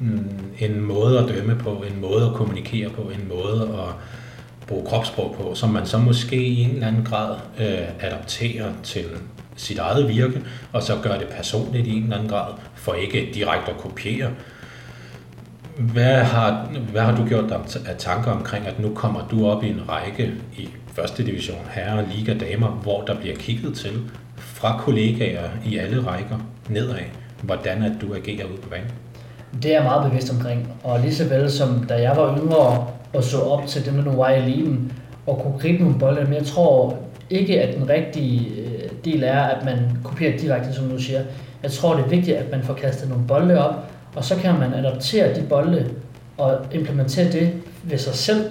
mm, 0.00 0.30
en 0.58 0.80
måde 0.80 1.18
at 1.18 1.28
dømme 1.28 1.56
på, 1.58 1.70
en 1.70 2.00
måde 2.00 2.26
at 2.26 2.34
kommunikere 2.34 2.90
på, 2.90 3.02
en 3.02 3.28
måde 3.28 3.62
at 3.62 3.94
bruge 4.66 4.86
kropssprog 4.86 5.36
på, 5.40 5.54
som 5.54 5.70
man 5.70 5.86
så 5.86 5.98
måske 5.98 6.36
i 6.36 6.62
en 6.62 6.70
eller 6.70 6.86
anden 6.86 7.04
grad 7.04 7.36
øh, 7.60 7.88
adapterer 8.00 8.72
til 8.82 9.04
sit 9.56 9.78
eget 9.78 10.08
virke, 10.08 10.42
og 10.72 10.82
så 10.82 10.96
gør 11.02 11.18
det 11.18 11.28
personligt 11.28 11.86
i 11.86 11.96
en 11.96 12.02
eller 12.02 12.16
anden 12.16 12.30
grad, 12.30 12.52
for 12.74 12.94
ikke 12.94 13.30
direkte 13.34 13.70
at 13.70 13.78
kopiere. 13.78 14.30
Hvad 15.78 16.24
har, 16.24 16.66
hvad 16.92 17.02
har 17.02 17.16
du 17.16 17.26
gjort 17.28 17.48
dig 17.48 17.60
af 17.86 17.96
tanker 17.98 18.30
omkring, 18.30 18.66
at 18.66 18.80
nu 18.80 18.94
kommer 18.94 19.28
du 19.28 19.46
op 19.46 19.64
i 19.64 19.68
en 19.68 19.80
række 19.88 20.32
i 20.56 20.68
første 20.92 21.26
division 21.26 21.66
herre, 21.70 22.08
liga, 22.16 22.34
damer, 22.34 22.68
hvor 22.68 23.02
der 23.02 23.20
bliver 23.20 23.36
kigget 23.36 23.74
til, 23.74 24.10
fra 24.36 24.80
kollegaer 24.80 25.50
i 25.64 25.76
alle 25.76 26.06
rækker 26.06 26.38
nedad, 26.68 27.04
hvordan 27.42 27.82
at 27.82 27.92
du 28.00 28.14
agerer 28.14 28.46
ude 28.46 28.60
på 28.62 28.68
banen? 28.68 28.90
Det 29.62 29.70
er 29.70 29.74
jeg 29.74 29.82
meget 29.82 30.10
bevidst 30.10 30.32
omkring, 30.32 30.72
og 30.84 31.00
lige 31.00 31.14
så 31.14 31.24
vel 31.24 31.50
som 31.50 31.84
da 31.88 31.94
jeg 32.02 32.16
var 32.16 32.38
yngre 32.38 32.86
og 33.14 33.24
så 33.24 33.40
op 33.40 33.66
til 33.66 33.86
dem, 33.86 33.94
der 33.94 34.04
nu 34.04 34.10
var 34.10 34.30
i 34.30 34.42
eliten, 34.42 34.92
og 35.26 35.40
kunne 35.42 35.58
gribe 35.58 35.82
nogle 35.82 35.98
bolde, 35.98 36.24
men 36.24 36.34
jeg 36.34 36.44
tror 36.44 36.96
ikke, 37.30 37.62
at 37.62 37.76
den 37.76 37.88
rigtige 37.88 38.48
øh, 38.48 38.90
del 39.04 39.22
er, 39.22 39.40
at 39.40 39.64
man 39.64 39.78
kopierer 40.04 40.38
direkte, 40.38 40.74
som 40.74 40.88
du 40.88 40.98
siger. 40.98 41.22
Jeg 41.62 41.70
tror, 41.70 41.94
det 41.94 42.04
er 42.04 42.08
vigtigt, 42.08 42.36
at 42.36 42.50
man 42.50 42.62
får 42.62 42.74
kastet 42.74 43.08
nogle 43.08 43.24
bolde 43.26 43.68
op, 43.68 43.74
og 44.14 44.24
så 44.24 44.36
kan 44.36 44.58
man 44.58 44.74
adoptere 44.74 45.34
de 45.34 45.42
bolde 45.42 45.90
og 46.38 46.58
implementere 46.72 47.32
det 47.32 47.52
ved 47.82 47.98
sig 47.98 48.14
selv, 48.14 48.50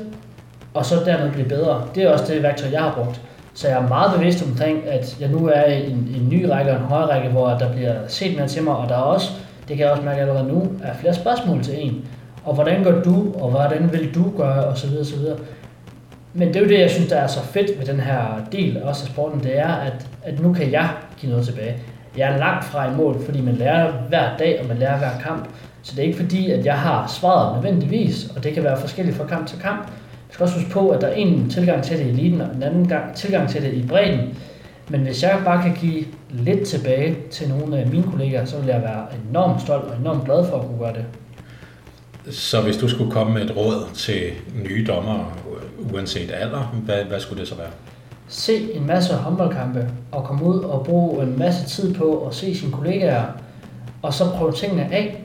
og 0.74 0.86
så 0.86 0.96
dermed 1.06 1.32
blive 1.32 1.48
bedre. 1.48 1.88
Det 1.96 2.04
er 2.04 2.10
også 2.10 2.34
det 2.34 2.44
værktøj, 2.44 2.70
jeg 2.72 2.82
har 2.82 2.94
brugt. 2.96 3.22
Så 3.56 3.68
jeg 3.68 3.78
er 3.84 3.88
meget 3.88 4.20
bevidst 4.20 4.46
omkring, 4.48 4.88
at 4.88 5.18
jeg 5.20 5.30
nu 5.30 5.48
er 5.48 5.66
i 5.66 5.92
en, 5.92 6.16
en 6.16 6.30
ny 6.30 6.46
række 6.46 6.72
og 6.72 6.78
en 6.78 6.84
højere 6.84 7.10
række, 7.10 7.30
hvor 7.30 7.50
der 7.50 7.72
bliver 7.74 7.94
set 8.08 8.38
mere 8.38 8.48
til 8.48 8.64
mig, 8.64 8.76
og 8.76 8.90
der 8.90 8.96
er 8.96 9.02
også, 9.02 9.32
det 9.68 9.78
kan 9.78 9.86
jeg 9.86 9.92
også 9.92 10.04
mærke 10.04 10.22
allerede 10.22 10.48
nu, 10.48 10.72
er 10.84 10.94
flere 10.94 11.14
spørgsmål 11.14 11.64
til 11.64 11.86
en. 11.86 12.06
Og 12.44 12.54
hvordan 12.54 12.84
gør 12.84 13.02
du, 13.02 13.34
og 13.40 13.50
hvordan 13.50 13.92
vil 13.92 14.16
du 14.16 14.32
gøre, 14.38 14.66
og 14.66 14.78
så 14.78 14.88
videre, 14.88 15.06
så 15.06 15.16
videre. 15.16 15.38
Men 16.34 16.48
det 16.48 16.56
er 16.56 16.60
jo 16.60 16.68
det, 16.68 16.80
jeg 16.80 16.92
synes, 16.92 17.10
der 17.10 17.18
er 17.18 17.28
så 17.28 17.44
fedt 17.44 17.80
ved 17.80 17.86
den 17.86 18.00
her 18.00 18.42
del 18.52 18.84
også 18.84 19.06
af 19.06 19.12
sporten, 19.12 19.44
det 19.44 19.60
er, 19.60 19.74
at, 19.74 20.08
at 20.24 20.40
nu 20.40 20.54
kan 20.54 20.72
jeg 20.72 20.90
give 21.18 21.32
noget 21.32 21.46
tilbage. 21.48 21.76
Jeg 22.18 22.34
er 22.34 22.38
langt 22.38 22.66
fra 22.66 22.92
i 22.92 22.96
mål, 22.96 23.26
fordi 23.26 23.42
man 23.42 23.56
lærer 23.56 23.92
hver 23.92 24.38
dag, 24.38 24.60
og 24.62 24.68
man 24.68 24.78
lærer 24.78 24.98
hver 24.98 25.20
kamp. 25.24 25.48
Så 25.82 25.96
det 25.96 26.02
er 26.02 26.08
ikke 26.08 26.20
fordi, 26.20 26.52
at 26.52 26.66
jeg 26.66 26.80
har 26.80 27.08
svaret 27.08 27.54
nødvendigvis, 27.56 28.32
og 28.36 28.44
det 28.44 28.54
kan 28.54 28.64
være 28.64 28.78
forskelligt 28.78 29.18
fra 29.18 29.26
kamp 29.26 29.48
til 29.48 29.60
kamp 29.60 29.88
skal 30.36 30.44
også 30.44 30.56
huske 30.56 30.72
på, 30.72 30.90
at 30.90 31.02
der 31.02 31.08
er 31.08 31.14
en 31.14 31.50
tilgang 31.50 31.84
til 31.84 31.98
det 31.98 32.06
i 32.06 32.10
eliten, 32.10 32.42
og 32.42 32.48
en 32.56 32.64
anden 32.64 32.88
gang, 32.88 33.16
tilgang 33.16 33.50
til 33.50 33.62
det 33.62 33.74
i 33.74 33.88
bredden. 33.88 34.38
Men 34.90 35.02
hvis 35.02 35.24
jeg 35.24 35.42
bare 35.46 35.64
kan 35.64 35.74
give 35.82 36.06
lidt 36.30 36.68
tilbage 36.68 37.18
til 37.32 37.50
nogle 37.50 37.78
af 37.78 37.88
mine 37.88 38.04
kollegaer, 38.04 38.46
så 38.46 38.58
vil 38.58 38.68
jeg 38.68 38.82
være 38.82 39.06
enormt 39.30 39.62
stolt 39.62 39.84
og 39.84 39.98
enormt 39.98 40.26
glad 40.26 40.48
for 40.48 40.58
at 40.58 40.68
kunne 40.68 40.80
gøre 40.80 40.94
det. 40.94 41.06
Så 42.36 42.62
hvis 42.62 42.78
du 42.78 42.88
skulle 42.88 43.12
komme 43.12 43.34
med 43.34 43.42
et 43.42 43.56
råd 43.56 43.94
til 43.94 44.22
nye 44.64 44.86
dommere, 44.88 45.26
uanset 45.94 46.32
alder, 46.32 46.80
hvad, 46.86 47.04
hvad 47.04 47.20
skulle 47.20 47.40
det 47.40 47.48
så 47.48 47.56
være? 47.56 47.72
Se 48.28 48.74
en 48.74 48.88
masse 48.88 49.14
håndboldkampe 49.14 49.90
og 50.12 50.24
komme 50.24 50.46
ud 50.46 50.60
og 50.60 50.86
bruge 50.86 51.24
en 51.24 51.40
masse 51.40 51.66
tid 51.66 51.94
på 51.94 52.28
at 52.28 52.36
se 52.36 52.56
sine 52.56 52.72
kollegaer, 52.72 53.24
og 54.02 54.14
så 54.14 54.24
prøve 54.30 54.52
tingene 54.52 54.88
af. 54.92 55.25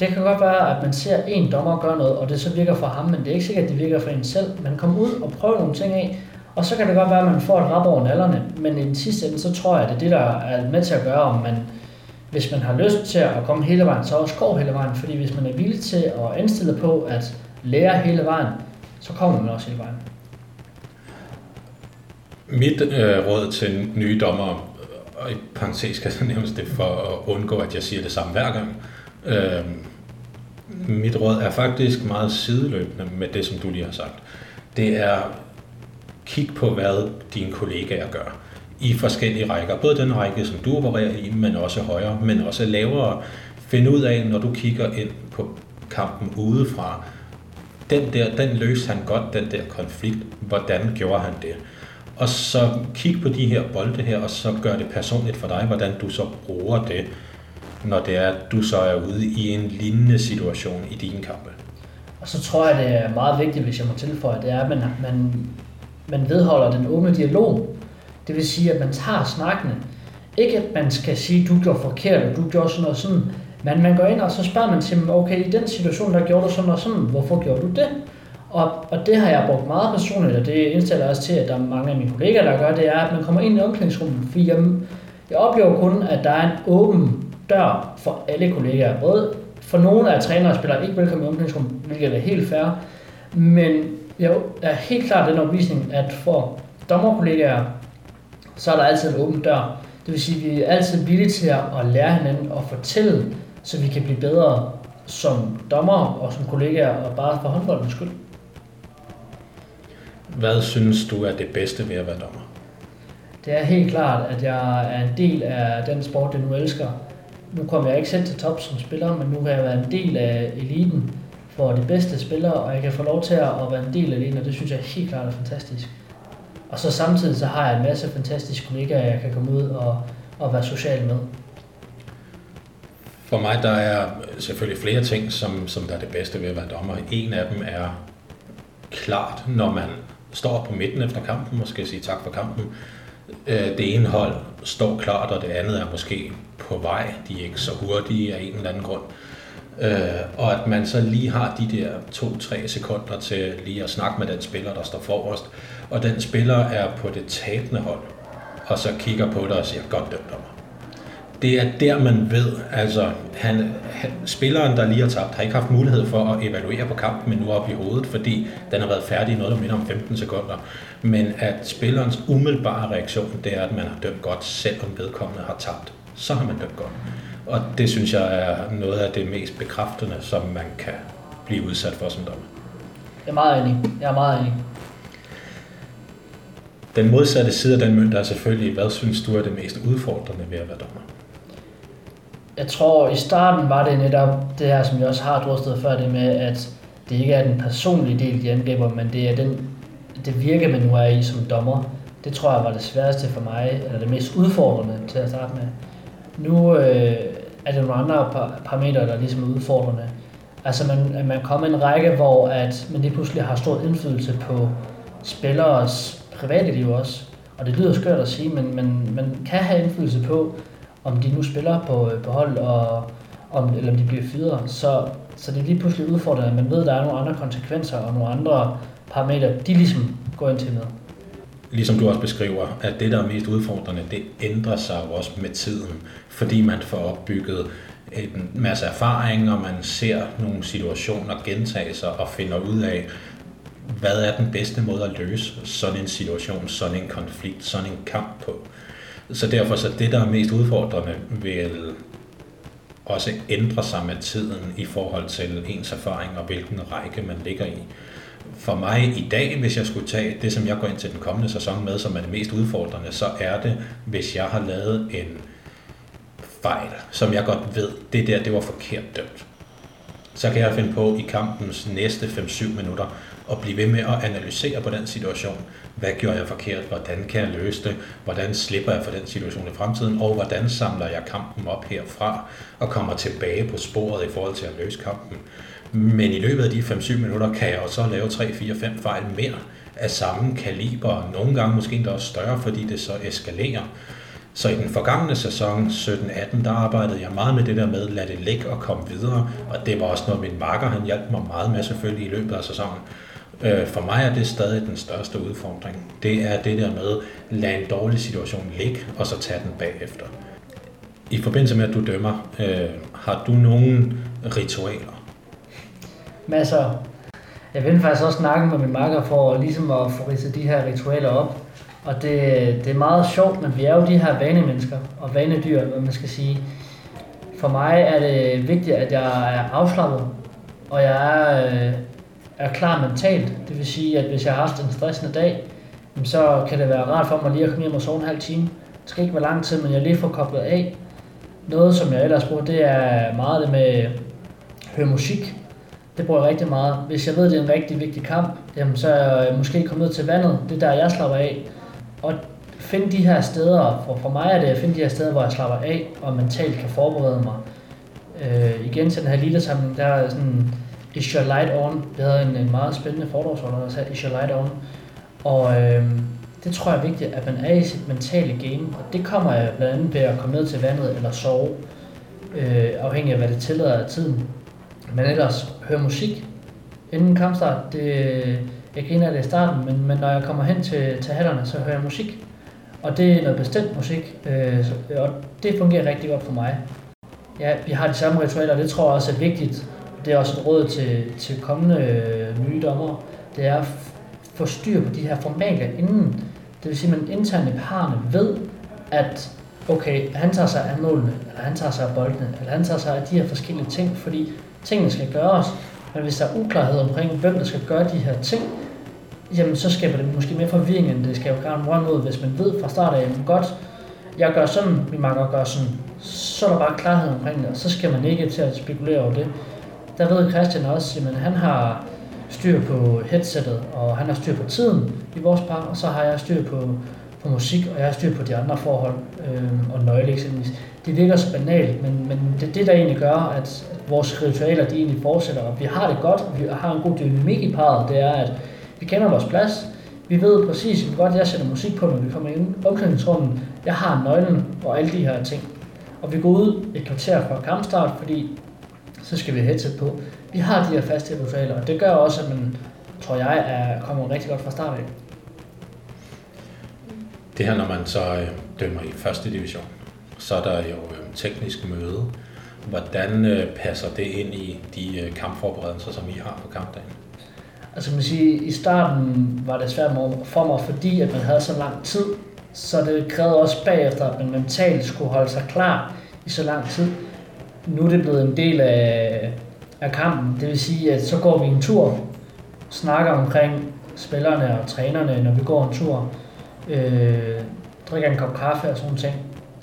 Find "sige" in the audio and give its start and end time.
68.48-68.72, 71.16-71.48, 100.20-100.50, 141.86-142.00, 218.28-218.48, 326.28-326.58, 333.86-334.18, 396.98-397.12, 468.22-468.54, 480.78-481.12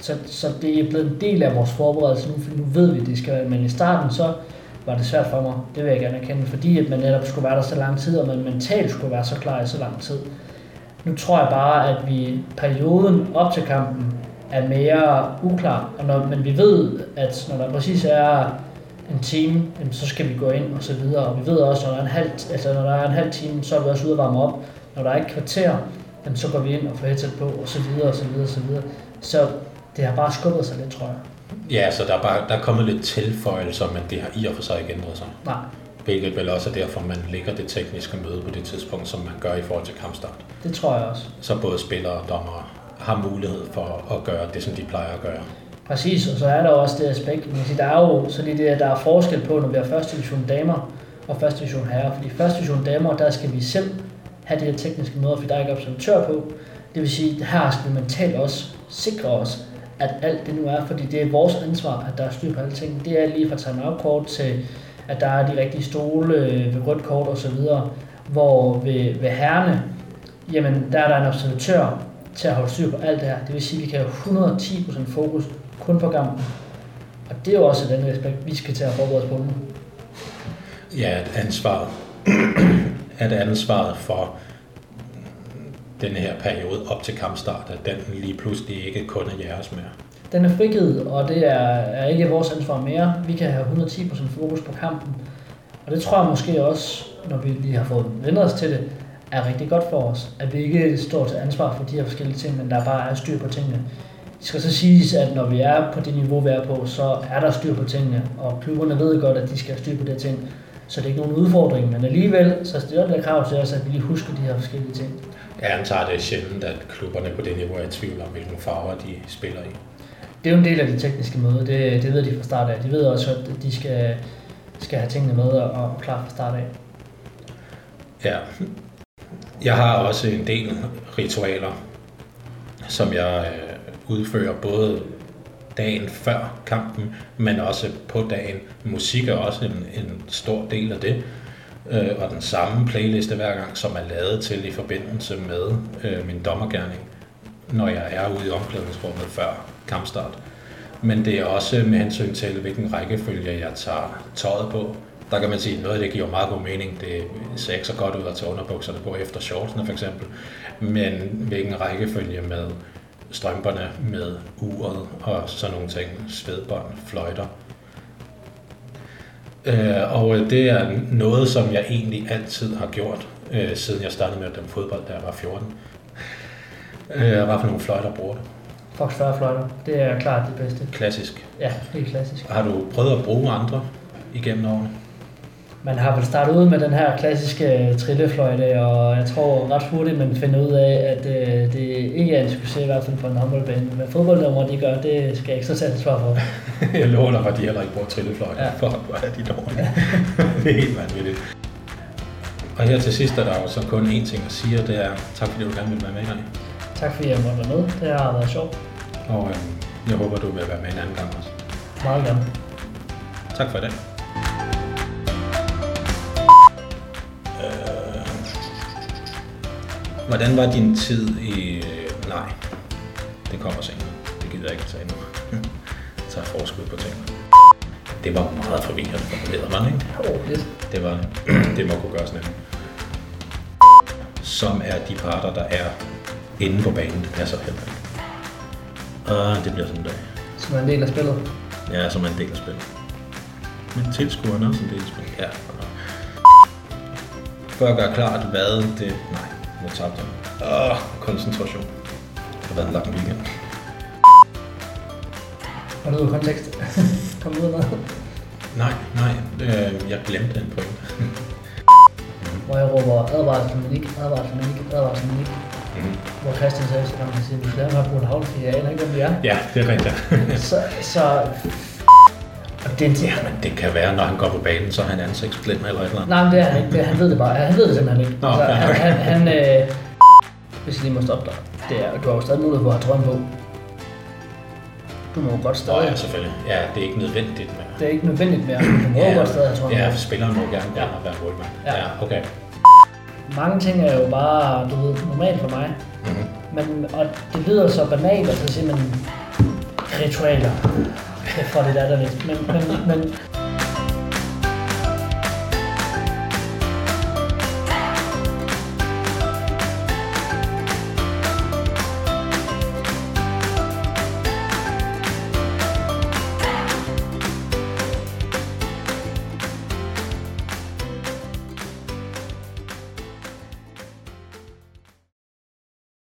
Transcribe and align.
Så, 0.01 0.13
så 0.25 0.47
det 0.61 0.79
er 0.79 0.89
blevet 0.89 1.05
en 1.05 1.21
del 1.21 1.43
af 1.43 1.55
vores 1.55 1.71
forberedelse 1.71 2.27
nu, 2.27 2.33
for 2.39 2.57
nu 2.57 2.63
ved 2.73 2.91
vi, 2.91 2.99
at 2.99 3.07
det 3.07 3.17
skal 3.17 3.33
være. 3.33 3.49
Men 3.49 3.65
i 3.65 3.69
starten, 3.69 4.11
så 4.11 4.33
var 4.85 4.95
det 4.95 5.05
svært 5.05 5.27
for 5.27 5.41
mig. 5.41 5.53
Det 5.75 5.83
vil 5.83 5.91
jeg 5.91 5.99
gerne 5.99 6.17
erkende, 6.17 6.45
fordi 6.45 6.79
at 6.79 6.89
man 6.89 6.99
netop 6.99 7.25
skulle 7.25 7.45
være 7.45 7.55
der 7.55 7.61
så 7.61 7.75
lang 7.75 7.97
tid, 7.97 8.17
og 8.17 8.27
man 8.27 8.43
mentalt 8.43 8.91
skulle 8.91 9.11
være 9.11 9.23
så 9.23 9.35
klar 9.35 9.61
i 9.61 9.67
så 9.67 9.79
lang 9.79 10.01
tid. 10.01 10.19
Nu 11.05 11.15
tror 11.15 11.39
jeg 11.39 11.47
bare, 11.49 11.89
at 11.89 12.07
vi 12.07 12.39
perioden 12.57 13.27
op 13.33 13.53
til 13.53 13.63
kampen 13.63 14.13
er 14.51 14.67
mere 14.67 15.31
uklar, 15.43 15.89
og 15.99 16.05
når, 16.05 16.25
men 16.25 16.43
vi 16.43 16.57
ved, 16.57 16.99
at 17.15 17.47
når 17.49 17.57
der 17.57 17.71
præcis 17.71 18.05
er 18.05 18.45
en 19.11 19.19
time, 19.21 19.63
så 19.91 20.07
skal 20.07 20.29
vi 20.29 20.33
gå 20.33 20.49
ind 20.49 20.73
og 20.75 20.83
så 20.83 20.93
videre. 20.93 21.25
Og 21.25 21.39
vi 21.39 21.45
ved 21.51 21.57
også, 21.57 21.85
når 21.85 21.91
der 21.91 21.97
er 21.97 22.01
en 22.01 22.11
halv, 22.11 22.29
altså 22.51 22.73
når 22.73 22.81
der 22.81 22.91
er 22.91 23.07
en 23.07 23.13
halv 23.13 23.31
time, 23.31 23.63
så 23.63 23.77
er 23.77 23.83
vi 23.83 23.89
også 23.89 24.05
ude 24.05 24.11
at 24.11 24.17
varme 24.17 24.41
op. 24.41 24.59
Når 24.95 25.03
der 25.03 25.09
er 25.09 25.21
et 25.21 25.27
kvarter, 25.27 25.77
så 26.35 26.51
går 26.51 26.59
vi 26.59 26.69
ind 26.79 26.87
og 26.87 26.97
får 26.97 27.07
headset 27.07 27.31
på, 27.39 27.45
og 27.45 27.67
så 27.67 27.79
videre, 27.81 28.07
og 28.09 28.15
så 28.15 28.25
videre, 28.25 28.43
og 28.43 28.49
så 28.49 28.59
videre. 28.59 28.83
Så 29.21 29.47
det 29.97 30.05
har 30.05 30.15
bare 30.15 30.31
skubbet 30.33 30.65
sig 30.65 30.77
lidt, 30.77 30.91
tror 30.91 31.05
jeg. 31.05 31.15
Ja, 31.71 31.91
så 31.91 32.03
der 32.07 32.13
er, 32.13 32.21
bare, 32.21 32.47
der 32.47 32.55
er 32.55 32.61
kommet 32.61 32.85
lidt 32.85 33.03
tilføjelser, 33.03 33.85
men 33.93 34.01
det 34.09 34.21
har 34.21 34.29
i 34.35 34.45
og 34.45 34.55
for 34.55 34.61
sig 34.61 34.81
ikke 34.81 34.93
ændret 34.93 35.17
sig. 35.17 35.27
Nej. 35.45 35.55
Hvilket 36.05 36.35
vel 36.35 36.49
også 36.49 36.69
er 36.69 36.73
derfor, 36.73 37.01
man 37.01 37.17
lægger 37.31 37.55
det 37.55 37.67
tekniske 37.67 38.17
møde 38.17 38.41
på 38.41 38.49
det 38.49 38.63
tidspunkt, 38.63 39.07
som 39.07 39.19
man 39.19 39.33
gør 39.39 39.53
i 39.53 39.61
forhold 39.61 39.85
til 39.85 39.95
kampstart. 39.95 40.33
Det 40.63 40.73
tror 40.73 40.95
jeg 40.95 41.05
også. 41.05 41.23
Så 41.41 41.57
både 41.61 41.79
spillere 41.79 42.13
og 42.13 42.29
dommere 42.29 42.63
har 43.07 43.29
mulighed 43.31 43.65
for 43.71 44.15
at 44.15 44.23
gøre 44.23 44.47
det, 44.53 44.63
som 44.63 44.73
de 44.73 44.83
plejer 44.83 45.13
at 45.13 45.21
gøre. 45.21 45.41
Præcis, 45.87 46.27
og 46.33 46.37
så 46.37 46.47
er 46.47 46.61
der 46.61 46.69
også 46.69 47.03
det 47.03 47.09
aspekt, 47.09 47.55
man 47.55 47.65
siger, 47.65 47.77
der 47.77 47.85
er 47.85 47.99
jo 47.99 48.29
så 48.29 48.41
lige 48.41 48.57
det, 48.57 48.79
der 48.79 48.85
er 48.85 48.95
forskel 48.95 49.41
på, 49.41 49.59
når 49.59 49.67
vi 49.67 49.77
har 49.77 49.83
første 49.83 50.17
division 50.17 50.45
damer 50.47 50.91
og 51.27 51.37
første 51.39 51.59
division 51.59 51.87
herrer. 51.87 52.15
Fordi 52.15 52.29
første 52.29 52.57
division 52.57 52.83
damer, 52.83 53.17
der 53.17 53.29
skal 53.29 53.53
vi 53.53 53.61
selv 53.61 53.89
have 54.43 54.59
de 54.59 54.65
her 54.65 54.73
tekniske 54.73 55.19
møder, 55.19 55.35
fordi 55.35 55.47
der 55.47 55.55
er 55.55 55.59
ikke 55.59 55.71
observatør 55.71 56.25
på. 56.25 56.51
Det 56.93 57.01
vil 57.01 57.09
sige, 57.09 57.41
at 57.41 57.47
her 57.47 57.71
skal 57.71 57.89
vi 57.89 57.99
mentalt 57.99 58.35
også 58.35 58.65
sikre 58.89 59.29
os, 59.29 59.65
at 59.99 60.09
alt 60.21 60.45
det 60.45 60.55
nu 60.55 60.67
er, 60.67 60.85
fordi 60.85 61.05
det 61.05 61.21
er 61.21 61.31
vores 61.31 61.55
ansvar, 61.55 62.05
at 62.11 62.17
der 62.17 62.23
er 62.23 62.31
styr 62.31 62.53
på 62.53 62.59
alle 62.59 62.73
ting. 62.73 63.05
Det 63.05 63.23
er 63.23 63.27
lige 63.27 63.49
fra 63.49 63.55
timeout-kort 63.55 64.27
til, 64.27 64.59
at 65.07 65.19
der 65.19 65.27
er 65.27 65.47
de 65.47 65.61
rigtige 65.61 65.83
stole 65.83 66.35
øh, 66.35 66.75
ved 66.75 66.87
rødt 66.87 67.03
kort 67.03 67.27
osv., 67.27 67.57
hvor 68.27 68.73
ved, 68.73 69.19
ved 69.19 69.29
herrene, 69.29 69.83
jamen 70.53 70.87
der 70.91 70.99
er 70.99 71.07
der 71.07 71.17
en 71.17 71.27
observatør 71.27 72.06
til 72.37 72.47
at 72.47 72.55
holde 72.55 72.71
styr 72.71 72.91
på 72.91 72.97
alt 72.97 73.19
det 73.19 73.29
her. 73.29 73.37
Det 73.45 73.53
vil 73.53 73.61
sige, 73.61 73.81
at 73.81 73.85
vi 73.85 73.91
kan 73.91 73.99
have 73.99 74.55
110% 74.55 75.11
fokus 75.11 75.43
kun 75.79 75.99
på 75.99 76.09
kampen. 76.09 76.45
Og 77.29 77.35
det 77.45 77.53
er 77.53 77.59
jo 77.59 77.65
også 77.65 77.95
den 77.95 78.05
respekt, 78.05 78.45
vi 78.45 78.55
skal 78.55 78.73
til 78.73 78.83
at 78.83 78.91
forberede 78.93 79.23
os 79.23 79.29
på 79.29 79.37
nu. 79.37 79.45
Ja, 80.97 81.09
at 81.09 81.31
ansvaret, 81.35 81.87
at 83.19 83.31
ansvaret 83.31 83.97
for 83.97 84.35
den 86.01 86.11
her 86.11 86.33
periode 86.39 86.81
op 86.87 87.03
til 87.03 87.17
kampstart, 87.17 87.69
at 87.69 87.85
den 87.85 88.21
lige 88.21 88.33
pludselig 88.37 88.87
ikke 88.87 89.07
kun 89.07 89.23
er 89.27 89.47
jeres 89.47 89.71
mere? 89.71 89.85
Den 90.31 90.45
er 90.45 90.49
frigivet, 90.49 91.07
og 91.07 91.27
det 91.27 91.47
er, 91.47 91.59
er 91.59 92.07
ikke 92.07 92.29
vores 92.29 92.51
ansvar 92.51 92.81
mere. 92.81 93.23
Vi 93.27 93.33
kan 93.33 93.51
have 93.51 93.65
110% 93.65 94.27
fokus 94.39 94.61
på 94.61 94.71
kampen. 94.71 95.15
Og 95.85 95.91
det 95.91 96.01
tror 96.01 96.21
jeg 96.21 96.29
måske 96.29 96.65
også, 96.65 97.05
når 97.29 97.37
vi 97.37 97.49
lige 97.49 97.77
har 97.77 97.83
fået 97.83 98.05
vendt 98.23 98.39
os 98.39 98.53
til 98.53 98.69
det, 98.69 98.79
er 99.31 99.47
rigtig 99.47 99.69
godt 99.69 99.83
for 99.89 100.01
os. 100.01 100.29
At 100.39 100.53
vi 100.53 100.63
ikke 100.63 100.97
står 100.97 101.27
til 101.27 101.35
ansvar 101.35 101.75
for 101.77 101.83
de 101.83 101.95
her 101.95 102.03
forskellige 102.03 102.37
ting, 102.37 102.57
men 102.57 102.71
der 102.71 102.85
bare 102.85 103.09
er 103.09 103.15
styr 103.15 103.39
på 103.39 103.49
tingene. 103.49 103.81
Det 104.39 104.47
skal 104.47 104.61
så 104.61 104.73
siges, 104.73 105.13
at 105.13 105.35
når 105.35 105.45
vi 105.45 105.61
er 105.61 105.91
på 105.91 105.99
det 105.99 106.15
niveau, 106.15 106.39
vi 106.39 106.49
er 106.49 106.65
på, 106.65 106.85
så 106.85 107.17
er 107.31 107.39
der 107.39 107.51
styr 107.51 107.75
på 107.75 107.83
tingene, 107.83 108.23
og 108.37 108.59
klubberne 108.61 108.99
ved 108.99 109.21
godt, 109.21 109.37
at 109.37 109.49
de 109.49 109.57
skal 109.57 109.73
have 109.73 109.83
styr 109.83 109.97
på 109.97 110.03
det 110.03 110.17
ting. 110.17 110.49
Så 110.87 111.01
det 111.01 111.05
er 111.05 111.09
ikke 111.09 111.21
nogen 111.21 111.35
udfordring, 111.35 111.91
men 111.91 112.05
alligevel 112.05 112.55
så 112.63 112.79
stiller 112.79 113.07
det 113.07 113.23
krav 113.23 113.49
til 113.49 113.57
os, 113.57 113.73
at 113.73 113.85
vi 113.85 113.91
lige 113.91 114.01
husker 114.01 114.33
de 114.35 114.41
her 114.41 114.57
forskellige 114.57 114.93
ting. 114.93 115.21
Jeg 115.61 115.79
antager, 115.79 116.05
det 116.05 116.15
er 116.15 116.19
sjældent, 116.19 116.63
at 116.63 116.75
klubberne 116.89 117.29
på 117.35 117.41
det 117.41 117.57
niveau 117.57 117.75
er 117.75 117.81
i 117.87 117.91
tvivl 117.91 118.21
om, 118.21 118.27
hvilken 118.27 118.57
farver 118.57 118.95
de 118.95 119.13
spiller 119.27 119.59
i. 119.61 119.75
Det 120.43 120.49
er 120.49 120.53
jo 120.53 120.57
en 120.57 120.65
del 120.65 120.79
af 120.79 120.87
det 120.87 121.01
tekniske 121.01 121.37
møde, 121.37 121.59
det, 121.59 122.03
det 122.03 122.13
ved 122.13 122.23
de 122.23 122.35
fra 122.35 122.43
start 122.43 122.69
af. 122.69 122.81
De 122.83 122.91
ved 122.91 123.05
også, 123.05 123.31
at 123.31 123.63
de 123.63 123.75
skal, 123.75 124.15
skal 124.79 124.99
have 124.99 125.09
tingene 125.09 125.33
med 125.33 125.43
og, 125.43 125.71
og 125.71 126.01
klar 126.01 126.23
fra 126.23 126.29
start 126.29 126.55
af. 126.55 126.65
Ja. 128.25 128.37
Jeg 129.63 129.75
har 129.75 129.93
også 129.93 130.29
en 130.29 130.47
del 130.47 130.77
ritualer, 131.17 131.83
som 132.87 133.13
jeg 133.13 133.53
øh, 133.53 134.17
udfører 134.17 134.53
både 134.53 135.01
dagen 135.77 136.09
før 136.09 136.59
kampen, 136.65 137.15
men 137.37 137.59
også 137.59 137.87
på 138.07 138.27
dagen. 138.29 138.57
Musik 138.83 139.27
er 139.27 139.33
også 139.33 139.65
en, 139.65 139.85
en 139.93 140.23
stor 140.27 140.65
del 140.71 140.91
af 140.91 140.99
det, 140.99 141.23
øh, 141.89 142.09
og 142.17 142.29
den 142.29 142.41
samme 142.41 142.87
playliste 142.87 143.35
hver 143.35 143.55
gang, 143.55 143.77
som 143.77 143.91
er 143.95 144.09
lavet 144.09 144.43
til 144.43 144.65
i 144.65 144.71
forbindelse 144.71 145.37
med 145.37 145.71
øh, 146.03 146.27
min 146.27 146.41
dommergærning, 146.45 146.99
når 147.71 147.87
jeg 147.87 148.07
er 148.11 148.29
ude 148.29 148.47
i 148.47 148.49
omklædningsrummet 148.49 149.25
før 149.25 149.65
kampstart. 149.87 150.39
Men 151.01 151.25
det 151.25 151.39
er 151.39 151.45
også 151.45 151.83
med 151.87 151.97
hensyn 151.99 152.33
til, 152.33 152.61
hvilken 152.61 152.93
rækkefølge 152.93 153.59
jeg 153.59 153.71
tager 153.75 154.23
tøjet 154.35 154.71
på. 154.71 154.95
Der 155.31 155.39
kan 155.39 155.49
man 155.49 155.59
sige, 155.59 155.77
at 155.77 155.83
noget 155.83 155.95
af 155.95 156.01
det 156.01 156.11
giver 156.11 156.27
meget 156.27 156.49
god 156.49 156.61
mening. 156.61 157.01
Det 157.01 157.23
ser 157.55 157.73
ikke 157.73 157.87
så 157.87 157.95
godt 157.95 158.15
ud 158.15 158.23
at 158.23 158.35
tage 158.35 158.51
underbukserne 158.51 158.99
på 158.99 159.15
efter 159.15 159.39
shortsene 159.39 159.85
for 159.85 159.93
eksempel. 159.93 160.27
Men 160.79 161.13
hvilken 161.31 161.81
rækkefølge 161.81 162.41
med 162.41 162.67
strømperne, 163.31 163.89
med 164.09 164.37
uret 164.57 165.07
og 165.21 165.43
sådan 165.49 165.73
nogle 165.73 165.89
ting, 165.89 166.09
svedbånd, 166.29 166.85
fløjter. 167.05 167.45
Øh, 169.65 170.23
og 170.23 170.37
det 170.37 170.69
er 170.69 170.91
noget, 171.11 171.47
som 171.49 171.73
jeg 171.73 171.85
egentlig 171.89 172.31
altid 172.31 172.75
har 172.75 172.87
gjort, 172.87 173.27
øh, 173.51 173.75
siden 173.75 174.03
jeg 174.03 174.11
startede 174.11 174.39
med 174.39 174.47
at 174.47 174.55
dømme 174.55 174.69
fodbold, 174.69 175.01
da 175.07 175.13
jeg 175.13 175.23
var 175.23 175.31
14. 175.31 175.73
Øh, 177.15 177.21
hvad 177.21 177.59
for 177.59 177.65
nogle 177.65 177.79
fløjter 177.79 178.13
bruger 178.13 178.33
du? 178.33 178.39
Fox 178.93 179.13
40 179.13 179.37
fløjter, 179.37 179.67
det 179.85 180.01
er 180.01 180.19
klart 180.19 180.47
det 180.47 180.55
bedste. 180.55 180.87
Klassisk. 180.91 181.45
Ja, 181.59 181.73
helt 181.93 182.07
klassisk. 182.07 182.49
Har 182.49 182.63
du 182.63 182.85
prøvet 182.93 183.17
at 183.17 183.23
bruge 183.23 183.51
andre 183.51 183.81
igennem 184.33 184.65
årene? 184.65 184.89
Man 185.83 185.97
har 185.97 186.15
vel 186.15 186.25
startet 186.25 186.55
ud 186.55 186.69
med 186.69 186.79
den 186.79 186.93
her 186.93 187.17
klassiske 187.17 187.95
trillefløjte, 187.99 188.81
og 188.81 189.17
jeg 189.17 189.25
tror 189.25 189.71
ret 189.71 189.83
hurtigt, 189.91 190.17
man 190.17 190.35
finder 190.35 190.67
ud 190.67 190.71
af, 190.71 191.17
at 191.17 191.25
øh, 191.25 191.73
det 191.73 191.79
ikke 192.15 192.35
er 192.35 192.43
en 192.43 192.49
succes, 192.49 192.83
i 192.83 192.85
hvert 192.85 193.03
fald 193.03 193.17
på 193.17 193.27
en 193.27 193.37
håndboldbane. 193.37 193.81
Hvad 193.81 194.07
fodboldnummer 194.07 194.67
de 194.67 194.77
gør, 194.77 195.01
det 195.01 195.37
skal 195.37 195.47
jeg 195.47 195.55
ikke 195.55 195.67
så 195.67 195.75
tage 195.77 195.91
ansvar 195.91 196.19
for. 196.19 196.37
jeg 196.99 197.07
lover 197.07 197.31
dig, 197.31 197.47
at 197.47 197.57
de 197.57 197.61
heller 197.61 197.81
ikke 197.81 197.93
bruger 197.93 198.07
trillefløjte. 198.07 198.61
Ja. 198.63 198.69
Fuck, 198.69 199.05
hvor 199.07 199.15
er 199.15 199.31
de 199.37 199.43
dårlige. 199.43 199.89
det 200.63 200.71
er 200.71 200.81
helt 200.81 200.97
vanvittigt. 200.97 201.57
Og 202.77 202.83
her 202.83 202.99
til 202.99 203.13
sidst 203.13 203.37
er 203.37 203.43
der 203.43 203.61
jo 203.61 203.67
så 203.67 203.87
kun 203.87 204.05
én 204.05 204.25
ting 204.31 204.43
at 204.45 204.51
sige, 204.51 204.81
og 204.81 204.87
det 204.87 205.05
er 205.05 205.09
tak 205.35 205.47
fordi 205.47 205.63
du 205.63 205.71
gerne 205.75 205.89
vil 205.89 206.01
være 206.03 206.11
med, 206.11 206.29
Rani. 206.29 206.41
Tak 206.95 207.13
fordi 207.13 207.29
jeg 207.29 207.37
måtte 207.37 207.57
være 207.57 207.77
med. 207.77 207.83
Det 208.01 208.19
har 208.19 208.31
været 208.31 208.49
sjovt. 208.49 208.77
Og 209.29 209.43
øhm, 209.49 209.77
jeg 210.09 210.17
håber, 210.17 210.37
du 210.37 210.51
vil 210.51 210.63
være 210.67 210.81
med 210.81 210.91
en 210.91 210.99
anden 210.99 211.15
gang 211.15 211.29
også. 211.37 211.49
Meget 212.03 212.25
gerne. 212.25 212.45
Tak 213.57 213.69
for 213.71 213.77
i 213.77 213.81
dag. 213.81 214.16
Hvordan 220.27 220.57
var 220.57 220.71
din 220.71 220.95
tid 220.95 221.37
i... 221.39 221.83
Nej, 222.27 222.49
det 223.51 223.59
kommer 223.59 223.81
senere. 223.81 224.07
Det 224.41 224.51
gider 224.51 224.63
jeg 224.63 224.71
ikke 224.71 224.85
tage 224.85 225.05
nu. 225.05 225.15
Jeg 225.51 225.59
tager 226.31 226.45
forskud 226.45 226.85
på 226.85 226.95
tingene. 226.95 227.23
Det 228.23 228.35
var 228.35 228.51
meget 228.69 228.83
forvirrende 228.83 229.17
formuleret, 229.17 229.71
var 229.71 229.79
det 229.79 229.93
ikke? 229.93 230.33
Oh, 230.33 230.49
lidt. 230.49 230.67
Det 230.91 231.03
var 231.03 231.17
det 231.77 231.87
må 231.87 231.93
kunne 231.93 232.17
gøres 232.17 232.33
nemt. 232.33 232.51
Som 234.43 234.81
er 234.85 235.05
de 235.09 235.15
parter, 235.15 235.53
der 235.53 235.63
er 235.63 235.89
inde 236.59 236.83
på 236.83 236.91
banen. 236.91 237.21
Det 237.21 237.31
passer 237.33 237.57
heller 237.57 237.81
ikke. 237.81 237.97
Og 239.33 239.63
det 239.63 239.73
bliver 239.73 239.87
sådan 239.87 240.01
en 240.01 240.07
dag. 240.07 240.19
Som 240.57 240.75
er 240.75 240.79
en 240.79 240.87
del 240.87 241.03
af 241.03 241.09
spillet. 241.09 241.51
Ja, 241.91 242.09
som 242.09 242.23
er 242.23 242.27
en 242.27 242.37
del 242.37 242.51
af 242.51 242.57
spillet. 242.57 242.87
Men 243.95 244.13
tilskuerne 244.13 244.65
er 244.65 244.69
også 244.69 244.83
en 244.83 244.89
del 244.89 245.01
af 245.01 245.07
spillet. 245.07 245.33
Ja. 245.39 245.49
For 247.67 247.87
at 247.87 247.97
gøre 247.97 248.13
klart, 248.13 248.45
hvad 248.45 248.81
det... 248.81 249.15
Nej, 249.31 249.56
nu 249.81 249.89
tabte 249.89 250.21
jeg. 250.21 250.67
Åh, 250.91 250.97
koncentration. 251.19 251.83
Det 252.61 252.67
har 252.67 252.75
været 252.75 252.87
en 252.87 252.93
lang 252.93 253.07
weekend. 253.09 253.37
Var 256.03 256.11
det 256.11 256.19
ud 256.19 256.25
af 256.25 256.31
kontekst? 256.31 256.77
Kom 257.43 257.51
ud 257.51 257.63
af 257.65 257.71
noget. 257.71 257.97
Nej, 258.77 258.93
nej. 259.15 259.33
Øh, 259.61 260.09
jeg 260.09 260.19
glemte 260.25 260.59
en 260.59 260.73
point. 260.75 260.97
Hvor 262.65 262.77
jeg 262.77 262.89
råber 262.91 263.25
advarsel 263.37 263.77
Manik, 263.77 264.03
advarsel 264.19 264.55
Manik, 264.55 264.93
advarsel 264.93 265.27
Manik. 265.27 265.47
Mhm. 265.97 266.15
Hvor 266.41 266.53
Christian 266.53 266.87
sagde, 266.87 267.03
at 267.03 267.33
han 267.33 267.43
siger, 267.43 267.61
du 267.63 267.69
skal 267.69 267.91
have 267.91 268.09
brugt 268.09 268.25
havl, 268.25 268.45
for 268.45 268.59
jeg 268.61 268.75
aner 268.75 268.89
ikke, 268.89 269.03
hvem 269.03 269.15
vi 269.15 269.19
er. 269.19 269.33
Ja, 269.43 269.57
det 269.73 269.83
er 269.83 269.87
rigtigt. 269.87 270.15
Så, 270.69 270.81
så 271.01 271.41
og 272.93 272.99
det, 272.99 273.23
ja, 273.23 273.33
men 273.43 273.53
det 273.63 273.71
kan 273.77 273.93
være, 273.93 274.15
når 274.15 274.23
han 274.23 274.37
går 274.37 274.49
på 274.49 274.57
banen, 274.57 274.91
så 274.91 275.01
er 275.01 275.05
han 275.05 275.19
ansigtsblind 275.19 275.79
eller 275.87 276.01
et 276.01 276.05
eller 276.05 276.15
andet. 276.15 276.29
Nej, 276.29 276.43
men 276.43 276.51
det 276.53 276.59
er 276.59 276.63
han 276.63 276.85
ikke. 276.85 277.03
Han 277.03 277.19
ved 277.19 277.29
det 277.29 277.37
bare. 277.37 277.55
Han 277.55 277.77
ved 277.77 277.87
det 277.87 277.95
simpelthen 277.95 278.25
ikke. 278.27 278.37
Nå, 278.41 278.47
altså, 278.47 278.63
ja, 278.63 278.73
han, 278.75 279.13
han, 279.13 279.13
han, 279.47 279.47
øh, 279.47 279.87
hvis 280.83 280.95
jeg 280.95 281.03
lige 281.03 281.13
må 281.13 281.21
stoppe 281.21 281.45
dig, 281.49 281.55
det 281.89 281.97
er, 282.05 282.09
du 282.23 282.27
har 282.29 282.35
jo 282.35 282.41
stadig 282.41 282.61
mulighed 282.61 282.83
for 282.83 282.91
at 282.91 282.95
have 282.95 283.03
trøjen 283.07 283.23
på. 283.23 283.33
Du 285.35 285.39
må 285.41 285.51
jo 285.51 285.57
godt 285.63 285.75
Åh 285.77 285.83
stadig. 285.83 286.07
ja, 286.09 286.15
selvfølgelig. 286.15 286.53
Ja, 286.67 286.77
det 286.95 287.03
er 287.03 287.07
ikke 287.07 287.19
nødvendigt, 287.19 287.69
men... 287.77 287.85
Det 287.99 288.07
er 288.07 288.11
ikke 288.11 288.25
nødvendigt 288.25 288.67
mere. 288.67 288.77
Du 288.79 289.09
må 289.13 289.19
jo 289.29 289.37
godt 289.37 289.47
stadig 289.49 289.67
have 289.69 289.77
trøjen 289.79 289.97
Ja, 289.97 290.09
på. 290.11 290.17
spilleren 290.17 290.53
må 290.55 290.61
gerne 290.61 290.89
gerne 290.95 291.11
være 291.23 291.33
målmand. 291.43 291.69
Ja. 291.85 291.93
Ja. 291.93 291.99
ja, 291.99 292.05
okay. 292.25 292.41
Mange 293.55 293.79
ting 293.79 294.01
er 294.07 294.13
jo 294.21 294.29
bare, 294.29 294.89
du 294.89 294.95
ved, 294.95 295.15
normalt 295.31 295.61
for 295.61 295.69
mig. 295.69 295.87
Mm-hmm. 296.25 296.45
Men, 296.75 297.05
og 297.13 297.25
det 297.53 297.67
lyder 297.67 297.87
så 297.87 298.05
banalt, 298.09 298.49
og 298.49 298.55
så 298.55 298.67
siger 298.73 298.87
man 298.95 298.99
ritualer. 300.21 300.71
Det 301.55 301.65
det 301.83 301.95
der, 301.95 302.07
der 302.09 302.17
lidt. 302.17 302.45
Men, 302.47 302.57
men, 302.67 303.07
men 303.07 303.33